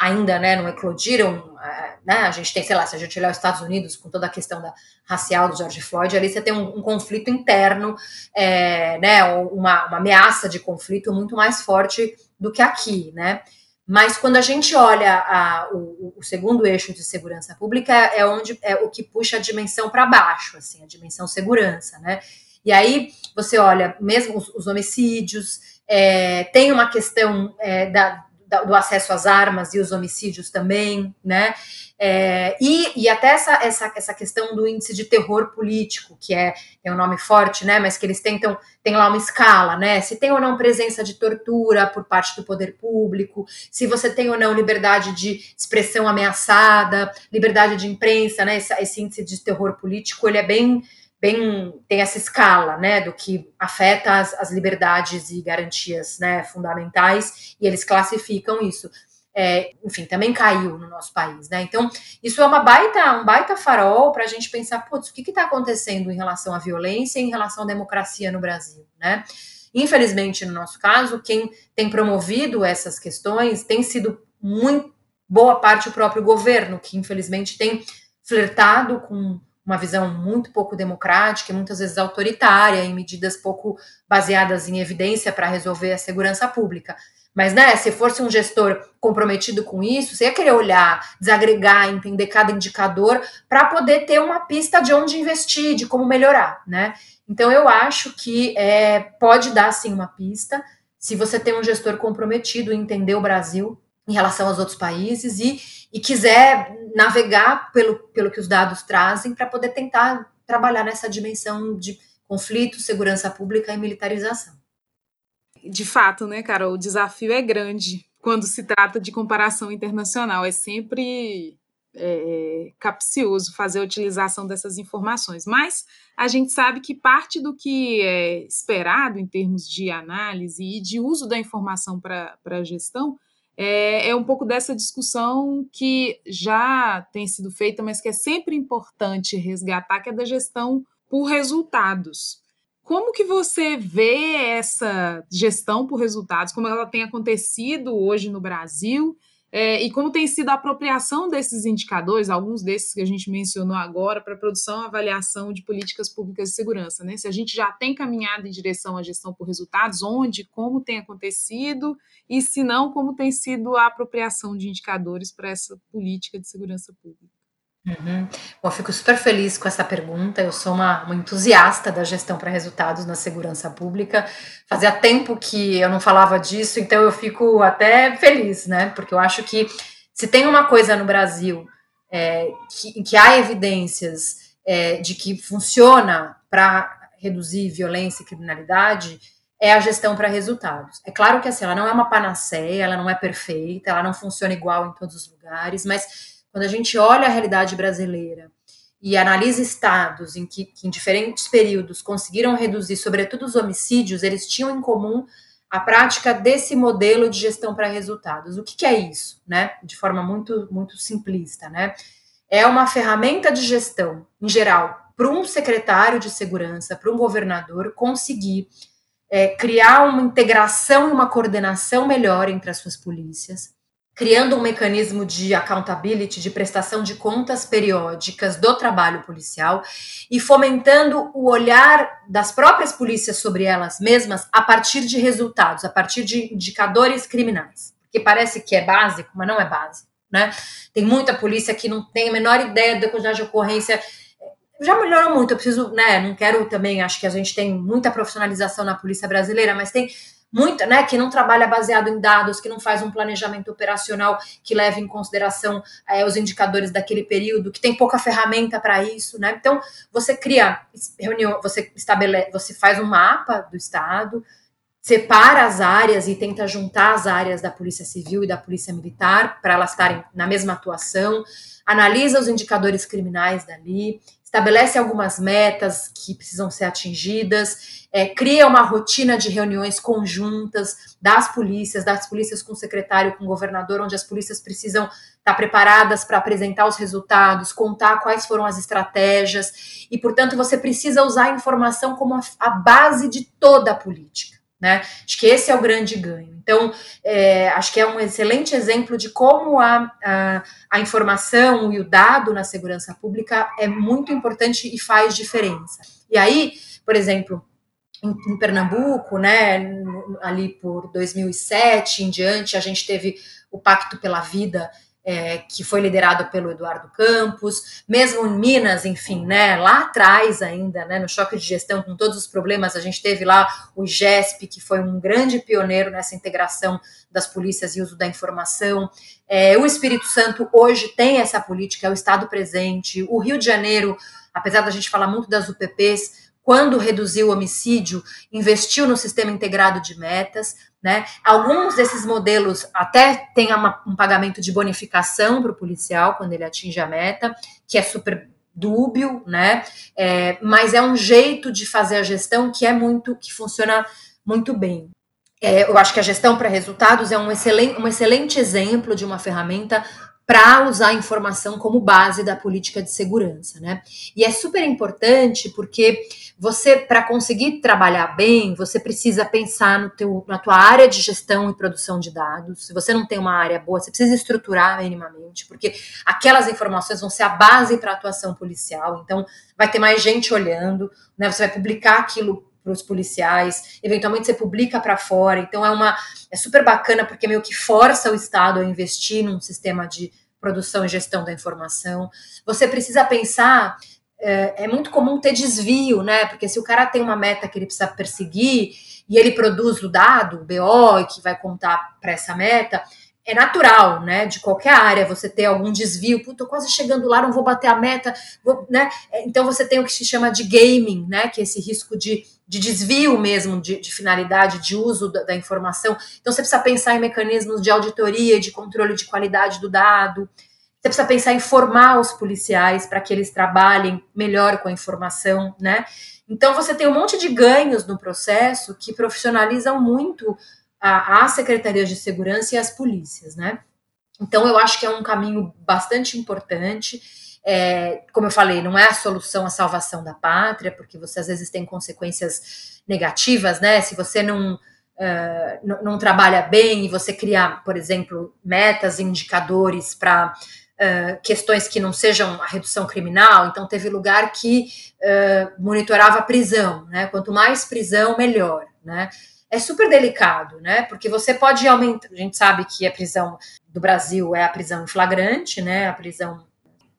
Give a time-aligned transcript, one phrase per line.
[0.00, 3.30] ainda né, não eclodiram, é, né, a gente tem, sei lá, se a gente olhar
[3.30, 4.72] os Estados Unidos com toda a questão da
[5.04, 7.94] racial do George Floyd, ali você tem um, um conflito interno,
[8.34, 13.42] é, né, uma, uma, ameaça de conflito muito mais forte do que aqui, né,
[13.86, 18.26] mas quando a gente olha a, o, o, segundo eixo de segurança pública é, é
[18.26, 22.20] onde é o que puxa a dimensão para baixo, assim, a dimensão segurança, né,
[22.64, 28.29] e aí você olha mesmo os, os homicídios, é, tem uma questão é, da
[28.66, 31.54] do acesso às armas e os homicídios também, né?
[32.02, 36.54] É, e, e até essa, essa, essa questão do índice de terror político, que é,
[36.82, 37.78] é um nome forte, né?
[37.78, 40.00] Mas que eles tentam, tem lá uma escala, né?
[40.00, 44.30] Se tem ou não presença de tortura por parte do poder público, se você tem
[44.30, 48.56] ou não liberdade de expressão ameaçada, liberdade de imprensa, né?
[48.56, 50.82] Esse, esse índice de terror político, ele é bem
[51.20, 57.56] bem tem essa escala, né, do que afeta as, as liberdades e garantias, né, fundamentais,
[57.60, 58.90] e eles classificam isso.
[59.32, 61.62] É, enfim, também caiu no nosso país, né?
[61.62, 61.88] Então,
[62.20, 65.44] isso é uma baita, um baita farol para a gente pensar, putz, o que está
[65.44, 69.22] acontecendo em relação à violência e em relação à democracia no Brasil, né?
[69.72, 74.92] Infelizmente, no nosso caso, quem tem promovido essas questões tem sido muito
[75.28, 77.84] boa parte o próprio governo, que infelizmente tem
[78.24, 84.68] flertado com uma visão muito pouco democrática e muitas vezes autoritária, em medidas pouco baseadas
[84.68, 86.96] em evidência para resolver a segurança pública.
[87.34, 92.26] Mas, né, se fosse um gestor comprometido com isso, você ia querer olhar, desagregar, entender
[92.26, 96.94] cada indicador para poder ter uma pista de onde investir, de como melhorar, né?
[97.28, 100.62] Então, eu acho que é, pode dar, sim, uma pista
[100.98, 103.80] se você tem um gestor comprometido em entender o Brasil
[104.10, 105.60] em relação aos outros países e,
[105.92, 111.78] e quiser navegar pelo, pelo que os dados trazem para poder tentar trabalhar nessa dimensão
[111.78, 111.96] de
[112.26, 114.52] conflito, segurança pública e militarização.
[115.62, 120.44] De fato, né, Carol, o desafio é grande quando se trata de comparação internacional.
[120.44, 121.56] É sempre
[121.94, 125.84] é, capcioso fazer a utilização dessas informações, mas
[126.16, 130.98] a gente sabe que parte do que é esperado em termos de análise e de
[130.98, 133.16] uso da informação para a gestão
[133.62, 138.56] é, é um pouco dessa discussão que já tem sido feita, mas que é sempre
[138.56, 142.40] importante resgatar, que é da gestão por resultados.
[142.82, 149.14] Como que você vê essa gestão por resultados, como ela tem acontecido hoje no Brasil
[149.52, 153.76] é, e como tem sido a apropriação desses indicadores, alguns desses que a gente mencionou
[153.76, 157.16] agora, para produção e avaliação de políticas públicas de segurança, né?
[157.16, 160.98] Se a gente já tem caminhado em direção à gestão por resultados, onde, como tem
[160.98, 161.98] acontecido,
[162.28, 166.94] e se não, como tem sido a apropriação de indicadores para essa política de segurança
[167.02, 167.39] pública.
[167.86, 168.28] Uhum.
[168.62, 170.42] Bom, eu fico super feliz com essa pergunta.
[170.42, 174.26] Eu sou uma, uma entusiasta da gestão para resultados na segurança pública.
[174.66, 178.90] Fazia tempo que eu não falava disso, então eu fico até feliz, né?
[178.90, 179.66] Porque eu acho que
[180.12, 181.66] se tem uma coisa no Brasil
[182.12, 189.18] é, que, que há evidências é, de que funciona para reduzir violência e criminalidade
[189.60, 191.00] é a gestão para resultados.
[191.06, 194.14] É claro que assim, ela não é uma panaceia, ela não é perfeita, ela não
[194.14, 198.50] funciona igual em todos os lugares, mas quando a gente olha a realidade brasileira
[199.00, 204.46] e analisa estados em que, que em diferentes períodos conseguiram reduzir, sobretudo os homicídios, eles
[204.46, 205.26] tinham em comum
[205.70, 208.58] a prática desse modelo de gestão para resultados.
[208.58, 209.74] O que, que, é isso, né?
[209.82, 211.94] De forma muito, muito simplista, né?
[212.50, 217.92] É uma ferramenta de gestão, em geral, para um secretário de segurança, para um governador
[217.94, 218.68] conseguir
[219.30, 223.72] é, criar uma integração e uma coordenação melhor entre as suas polícias,
[224.20, 229.82] criando um mecanismo de accountability, de prestação de contas periódicas do trabalho policial
[230.30, 235.88] e fomentando o olhar das próprias polícias sobre elas mesmas a partir de resultados, a
[235.88, 237.94] partir de indicadores criminais.
[238.02, 240.06] Porque parece que é básico, mas não é básico.
[240.30, 240.50] Né?
[240.92, 243.98] Tem muita polícia que não tem a menor ideia da quantidade de ocorrência.
[244.82, 246.20] Já melhorou muito, eu preciso, né?
[246.20, 250.10] Não quero também, acho que a gente tem muita profissionalização na polícia brasileira, mas tem
[250.52, 254.74] muita, né, que não trabalha baseado em dados, que não faz um planejamento operacional que
[254.74, 259.54] leve em consideração é, os indicadores daquele período, que tem pouca ferramenta para isso, né?
[259.58, 259.80] Então
[260.12, 260.80] você cria
[261.18, 264.44] reunião, você estabelece, você faz um mapa do estado,
[265.00, 269.60] separa as áreas e tenta juntar as áreas da Polícia Civil e da Polícia Militar
[269.62, 271.42] para elas estarem na mesma atuação,
[271.86, 274.20] analisa os indicadores criminais dali,
[274.50, 281.54] estabelece algumas metas que precisam ser atingidas, é, cria uma rotina de reuniões conjuntas das
[281.54, 286.24] polícias, das polícias com o secretário, com o governador, onde as polícias precisam estar preparadas
[286.24, 291.54] para apresentar os resultados, contar quais foram as estratégias, e, portanto, você precisa usar a
[291.54, 294.59] informação como a, a base de toda a política.
[294.80, 295.02] Né?
[295.24, 296.58] Acho que esse é o grande ganho.
[296.62, 296.92] Então,
[297.24, 302.08] é, acho que é um excelente exemplo de como a, a, a, informação e o
[302.08, 306.00] dado na segurança pública é muito importante e faz diferença.
[306.30, 306.74] E aí,
[307.04, 307.64] por exemplo,
[308.22, 310.02] em, em Pernambuco, né,
[310.40, 313.36] ali por 2007 em diante, a gente teve
[313.70, 314.90] o Pacto pela Vida,
[315.24, 321.04] é, que foi liderado pelo Eduardo Campos, mesmo em Minas, enfim, né, lá atrás ainda,
[321.04, 324.66] né, no choque de gestão, com todos os problemas, a gente teve lá o GESP,
[324.66, 326.98] que foi um grande pioneiro nessa integração
[327.30, 329.10] das polícias e uso da informação.
[329.48, 333.22] É, o Espírito Santo hoje tem essa política, é o Estado presente.
[333.28, 334.16] O Rio de Janeiro,
[334.52, 340.00] apesar da gente falar muito das UPPs, quando reduziu o homicídio, investiu no sistema integrado
[340.00, 341.24] de metas, né?
[341.44, 346.64] Alguns desses modelos até têm uma, um pagamento de bonificação para o policial quando ele
[346.64, 347.54] atinge a meta,
[347.88, 349.84] que é super dúbio, né?
[350.16, 354.06] É, mas é um jeito de fazer a gestão que é muito, que funciona
[354.44, 355.10] muito bem.
[355.62, 359.26] É, eu acho que a gestão para resultados é um excelente, um excelente exemplo de
[359.26, 360.02] uma ferramenta
[360.50, 364.02] para usar a informação como base da política de segurança, né?
[364.34, 366.26] E é super importante porque
[366.58, 371.70] você, para conseguir trabalhar bem, você precisa pensar no teu, na tua área de gestão
[371.70, 372.84] e produção de dados.
[372.84, 375.94] Se você não tem uma área boa, você precisa estruturar minimamente, porque
[376.26, 379.22] aquelas informações vão ser a base para a atuação policial.
[379.24, 379.46] Então,
[379.78, 381.48] vai ter mais gente olhando, né?
[381.48, 385.60] Você vai publicar aquilo para os policiais, eventualmente você publica para fora.
[385.60, 386.16] Então, é uma
[386.50, 391.04] é super bacana porque meio que força o Estado a investir num sistema de produção
[391.04, 392.30] e gestão da informação.
[392.66, 393.96] Você precisa pensar
[394.38, 396.46] é, é, muito comum ter desvio, né?
[396.46, 398.92] Porque se o cara tem uma meta que ele precisa perseguir
[399.28, 403.02] e ele produz o dado, o BO, que vai contar para essa meta,
[403.50, 404.46] é natural, né?
[404.46, 407.96] De qualquer área você ter algum desvio, puta, quase chegando lá, não vou bater a
[407.96, 408.34] meta,
[408.64, 409.10] vou, né?
[409.44, 411.48] Então você tem o que se chama de gaming, né?
[411.48, 415.54] Que é esse risco de, de desvio mesmo de, de finalidade, de uso da, da,
[415.54, 416.16] informação.
[416.40, 420.48] Então você precisa pensar em mecanismos de auditoria, de controle de qualidade do dado.
[421.00, 425.74] Você precisa pensar em formar os policiais para que eles trabalhem melhor com a informação,
[425.80, 426.04] né?
[426.48, 430.56] Então você tem um monte de ganhos no processo que profissionalizam muito
[431.00, 433.80] a secretarias de segurança e as polícias, né?
[434.40, 437.20] Então eu acho que é um caminho bastante importante.
[437.64, 441.46] É, como eu falei, não é a solução a salvação da pátria, porque você às
[441.46, 444.00] vezes tem consequências negativas, né?
[444.00, 450.14] Se você não, uh, não, não, trabalha bem e você criar, por exemplo, metas, indicadores
[450.14, 453.66] para uh, questões que não sejam a redução criminal.
[453.66, 454.86] Então, teve lugar que
[455.22, 457.26] uh, monitorava a prisão, né?
[457.26, 459.28] Quanto mais prisão, melhor, né?
[459.70, 461.02] É super delicado, né?
[461.02, 462.28] Porque você pode aumentar.
[462.32, 463.56] A gente sabe que a prisão
[463.88, 466.08] do Brasil é a prisão em flagrante, né?
[466.08, 466.66] A prisão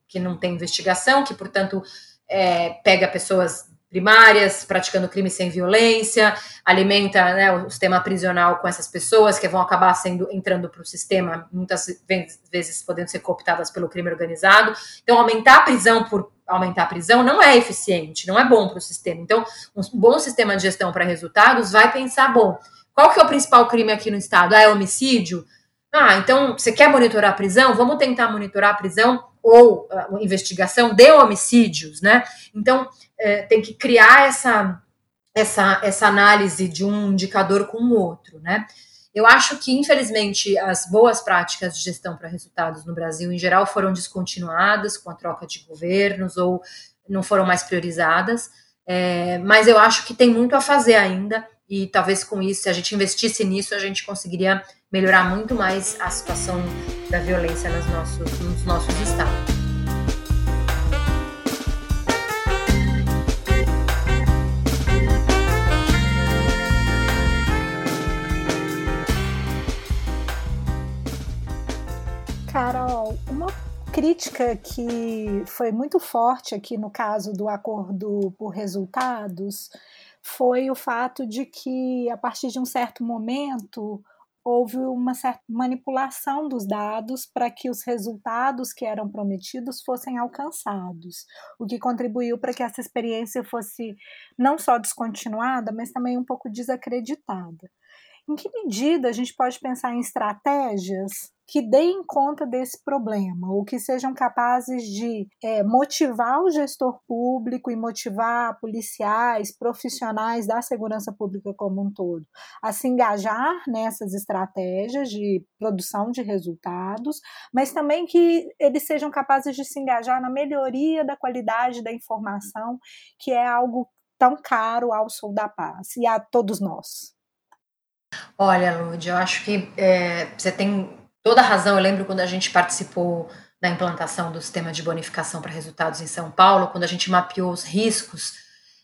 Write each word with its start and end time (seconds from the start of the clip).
que 0.07 0.19
não 0.19 0.37
tem 0.37 0.53
investigação, 0.53 1.23
que, 1.23 1.33
portanto, 1.33 1.81
é, 2.27 2.71
pega 2.83 3.07
pessoas 3.07 3.70
primárias, 3.91 4.63
praticando 4.63 5.09
crime 5.09 5.29
sem 5.29 5.49
violência, 5.49 6.33
alimenta 6.63 7.21
né, 7.33 7.51
o 7.51 7.69
sistema 7.69 7.99
prisional 7.99 8.59
com 8.59 8.67
essas 8.67 8.87
pessoas 8.87 9.37
que 9.37 9.49
vão 9.49 9.61
acabar 9.61 9.93
sendo 9.93 10.29
entrando 10.31 10.69
para 10.69 10.81
o 10.81 10.85
sistema, 10.85 11.47
muitas 11.51 11.87
vezes 12.49 12.81
podendo 12.81 13.09
ser 13.09 13.19
cooptadas 13.19 13.69
pelo 13.69 13.89
crime 13.89 14.09
organizado. 14.09 14.73
Então, 15.03 15.19
aumentar 15.19 15.57
a 15.57 15.61
prisão 15.61 16.05
por 16.05 16.31
aumentar 16.47 16.83
a 16.83 16.87
prisão 16.87 17.23
não 17.23 17.41
é 17.41 17.55
eficiente, 17.57 18.27
não 18.27 18.39
é 18.39 18.47
bom 18.47 18.69
para 18.69 18.77
o 18.77 18.81
sistema. 18.81 19.21
Então, 19.21 19.43
um 19.75 19.81
bom 19.93 20.17
sistema 20.19 20.55
de 20.55 20.63
gestão 20.63 20.91
para 20.91 21.05
resultados 21.05 21.71
vai 21.71 21.91
pensar, 21.91 22.33
bom, 22.33 22.57
qual 22.93 23.11
que 23.11 23.19
é 23.19 23.23
o 23.23 23.27
principal 23.27 23.67
crime 23.67 23.91
aqui 23.91 24.09
no 24.09 24.17
estado? 24.17 24.53
Ah, 24.53 24.61
é 24.61 24.69
homicídio? 24.69 25.45
Ah, 25.93 26.17
então 26.17 26.53
você 26.57 26.71
quer 26.71 26.89
monitorar 26.89 27.31
a 27.31 27.35
prisão? 27.35 27.73
Vamos 27.73 27.97
tentar 27.97 28.31
monitorar 28.31 28.71
a 28.71 28.77
prisão 28.77 29.30
ou 29.43 29.87
uh, 29.91 30.17
investigação 30.19 30.93
de 30.93 31.11
homicídios, 31.11 32.01
né? 32.01 32.23
Então, 32.55 32.87
é, 33.19 33.43
tem 33.43 33.61
que 33.61 33.73
criar 33.73 34.27
essa, 34.27 34.81
essa, 35.33 35.79
essa 35.83 36.07
análise 36.07 36.67
de 36.67 36.83
um 36.83 37.11
indicador 37.11 37.67
com 37.67 37.77
o 37.77 37.93
outro, 37.93 38.39
né? 38.39 38.65
Eu 39.13 39.27
acho 39.27 39.57
que, 39.57 39.77
infelizmente, 39.77 40.57
as 40.57 40.89
boas 40.89 41.21
práticas 41.21 41.77
de 41.77 41.83
gestão 41.83 42.15
para 42.15 42.29
resultados 42.29 42.85
no 42.85 42.93
Brasil, 42.93 43.31
em 43.31 43.37
geral, 43.37 43.65
foram 43.65 43.91
descontinuadas 43.91 44.97
com 44.97 45.09
a 45.09 45.15
troca 45.15 45.45
de 45.45 45.59
governos 45.67 46.37
ou 46.37 46.61
não 47.09 47.21
foram 47.21 47.45
mais 47.45 47.63
priorizadas. 47.63 48.49
É, 48.87 49.37
mas 49.39 49.67
eu 49.67 49.77
acho 49.77 50.05
que 50.05 50.13
tem 50.13 50.29
muito 50.29 50.55
a 50.55 50.61
fazer 50.61 50.95
ainda, 50.95 51.45
e 51.69 51.87
talvez 51.87 52.23
com 52.23 52.41
isso, 52.41 52.63
se 52.63 52.69
a 52.69 52.73
gente 52.73 52.95
investisse 52.95 53.43
nisso, 53.43 53.75
a 53.75 53.79
gente 53.79 54.05
conseguiria 54.05 54.63
melhorar 54.91 55.29
muito 55.29 55.55
mais 55.55 55.97
a 55.99 56.09
situação 56.09 56.61
da 57.11 57.19
violência 57.19 57.69
nos 57.69 57.85
nossos, 57.87 58.39
nos 58.39 58.63
nossos 58.63 59.01
estados. 59.01 59.33
Carol, 72.49 73.19
uma 73.29 73.47
crítica 73.91 74.55
que 74.55 75.43
foi 75.47 75.73
muito 75.73 75.99
forte 75.99 76.55
aqui 76.55 76.77
no 76.77 76.89
caso 76.89 77.33
do 77.33 77.49
acordo 77.49 78.33
por 78.37 78.51
resultados 78.51 79.69
foi 80.21 80.69
o 80.69 80.75
fato 80.75 81.27
de 81.27 81.45
que, 81.45 82.09
a 82.09 82.15
partir 82.15 82.47
de 82.47 82.59
um 82.59 82.65
certo 82.65 83.03
momento, 83.03 84.01
houve 84.43 84.77
uma 84.77 85.13
certa 85.13 85.41
manipulação 85.47 86.47
dos 86.47 86.67
dados 86.67 87.25
para 87.25 87.49
que 87.49 87.69
os 87.69 87.83
resultados 87.83 88.73
que 88.73 88.85
eram 88.85 89.09
prometidos 89.09 89.81
fossem 89.83 90.17
alcançados, 90.17 91.25
o 91.59 91.65
que 91.65 91.79
contribuiu 91.79 92.37
para 92.37 92.53
que 92.53 92.63
essa 92.63 92.81
experiência 92.81 93.43
fosse 93.43 93.95
não 94.37 94.57
só 94.57 94.77
descontinuada, 94.77 95.71
mas 95.71 95.91
também 95.91 96.17
um 96.17 96.25
pouco 96.25 96.49
desacreditada. 96.49 97.69
Em 98.29 98.35
que 98.35 98.49
medida 98.51 99.09
a 99.09 99.11
gente 99.11 99.33
pode 99.35 99.59
pensar 99.59 99.93
em 99.93 99.99
estratégias 99.99 101.31
que 101.51 101.61
deem 101.61 102.01
conta 102.07 102.45
desse 102.45 102.81
problema, 102.81 103.51
ou 103.51 103.65
que 103.65 103.77
sejam 103.77 104.13
capazes 104.13 104.83
de 104.83 105.27
é, 105.43 105.61
motivar 105.61 106.41
o 106.41 106.49
gestor 106.49 107.01
público 107.05 107.69
e 107.69 107.75
motivar 107.75 108.57
policiais, 108.61 109.53
profissionais 109.57 110.47
da 110.47 110.61
segurança 110.61 111.11
pública 111.11 111.53
como 111.53 111.85
um 111.85 111.91
todo, 111.91 112.25
a 112.63 112.71
se 112.71 112.87
engajar 112.87 113.53
nessas 113.67 114.13
estratégias 114.13 115.09
de 115.09 115.43
produção 115.59 116.09
de 116.09 116.21
resultados, 116.21 117.19
mas 117.53 117.73
também 117.73 118.05
que 118.05 118.47
eles 118.57 118.87
sejam 118.87 119.11
capazes 119.11 119.53
de 119.53 119.65
se 119.65 119.77
engajar 119.77 120.21
na 120.21 120.29
melhoria 120.29 121.03
da 121.03 121.17
qualidade 121.17 121.83
da 121.83 121.91
informação, 121.91 122.79
que 123.19 123.29
é 123.29 123.45
algo 123.45 123.89
tão 124.17 124.37
caro 124.41 124.93
ao 124.93 125.09
Sul 125.09 125.33
da 125.33 125.49
Paz 125.49 125.97
e 125.97 126.07
a 126.07 126.17
todos 126.17 126.61
nós. 126.61 127.13
Olha, 128.37 128.77
Lud, 128.77 129.05
eu 129.05 129.17
acho 129.17 129.43
que 129.43 129.69
é, 129.77 130.27
você 130.37 130.49
tem 130.49 131.00
toda 131.23 131.41
razão. 131.41 131.77
Eu 131.77 131.83
lembro 131.83 132.05
quando 132.05 132.19
a 132.19 132.25
gente 132.25 132.51
participou 132.51 133.29
da 133.61 133.69
implantação 133.69 134.31
do 134.31 134.41
sistema 134.41 134.71
de 134.71 134.81
bonificação 134.81 135.41
para 135.41 135.51
resultados 135.51 136.01
em 136.01 136.07
São 136.07 136.31
Paulo, 136.31 136.67
quando 136.67 136.83
a 136.83 136.87
gente 136.87 137.11
mapeou 137.11 137.51
os 137.51 137.63
riscos, 137.63 138.33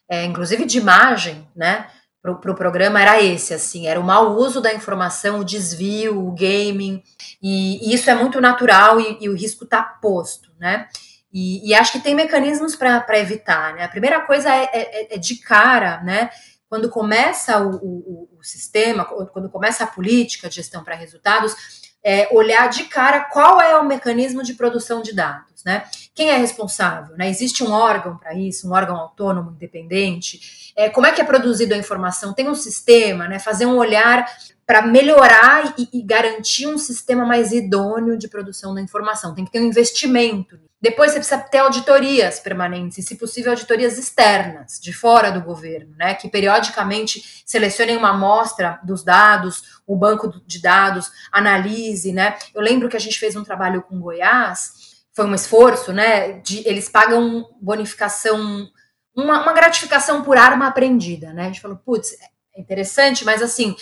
é, 0.10 0.24
inclusive 0.24 0.66
de 0.66 0.78
imagem, 0.78 1.48
né? 1.56 1.88
Para 2.22 2.32
o 2.32 2.40
pro 2.40 2.56
programa 2.56 3.02
era 3.02 3.22
esse, 3.22 3.54
assim, 3.54 3.88
era 3.88 4.00
o 4.00 4.04
mau 4.04 4.36
uso 4.36 4.62
da 4.62 4.74
informação, 4.74 5.40
o 5.40 5.46
desvio, 5.46 6.28
o 6.28 6.32
gaming, 6.32 7.02
e, 7.42 7.90
e 7.90 7.94
isso 7.94 8.10
é 8.10 8.16
muito 8.16 8.40
natural 8.40 9.00
e, 9.00 9.18
e 9.22 9.30
o 9.30 9.36
risco 9.36 9.64
está 9.64 9.82
posto, 9.82 10.52
né? 10.60 10.88
E, 11.32 11.70
e, 11.70 11.76
acho 11.76 11.92
que 11.92 12.00
tem 12.00 12.16
mecanismos 12.16 12.76
para 12.76 13.20
evitar, 13.20 13.74
né? 13.74 13.84
A 13.84 13.90
primeira 13.90 14.22
coisa 14.22 14.50
é, 14.50 14.70
é, 14.74 15.16
é, 15.16 15.18
de 15.18 15.36
cara, 15.36 16.02
né? 16.02 16.30
Quando 16.70 16.90
começa 16.90 17.62
o, 17.62 17.76
o, 17.76 18.30
o 18.40 18.44
sistema, 18.44 19.06
quando 19.06 19.50
começa 19.50 19.84
a 19.84 19.88
política 19.88 20.50
de 20.50 20.56
gestão 20.56 20.84
para 20.84 20.96
resultados, 20.96 21.56
é, 22.08 22.30
olhar 22.32 22.70
de 22.70 22.86
cara 22.86 23.20
qual 23.20 23.60
é 23.60 23.78
o 23.78 23.86
mecanismo 23.86 24.42
de 24.42 24.54
produção 24.54 25.02
de 25.02 25.14
dados, 25.14 25.62
né? 25.66 25.84
Quem 26.16 26.30
é 26.30 26.38
responsável? 26.38 27.18
Né? 27.18 27.30
Existe 27.30 27.66
um 27.66 27.74
órgão 27.74 28.16
para 28.16 28.34
isso, 28.34 28.66
um 28.66 28.72
órgão 28.72 28.96
autônomo, 28.96 29.52
independente? 29.52 30.72
É, 30.74 30.90
como 30.90 31.06
é 31.06 31.12
que 31.12 31.20
é 31.20 31.26
produzida 31.26 31.76
a 31.76 31.78
informação? 31.78 32.34
Tem 32.34 32.48
um 32.48 32.56
sistema, 32.56 33.28
né? 33.28 33.40
Fazer 33.40 33.66
um 33.66 33.76
olhar 33.76 34.26
para 34.66 34.82
melhorar 34.82 35.76
e, 35.78 35.90
e, 35.92 36.02
garantir 36.02 36.66
um 36.66 36.78
sistema 36.78 37.26
mais 37.26 37.52
idôneo 37.52 38.18
de 38.18 38.30
produção 38.30 38.74
da 38.74 38.82
informação. 38.82 39.36
Tem 39.36 39.44
que 39.44 39.52
ter 39.52 39.60
um 39.60 39.66
investimento. 39.66 40.58
Depois 40.80 41.12
você 41.12 41.18
precisa 41.18 41.40
ter 41.40 41.58
auditorias 41.58 42.40
permanentes, 42.40 43.00
e, 43.00 43.02
se 43.02 43.16
possível, 43.16 43.52
auditorias 43.52 43.98
externas, 43.98 44.80
de 44.80 44.94
fora 44.94 45.32
do 45.32 45.42
governo, 45.42 45.96
né? 45.96 46.14
Que 46.14 46.30
periodicamente 46.30 47.44
selecionem 47.46 47.98
uma 47.98 48.10
amostra 48.10 48.80
dos 48.84 49.04
dados, 49.04 49.82
o 49.88 49.96
banco 49.96 50.42
de 50.46 50.62
dados, 50.62 51.12
analise, 51.32 52.14
né? 52.14 52.38
Eu 52.54 52.62
lembro 52.62 52.90
que 52.90 52.98
a 52.98 53.00
gente 53.00 53.18
fez 53.20 53.36
um 53.36 53.44
trabalho 53.44 53.82
com 53.82 54.00
Goiás, 54.00 55.04
foi 55.14 55.26
um 55.26 55.34
esforço, 55.34 55.92
né? 55.92 56.34
De, 56.34 56.68
eles 56.68 56.88
pagam 56.88 57.50
bonificação, 57.60 58.70
uma, 59.16 59.42
uma 59.42 59.54
gratificação 59.54 60.24
por 60.24 60.38
arma 60.38 60.68
apreendida, 60.68 61.34
né? 61.34 61.44
A 61.44 61.48
gente 61.48 61.62
falou, 61.62 61.78
putz, 61.78 62.14
é 62.56 62.62
interessante, 62.62 63.26
mas 63.26 63.42
assim 63.42 63.76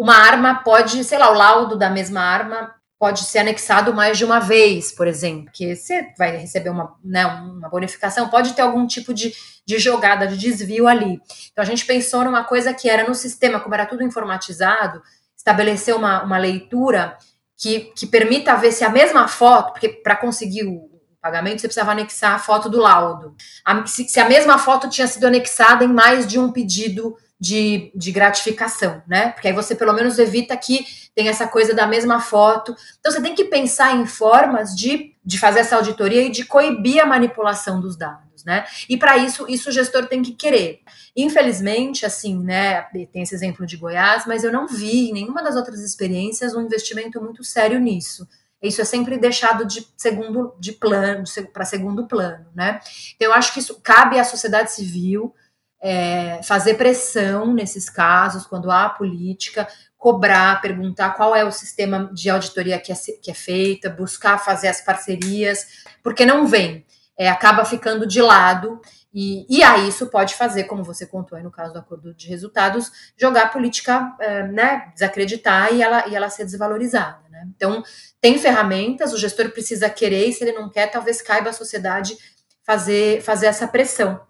uma 0.00 0.16
arma 0.16 0.62
pode, 0.64 1.04
sei 1.04 1.18
lá, 1.18 1.30
o 1.30 1.34
laudo 1.34 1.76
da 1.76 1.90
mesma 1.90 2.22
arma 2.22 2.74
pode 3.00 3.24
ser 3.24 3.38
anexado 3.38 3.94
mais 3.94 4.18
de 4.18 4.26
uma 4.26 4.38
vez, 4.38 4.92
por 4.92 5.08
exemplo, 5.08 5.50
que 5.54 5.74
você 5.74 6.12
vai 6.18 6.36
receber 6.36 6.68
uma, 6.68 6.94
né, 7.02 7.24
uma 7.24 7.66
bonificação, 7.70 8.28
pode 8.28 8.52
ter 8.52 8.60
algum 8.60 8.86
tipo 8.86 9.14
de, 9.14 9.32
de 9.66 9.78
jogada, 9.78 10.26
de 10.26 10.36
desvio 10.36 10.86
ali. 10.86 11.18
Então 11.50 11.62
a 11.62 11.64
gente 11.64 11.86
pensou 11.86 12.22
numa 12.22 12.44
coisa 12.44 12.74
que 12.74 12.90
era 12.90 13.08
no 13.08 13.14
sistema, 13.14 13.58
como 13.58 13.74
era 13.74 13.86
tudo 13.86 14.04
informatizado, 14.04 15.00
estabelecer 15.34 15.96
uma, 15.96 16.22
uma 16.22 16.36
leitura 16.36 17.16
que, 17.56 17.90
que 17.96 18.06
permita 18.06 18.54
ver 18.54 18.70
se 18.70 18.84
a 18.84 18.90
mesma 18.90 19.26
foto, 19.26 19.72
porque 19.72 19.88
para 19.88 20.14
conseguir 20.16 20.64
o 20.64 20.90
pagamento 21.22 21.62
você 21.62 21.68
precisava 21.68 21.92
anexar 21.92 22.34
a 22.34 22.38
foto 22.38 22.68
do 22.68 22.80
laudo, 22.80 23.34
a, 23.64 23.86
se, 23.86 24.06
se 24.10 24.20
a 24.20 24.28
mesma 24.28 24.58
foto 24.58 24.90
tinha 24.90 25.06
sido 25.06 25.26
anexada 25.26 25.86
em 25.86 25.88
mais 25.88 26.26
de 26.26 26.38
um 26.38 26.52
pedido 26.52 27.16
de, 27.40 27.90
de 27.94 28.12
gratificação, 28.12 29.02
né? 29.08 29.30
Porque 29.30 29.48
aí 29.48 29.54
você 29.54 29.74
pelo 29.74 29.94
menos 29.94 30.18
evita 30.18 30.54
que 30.56 30.84
tem 31.14 31.28
essa 31.28 31.48
coisa 31.48 31.72
da 31.72 31.86
mesma 31.86 32.20
foto. 32.20 32.76
Então 32.98 33.10
você 33.10 33.22
tem 33.22 33.34
que 33.34 33.44
pensar 33.44 33.96
em 33.96 34.04
formas 34.04 34.76
de, 34.76 35.16
de 35.24 35.38
fazer 35.38 35.60
essa 35.60 35.76
auditoria 35.76 36.22
e 36.22 36.30
de 36.30 36.44
coibir 36.44 37.02
a 37.02 37.06
manipulação 37.06 37.80
dos 37.80 37.96
dados, 37.96 38.44
né? 38.44 38.66
E 38.88 38.96
para 38.98 39.16
isso, 39.16 39.46
isso 39.48 39.70
o 39.70 39.72
gestor 39.72 40.06
tem 40.06 40.20
que 40.20 40.32
querer. 40.32 40.80
Infelizmente, 41.16 42.04
assim, 42.04 42.38
né? 42.38 42.82
Tem 43.10 43.22
esse 43.22 43.34
exemplo 43.34 43.64
de 43.64 43.78
Goiás, 43.78 44.26
mas 44.26 44.44
eu 44.44 44.52
não 44.52 44.66
vi 44.66 45.08
em 45.08 45.12
nenhuma 45.14 45.42
das 45.42 45.56
outras 45.56 45.80
experiências 45.80 46.54
um 46.54 46.60
investimento 46.60 47.22
muito 47.22 47.42
sério 47.42 47.80
nisso. 47.80 48.28
Isso 48.62 48.82
é 48.82 48.84
sempre 48.84 49.16
deixado 49.16 49.64
de 49.64 49.86
segundo 49.96 50.54
de 50.60 50.72
plano, 50.72 51.24
para 51.50 51.64
segundo 51.64 52.06
plano, 52.06 52.44
né? 52.54 52.80
Então, 53.16 53.28
eu 53.28 53.32
acho 53.32 53.54
que 53.54 53.60
isso 53.60 53.80
cabe 53.80 54.18
à 54.18 54.24
sociedade 54.24 54.72
civil 54.72 55.34
é, 55.80 56.42
fazer 56.42 56.74
pressão 56.74 57.54
nesses 57.54 57.88
casos, 57.88 58.46
quando 58.46 58.70
há 58.70 58.88
política, 58.88 59.66
cobrar, 59.96 60.60
perguntar 60.60 61.10
qual 61.10 61.34
é 61.34 61.44
o 61.44 61.52
sistema 61.52 62.10
de 62.12 62.28
auditoria 62.28 62.78
que 62.78 62.92
é, 62.92 62.96
que 63.22 63.30
é 63.30 63.34
feita, 63.34 63.88
buscar 63.88 64.38
fazer 64.38 64.68
as 64.68 64.80
parcerias, 64.80 65.84
porque 66.02 66.26
não 66.26 66.46
vem, 66.46 66.84
é, 67.18 67.28
acaba 67.28 67.64
ficando 67.64 68.06
de 68.06 68.20
lado. 68.20 68.80
E, 69.12 69.44
e 69.48 69.62
aí 69.62 69.88
isso 69.88 70.06
pode 70.06 70.34
fazer, 70.36 70.64
como 70.64 70.84
você 70.84 71.04
contou 71.04 71.36
aí 71.36 71.42
no 71.42 71.50
caso 71.50 71.72
do 71.72 71.80
acordo 71.80 72.14
de 72.14 72.28
resultados, 72.28 72.90
jogar 73.16 73.44
a 73.44 73.48
política, 73.48 74.14
é, 74.20 74.46
né, 74.46 74.90
desacreditar 74.94 75.72
e 75.74 75.82
ela, 75.82 76.06
e 76.06 76.14
ela 76.14 76.30
ser 76.30 76.44
desvalorizada. 76.44 77.20
Né? 77.28 77.48
Então, 77.56 77.82
tem 78.20 78.38
ferramentas, 78.38 79.12
o 79.12 79.18
gestor 79.18 79.50
precisa 79.50 79.90
querer, 79.90 80.28
e 80.28 80.32
se 80.32 80.44
ele 80.44 80.52
não 80.52 80.70
quer, 80.70 80.86
talvez 80.86 81.20
caiba 81.20 81.50
a 81.50 81.54
sociedade 81.54 82.16
fazer, 82.62 83.20
fazer 83.20 83.46
essa 83.46 83.66
pressão 83.66 84.20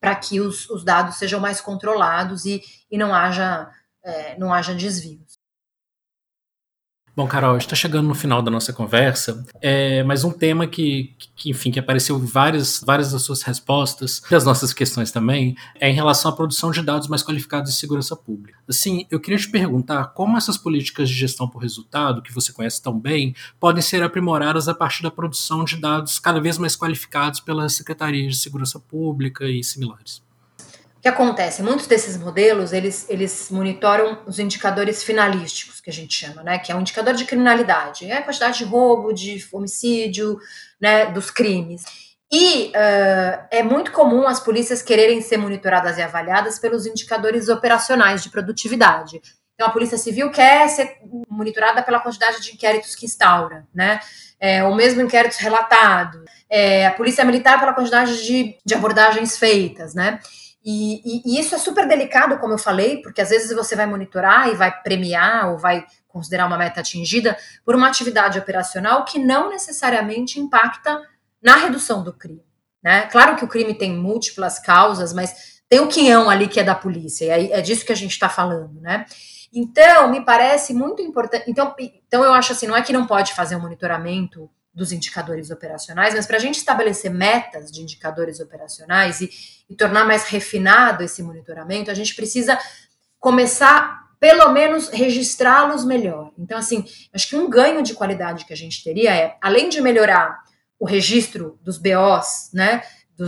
para 0.00 0.16
que 0.16 0.40
os, 0.40 0.68
os, 0.70 0.82
dados 0.82 1.16
sejam 1.16 1.38
mais 1.38 1.60
controlados 1.60 2.44
e, 2.46 2.62
e 2.90 2.96
não 2.96 3.14
haja 3.14 3.70
é, 4.02 4.38
não 4.38 4.52
haja 4.52 4.74
desvios. 4.74 5.29
Bom, 7.20 7.26
Carol, 7.26 7.58
está 7.58 7.76
chegando 7.76 8.08
no 8.08 8.14
final 8.14 8.40
da 8.40 8.50
nossa 8.50 8.72
conversa, 8.72 9.44
é, 9.60 10.02
mas 10.04 10.24
um 10.24 10.30
tema 10.30 10.66
que, 10.66 11.14
que, 11.36 11.50
enfim, 11.50 11.70
que 11.70 11.78
apareceu 11.78 12.16
em 12.16 12.24
várias, 12.24 12.82
várias 12.82 13.12
das 13.12 13.20
suas 13.20 13.42
respostas, 13.42 14.22
das 14.30 14.42
nossas 14.42 14.72
questões 14.72 15.12
também, 15.12 15.54
é 15.78 15.90
em 15.90 15.92
relação 15.92 16.30
à 16.30 16.34
produção 16.34 16.70
de 16.70 16.82
dados 16.82 17.08
mais 17.08 17.22
qualificados 17.22 17.72
de 17.72 17.78
segurança 17.78 18.16
pública. 18.16 18.58
Assim, 18.66 19.06
eu 19.10 19.20
queria 19.20 19.38
te 19.38 19.50
perguntar 19.50 20.14
como 20.14 20.38
essas 20.38 20.56
políticas 20.56 21.10
de 21.10 21.14
gestão 21.14 21.46
por 21.46 21.58
resultado, 21.58 22.22
que 22.22 22.32
você 22.32 22.54
conhece 22.54 22.82
tão 22.82 22.98
bem, 22.98 23.34
podem 23.60 23.82
ser 23.82 24.02
aprimoradas 24.02 24.66
a 24.66 24.72
partir 24.72 25.02
da 25.02 25.10
produção 25.10 25.62
de 25.62 25.76
dados 25.76 26.18
cada 26.18 26.40
vez 26.40 26.56
mais 26.56 26.74
qualificados 26.74 27.38
pelas 27.38 27.74
secretarias 27.74 28.32
de 28.32 28.38
segurança 28.38 28.80
pública 28.80 29.46
e 29.46 29.62
similares. 29.62 30.22
O 31.00 31.02
que 31.02 31.08
acontece? 31.08 31.62
Muitos 31.62 31.86
desses 31.86 32.18
modelos, 32.18 32.74
eles, 32.74 33.08
eles 33.08 33.48
monitoram 33.50 34.18
os 34.26 34.38
indicadores 34.38 35.02
finalísticos, 35.02 35.80
que 35.80 35.88
a 35.88 35.92
gente 35.92 36.12
chama, 36.12 36.42
né? 36.42 36.58
Que 36.58 36.70
é 36.70 36.74
um 36.74 36.82
indicador 36.82 37.14
de 37.14 37.24
criminalidade. 37.24 38.04
É 38.04 38.18
a 38.18 38.22
quantidade 38.22 38.58
de 38.58 38.64
roubo, 38.64 39.10
de 39.10 39.42
homicídio, 39.50 40.38
né? 40.78 41.06
Dos 41.06 41.30
crimes. 41.30 41.84
E 42.30 42.66
uh, 42.66 43.46
é 43.50 43.62
muito 43.62 43.92
comum 43.92 44.26
as 44.26 44.40
polícias 44.40 44.82
quererem 44.82 45.22
ser 45.22 45.38
monitoradas 45.38 45.96
e 45.96 46.02
avaliadas 46.02 46.58
pelos 46.58 46.84
indicadores 46.84 47.48
operacionais 47.48 48.22
de 48.22 48.28
produtividade. 48.28 49.22
Então, 49.54 49.68
a 49.68 49.70
Polícia 49.70 49.96
Civil 49.96 50.30
quer 50.30 50.68
ser 50.68 50.98
monitorada 51.30 51.82
pela 51.82 52.00
quantidade 52.00 52.42
de 52.42 52.52
inquéritos 52.52 52.94
que 52.94 53.06
instaura, 53.06 53.66
né? 53.74 54.00
É, 54.38 54.62
ou 54.64 54.74
mesmo 54.74 55.00
inquéritos 55.00 55.38
relatados. 55.38 56.20
É, 56.50 56.86
a 56.86 56.90
Polícia 56.90 57.24
Militar 57.24 57.58
pela 57.58 57.72
quantidade 57.72 58.22
de, 58.22 58.58
de 58.62 58.74
abordagens 58.74 59.38
feitas, 59.38 59.94
né? 59.94 60.20
E, 60.62 61.00
e, 61.04 61.22
e, 61.24 61.40
isso 61.40 61.54
é 61.54 61.58
super 61.58 61.88
delicado, 61.88 62.38
como 62.38 62.52
eu 62.52 62.58
falei, 62.58 63.00
porque 63.00 63.20
às 63.20 63.30
vezes 63.30 63.54
você 63.54 63.74
vai 63.74 63.86
monitorar 63.86 64.48
e 64.48 64.54
vai 64.54 64.70
premiar 64.82 65.50
ou 65.50 65.58
vai 65.58 65.86
considerar 66.06 66.46
uma 66.46 66.58
meta 66.58 66.80
atingida 66.80 67.36
por 67.64 67.74
uma 67.74 67.88
atividade 67.88 68.38
operacional 68.38 69.04
que 69.04 69.18
não 69.18 69.48
necessariamente 69.48 70.38
impacta 70.38 71.00
na 71.42 71.56
redução 71.56 72.04
do 72.04 72.12
crime. 72.12 72.44
Né? 72.82 73.06
Claro 73.06 73.36
que 73.36 73.44
o 73.44 73.48
crime 73.48 73.74
tem 73.74 73.96
múltiplas 73.96 74.58
causas, 74.58 75.12
mas 75.12 75.60
tem 75.68 75.80
o 75.80 75.88
quinhão 75.88 76.28
ali 76.28 76.48
que 76.48 76.60
é 76.60 76.64
da 76.64 76.74
polícia, 76.74 77.38
e 77.38 77.52
é 77.52 77.60
disso 77.60 77.84
que 77.84 77.92
a 77.92 77.96
gente 77.96 78.12
está 78.12 78.28
falando, 78.28 78.80
né? 78.80 79.06
Então, 79.52 80.10
me 80.10 80.24
parece 80.24 80.72
muito 80.72 81.02
importante. 81.02 81.44
Então, 81.48 81.74
então, 81.78 82.24
eu 82.24 82.32
acho 82.32 82.52
assim: 82.52 82.66
não 82.66 82.76
é 82.76 82.82
que 82.82 82.92
não 82.92 83.06
pode 83.06 83.34
fazer 83.34 83.56
um 83.56 83.60
monitoramento 83.60 84.50
dos 84.72 84.92
indicadores 84.92 85.50
operacionais, 85.50 86.14
mas 86.14 86.26
para 86.26 86.36
a 86.36 86.40
gente 86.40 86.56
estabelecer 86.56 87.10
metas 87.10 87.70
de 87.70 87.82
indicadores 87.82 88.40
operacionais 88.40 89.20
e, 89.20 89.30
e 89.68 89.74
tornar 89.74 90.04
mais 90.04 90.24
refinado 90.24 91.02
esse 91.02 91.22
monitoramento, 91.22 91.90
a 91.90 91.94
gente 91.94 92.14
precisa 92.14 92.58
começar 93.18 94.08
pelo 94.20 94.52
menos 94.52 94.88
registrá-los 94.90 95.84
melhor. 95.84 96.30
Então, 96.38 96.58
assim, 96.58 96.84
acho 97.12 97.28
que 97.28 97.36
um 97.36 97.48
ganho 97.48 97.82
de 97.82 97.94
qualidade 97.94 98.44
que 98.44 98.52
a 98.52 98.56
gente 98.56 98.84
teria 98.84 99.14
é, 99.14 99.36
além 99.40 99.68
de 99.68 99.80
melhorar 99.80 100.42
o 100.78 100.86
registro 100.86 101.58
dos 101.62 101.78
BOs, 101.78 102.50
né, 102.52 102.82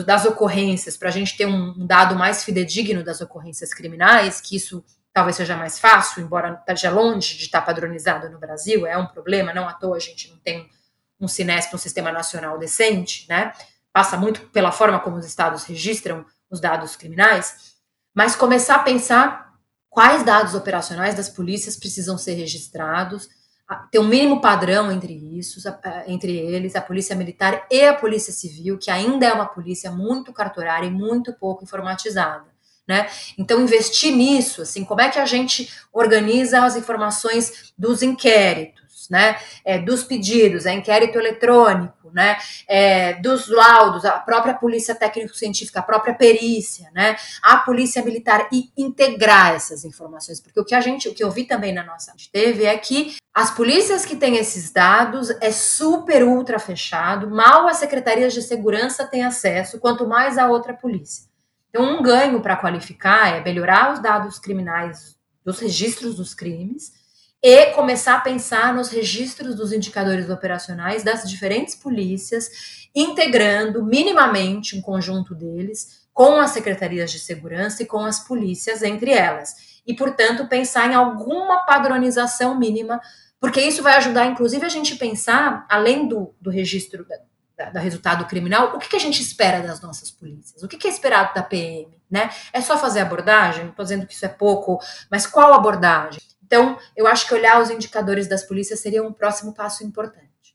das 0.06 0.24
ocorrências, 0.24 0.96
para 0.96 1.08
a 1.08 1.12
gente 1.12 1.36
ter 1.36 1.46
um, 1.46 1.86
dado 1.86 2.14
mais 2.14 2.44
fidedigno 2.44 3.04
das 3.04 3.20
ocorrências 3.20 3.74
criminais, 3.74 4.40
que 4.40 4.56
isso 4.56 4.82
talvez 5.12 5.36
seja 5.36 5.54
mais 5.56 5.78
fácil, 5.78 6.22
embora 6.22 6.54
esteja 6.60 6.90
longe 6.90 7.36
de 7.36 7.44
estar 7.44 7.60
padronizado 7.60 8.30
no 8.30 8.38
Brasil, 8.38 8.86
é 8.86 8.96
um 8.96 9.06
problema, 9.06 9.52
não 9.52 9.68
à 9.68 9.74
toa 9.74 9.96
a 9.96 10.00
gente 10.00 10.30
não 10.30 10.38
tem 10.38 10.70
um 11.22 11.28
Sinesp, 11.28 11.72
um 11.74 11.78
sistema 11.78 12.10
nacional 12.10 12.58
decente, 12.58 13.26
né? 13.28 13.52
Passa 13.92 14.16
muito 14.16 14.40
pela 14.48 14.72
forma 14.72 14.98
como 14.98 15.16
os 15.16 15.24
estados 15.24 15.64
registram 15.64 16.26
os 16.50 16.60
dados 16.60 16.96
criminais, 16.96 17.74
mas 18.12 18.34
começar 18.34 18.76
a 18.76 18.80
pensar 18.80 19.52
quais 19.88 20.22
dados 20.22 20.54
operacionais 20.54 21.14
das 21.14 21.28
polícias 21.28 21.76
precisam 21.76 22.18
ser 22.18 22.34
registrados, 22.34 23.28
ter 23.90 23.98
um 23.98 24.06
mínimo 24.06 24.40
padrão 24.40 24.90
entre 24.90 25.12
isso, 25.38 25.60
entre 26.06 26.36
eles, 26.36 26.74
a 26.74 26.80
polícia 26.80 27.16
militar 27.16 27.66
e 27.70 27.84
a 27.84 27.94
polícia 27.94 28.32
civil, 28.32 28.76
que 28.76 28.90
ainda 28.90 29.26
é 29.26 29.32
uma 29.32 29.46
polícia 29.46 29.90
muito 29.90 30.32
cartorária 30.32 30.86
e 30.86 30.90
muito 30.90 31.32
pouco 31.32 31.62
informatizada. 31.62 32.52
Né? 32.86 33.08
Então, 33.38 33.60
investir 33.60 34.12
nisso, 34.14 34.62
assim, 34.62 34.84
como 34.84 35.00
é 35.00 35.08
que 35.08 35.18
a 35.18 35.24
gente 35.24 35.72
organiza 35.92 36.64
as 36.64 36.74
informações 36.74 37.72
dos 37.78 38.02
inquéritos? 38.02 38.81
Né, 39.10 39.36
é, 39.64 39.78
dos 39.78 40.04
pedidos, 40.04 40.66
é 40.66 40.72
inquérito 40.72 41.18
eletrônico, 41.18 42.10
né, 42.12 42.36
é, 42.68 43.14
dos 43.14 43.48
laudos, 43.48 44.04
a 44.04 44.12
própria 44.12 44.54
polícia 44.54 44.94
técnico-científica, 44.94 45.80
a 45.80 45.82
própria 45.82 46.14
perícia, 46.14 46.90
né, 46.94 47.16
a 47.42 47.58
polícia 47.58 48.02
militar 48.02 48.48
e 48.52 48.70
integrar 48.76 49.54
essas 49.54 49.84
informações, 49.84 50.40
porque 50.40 50.60
o 50.60 50.64
que 50.64 50.74
a 50.74 50.80
gente, 50.80 51.08
o 51.08 51.14
que 51.14 51.24
eu 51.24 51.30
vi 51.30 51.44
também 51.44 51.72
na 51.72 51.82
nossa 51.82 52.12
teve 52.32 52.64
é 52.64 52.76
que 52.76 53.16
as 53.34 53.50
polícias 53.50 54.04
que 54.04 54.14
têm 54.14 54.36
esses 54.36 54.70
dados 54.70 55.30
é 55.40 55.50
super 55.50 56.22
ultra 56.22 56.58
fechado, 56.58 57.30
mal 57.30 57.66
as 57.66 57.78
secretarias 57.78 58.34
de 58.34 58.42
segurança 58.42 59.06
têm 59.06 59.24
acesso, 59.24 59.80
quanto 59.80 60.06
mais 60.06 60.36
a 60.36 60.48
outra 60.48 60.74
polícia. 60.74 61.24
Então, 61.70 61.98
um 61.98 62.02
ganho 62.02 62.42
para 62.42 62.56
qualificar 62.56 63.34
é 63.34 63.42
melhorar 63.42 63.94
os 63.94 64.00
dados 64.00 64.38
criminais 64.38 65.16
dos 65.42 65.58
registros 65.58 66.16
dos 66.16 66.34
crimes 66.34 66.92
e 67.42 67.66
começar 67.72 68.14
a 68.14 68.20
pensar 68.20 68.72
nos 68.72 68.88
registros 68.88 69.56
dos 69.56 69.72
indicadores 69.72 70.30
operacionais 70.30 71.02
das 71.02 71.28
diferentes 71.28 71.74
polícias, 71.74 72.88
integrando 72.94 73.84
minimamente 73.84 74.76
um 74.76 74.80
conjunto 74.80 75.34
deles 75.34 76.02
com 76.12 76.38
as 76.38 76.50
secretarias 76.50 77.10
de 77.10 77.18
segurança 77.18 77.82
e 77.82 77.86
com 77.86 78.04
as 78.04 78.20
polícias 78.20 78.82
entre 78.82 79.10
elas. 79.10 79.80
E, 79.84 79.94
portanto, 79.94 80.46
pensar 80.46 80.88
em 80.88 80.94
alguma 80.94 81.66
padronização 81.66 82.56
mínima, 82.56 83.00
porque 83.40 83.60
isso 83.60 83.82
vai 83.82 83.96
ajudar, 83.96 84.26
inclusive, 84.26 84.64
a 84.64 84.68
gente 84.68 84.94
pensar, 84.94 85.66
além 85.68 86.06
do, 86.06 86.32
do 86.40 86.48
registro 86.48 87.04
da, 87.56 87.70
da, 87.70 87.80
resultado 87.80 88.24
criminal, 88.26 88.76
o 88.76 88.78
que, 88.78 88.90
que, 88.90 88.96
a 88.96 89.00
gente 89.00 89.20
espera 89.20 89.66
das 89.66 89.80
nossas 89.80 90.12
polícias? 90.12 90.62
O 90.62 90.68
que, 90.68 90.76
que 90.76 90.86
é 90.86 90.90
esperado 90.90 91.34
da 91.34 91.42
PM? 91.42 91.88
Né? 92.08 92.30
É 92.52 92.60
só 92.60 92.78
fazer 92.78 93.00
abordagem? 93.00 93.68
Estou 93.68 93.84
dizendo 93.84 94.06
que 94.06 94.14
isso 94.14 94.24
é 94.24 94.28
pouco, 94.28 94.78
mas 95.10 95.26
qual 95.26 95.52
abordagem? 95.54 96.20
Então, 96.52 96.78
eu 96.94 97.06
acho 97.06 97.26
que 97.26 97.32
olhar 97.32 97.62
os 97.62 97.70
indicadores 97.70 98.28
das 98.28 98.44
polícias 98.44 98.78
seria 98.78 99.02
um 99.02 99.10
próximo 99.10 99.54
passo 99.54 99.82
importante. 99.82 100.54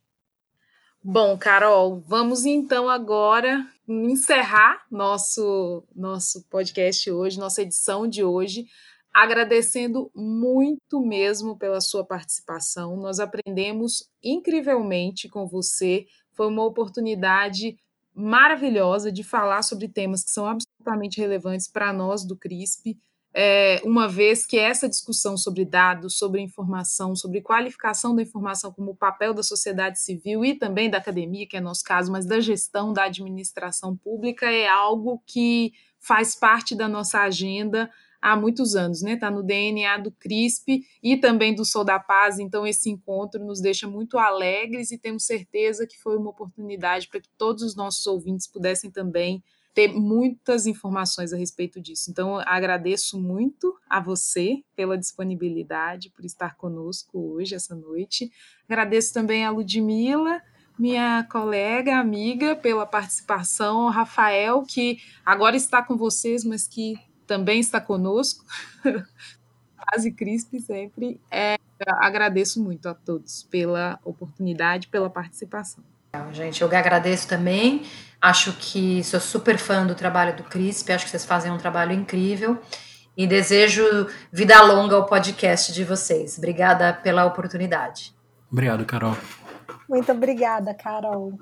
Bom, 1.03 1.35
Carol, 1.35 2.03
vamos 2.05 2.45
então 2.45 2.87
agora 2.87 3.65
encerrar 3.87 4.85
nosso 4.91 5.83
nosso 5.95 6.43
podcast 6.51 7.09
hoje, 7.09 7.39
nossa 7.39 7.63
edição 7.63 8.07
de 8.07 8.23
hoje, 8.23 8.67
agradecendo 9.11 10.11
muito 10.13 11.01
mesmo 11.01 11.57
pela 11.57 11.81
sua 11.81 12.05
participação. 12.05 12.95
Nós 12.95 13.19
aprendemos 13.19 14.07
incrivelmente 14.23 15.27
com 15.27 15.47
você. 15.47 16.05
Foi 16.33 16.45
uma 16.45 16.63
oportunidade 16.63 17.75
maravilhosa 18.13 19.11
de 19.11 19.23
falar 19.23 19.63
sobre 19.63 19.87
temas 19.87 20.23
que 20.23 20.29
são 20.29 20.45
absolutamente 20.45 21.19
relevantes 21.19 21.67
para 21.67 21.91
nós 21.91 22.23
do 22.23 22.37
CRISP 22.37 22.99
é, 23.39 23.79
uma 23.83 24.07
vez 24.07 24.47
que 24.47 24.57
essa 24.57 24.89
discussão 24.89 25.37
sobre 25.37 25.63
dados, 25.63 26.17
sobre 26.17 26.41
informação, 26.41 27.15
sobre 27.15 27.39
qualificação 27.39 28.15
da 28.15 28.23
informação 28.23 28.73
como 28.73 28.95
papel 28.95 29.31
da 29.31 29.43
sociedade 29.43 29.99
civil 29.99 30.43
e 30.43 30.55
também 30.55 30.89
da 30.89 30.97
academia, 30.97 31.45
que 31.45 31.55
é 31.55 31.61
nosso 31.61 31.83
caso, 31.83 32.11
mas 32.11 32.25
da 32.25 32.39
gestão 32.39 32.91
da 32.91 33.03
administração 33.03 33.95
pública, 33.95 34.47
é 34.49 34.67
algo 34.67 35.21
que 35.23 35.71
faz 35.99 36.33
parte 36.33 36.73
da 36.73 36.87
nossa 36.87 37.21
agenda 37.21 37.87
há 38.19 38.35
muitos 38.35 38.75
anos, 38.75 39.03
né? 39.03 39.13
Está 39.13 39.29
no 39.29 39.43
DNA 39.43 39.99
do 39.99 40.11
CRISP 40.11 40.83
e 41.03 41.15
também 41.15 41.53
do 41.53 41.63
Sou 41.63 41.83
da 41.83 41.99
Paz. 41.99 42.39
Então, 42.39 42.65
esse 42.65 42.89
encontro 42.89 43.45
nos 43.45 43.61
deixa 43.61 43.87
muito 43.87 44.17
alegres 44.17 44.91
e 44.91 44.97
temos 44.97 45.27
certeza 45.27 45.85
que 45.85 45.99
foi 45.99 46.17
uma 46.17 46.31
oportunidade 46.31 47.07
para 47.07 47.21
que 47.21 47.29
todos 47.37 47.61
os 47.61 47.75
nossos 47.75 48.07
ouvintes 48.07 48.47
pudessem 48.47 48.89
também 48.89 49.43
ter 49.77 49.93
muitas 49.93 50.65
informações 50.65 51.31
a 51.31 51.37
respeito 51.37 51.79
disso. 51.79 52.09
Então, 52.09 52.39
agradeço 52.47 53.21
muito 53.21 53.77
a 53.87 53.99
você 53.99 54.63
pela 54.75 54.97
disponibilidade, 54.97 56.09
por 56.09 56.25
estar 56.25 56.55
conosco 56.55 57.35
hoje, 57.35 57.53
essa 57.53 57.75
noite. 57.75 58.31
Agradeço 58.67 59.13
também 59.13 59.45
a 59.45 59.51
Ludmila, 59.51 60.41
minha 60.79 61.23
colega, 61.31 61.99
amiga, 61.99 62.55
pela 62.55 62.87
participação, 62.87 63.85
o 63.85 63.89
Rafael, 63.91 64.63
que 64.63 64.97
agora 65.23 65.55
está 65.55 65.83
com 65.83 65.95
vocês, 65.95 66.43
mas 66.43 66.67
que 66.67 66.97
também 67.27 67.59
está 67.59 67.79
conosco. 67.79 68.43
Paz 69.77 70.05
e 70.05 70.11
Crispe 70.11 70.59
sempre. 70.59 71.21
É, 71.29 71.55
agradeço 71.99 72.63
muito 72.63 72.89
a 72.89 72.95
todos 72.95 73.43
pela 73.43 73.99
oportunidade, 74.03 74.87
pela 74.87 75.07
participação. 75.07 75.83
Gente, 76.31 76.61
eu 76.61 76.67
agradeço 76.67 77.27
também. 77.27 77.83
Acho 78.21 78.53
que 78.53 79.03
sou 79.03 79.19
super 79.19 79.57
fã 79.57 79.85
do 79.85 79.93
trabalho 79.93 80.35
do 80.35 80.43
CRISP, 80.43 80.91
acho 80.91 81.05
que 81.05 81.11
vocês 81.11 81.25
fazem 81.25 81.51
um 81.51 81.57
trabalho 81.57 81.93
incrível 81.93 82.57
e 83.15 83.25
desejo 83.25 84.07
vida 84.31 84.61
longa 84.61 84.95
ao 84.95 85.05
podcast 85.05 85.73
de 85.73 85.83
vocês. 85.83 86.37
Obrigada 86.37 86.93
pela 86.93 87.25
oportunidade. 87.25 88.13
Obrigado, 88.51 88.85
Carol. 88.85 89.17
Muito 89.89 90.11
obrigada, 90.11 90.73
Carol. 90.73 91.33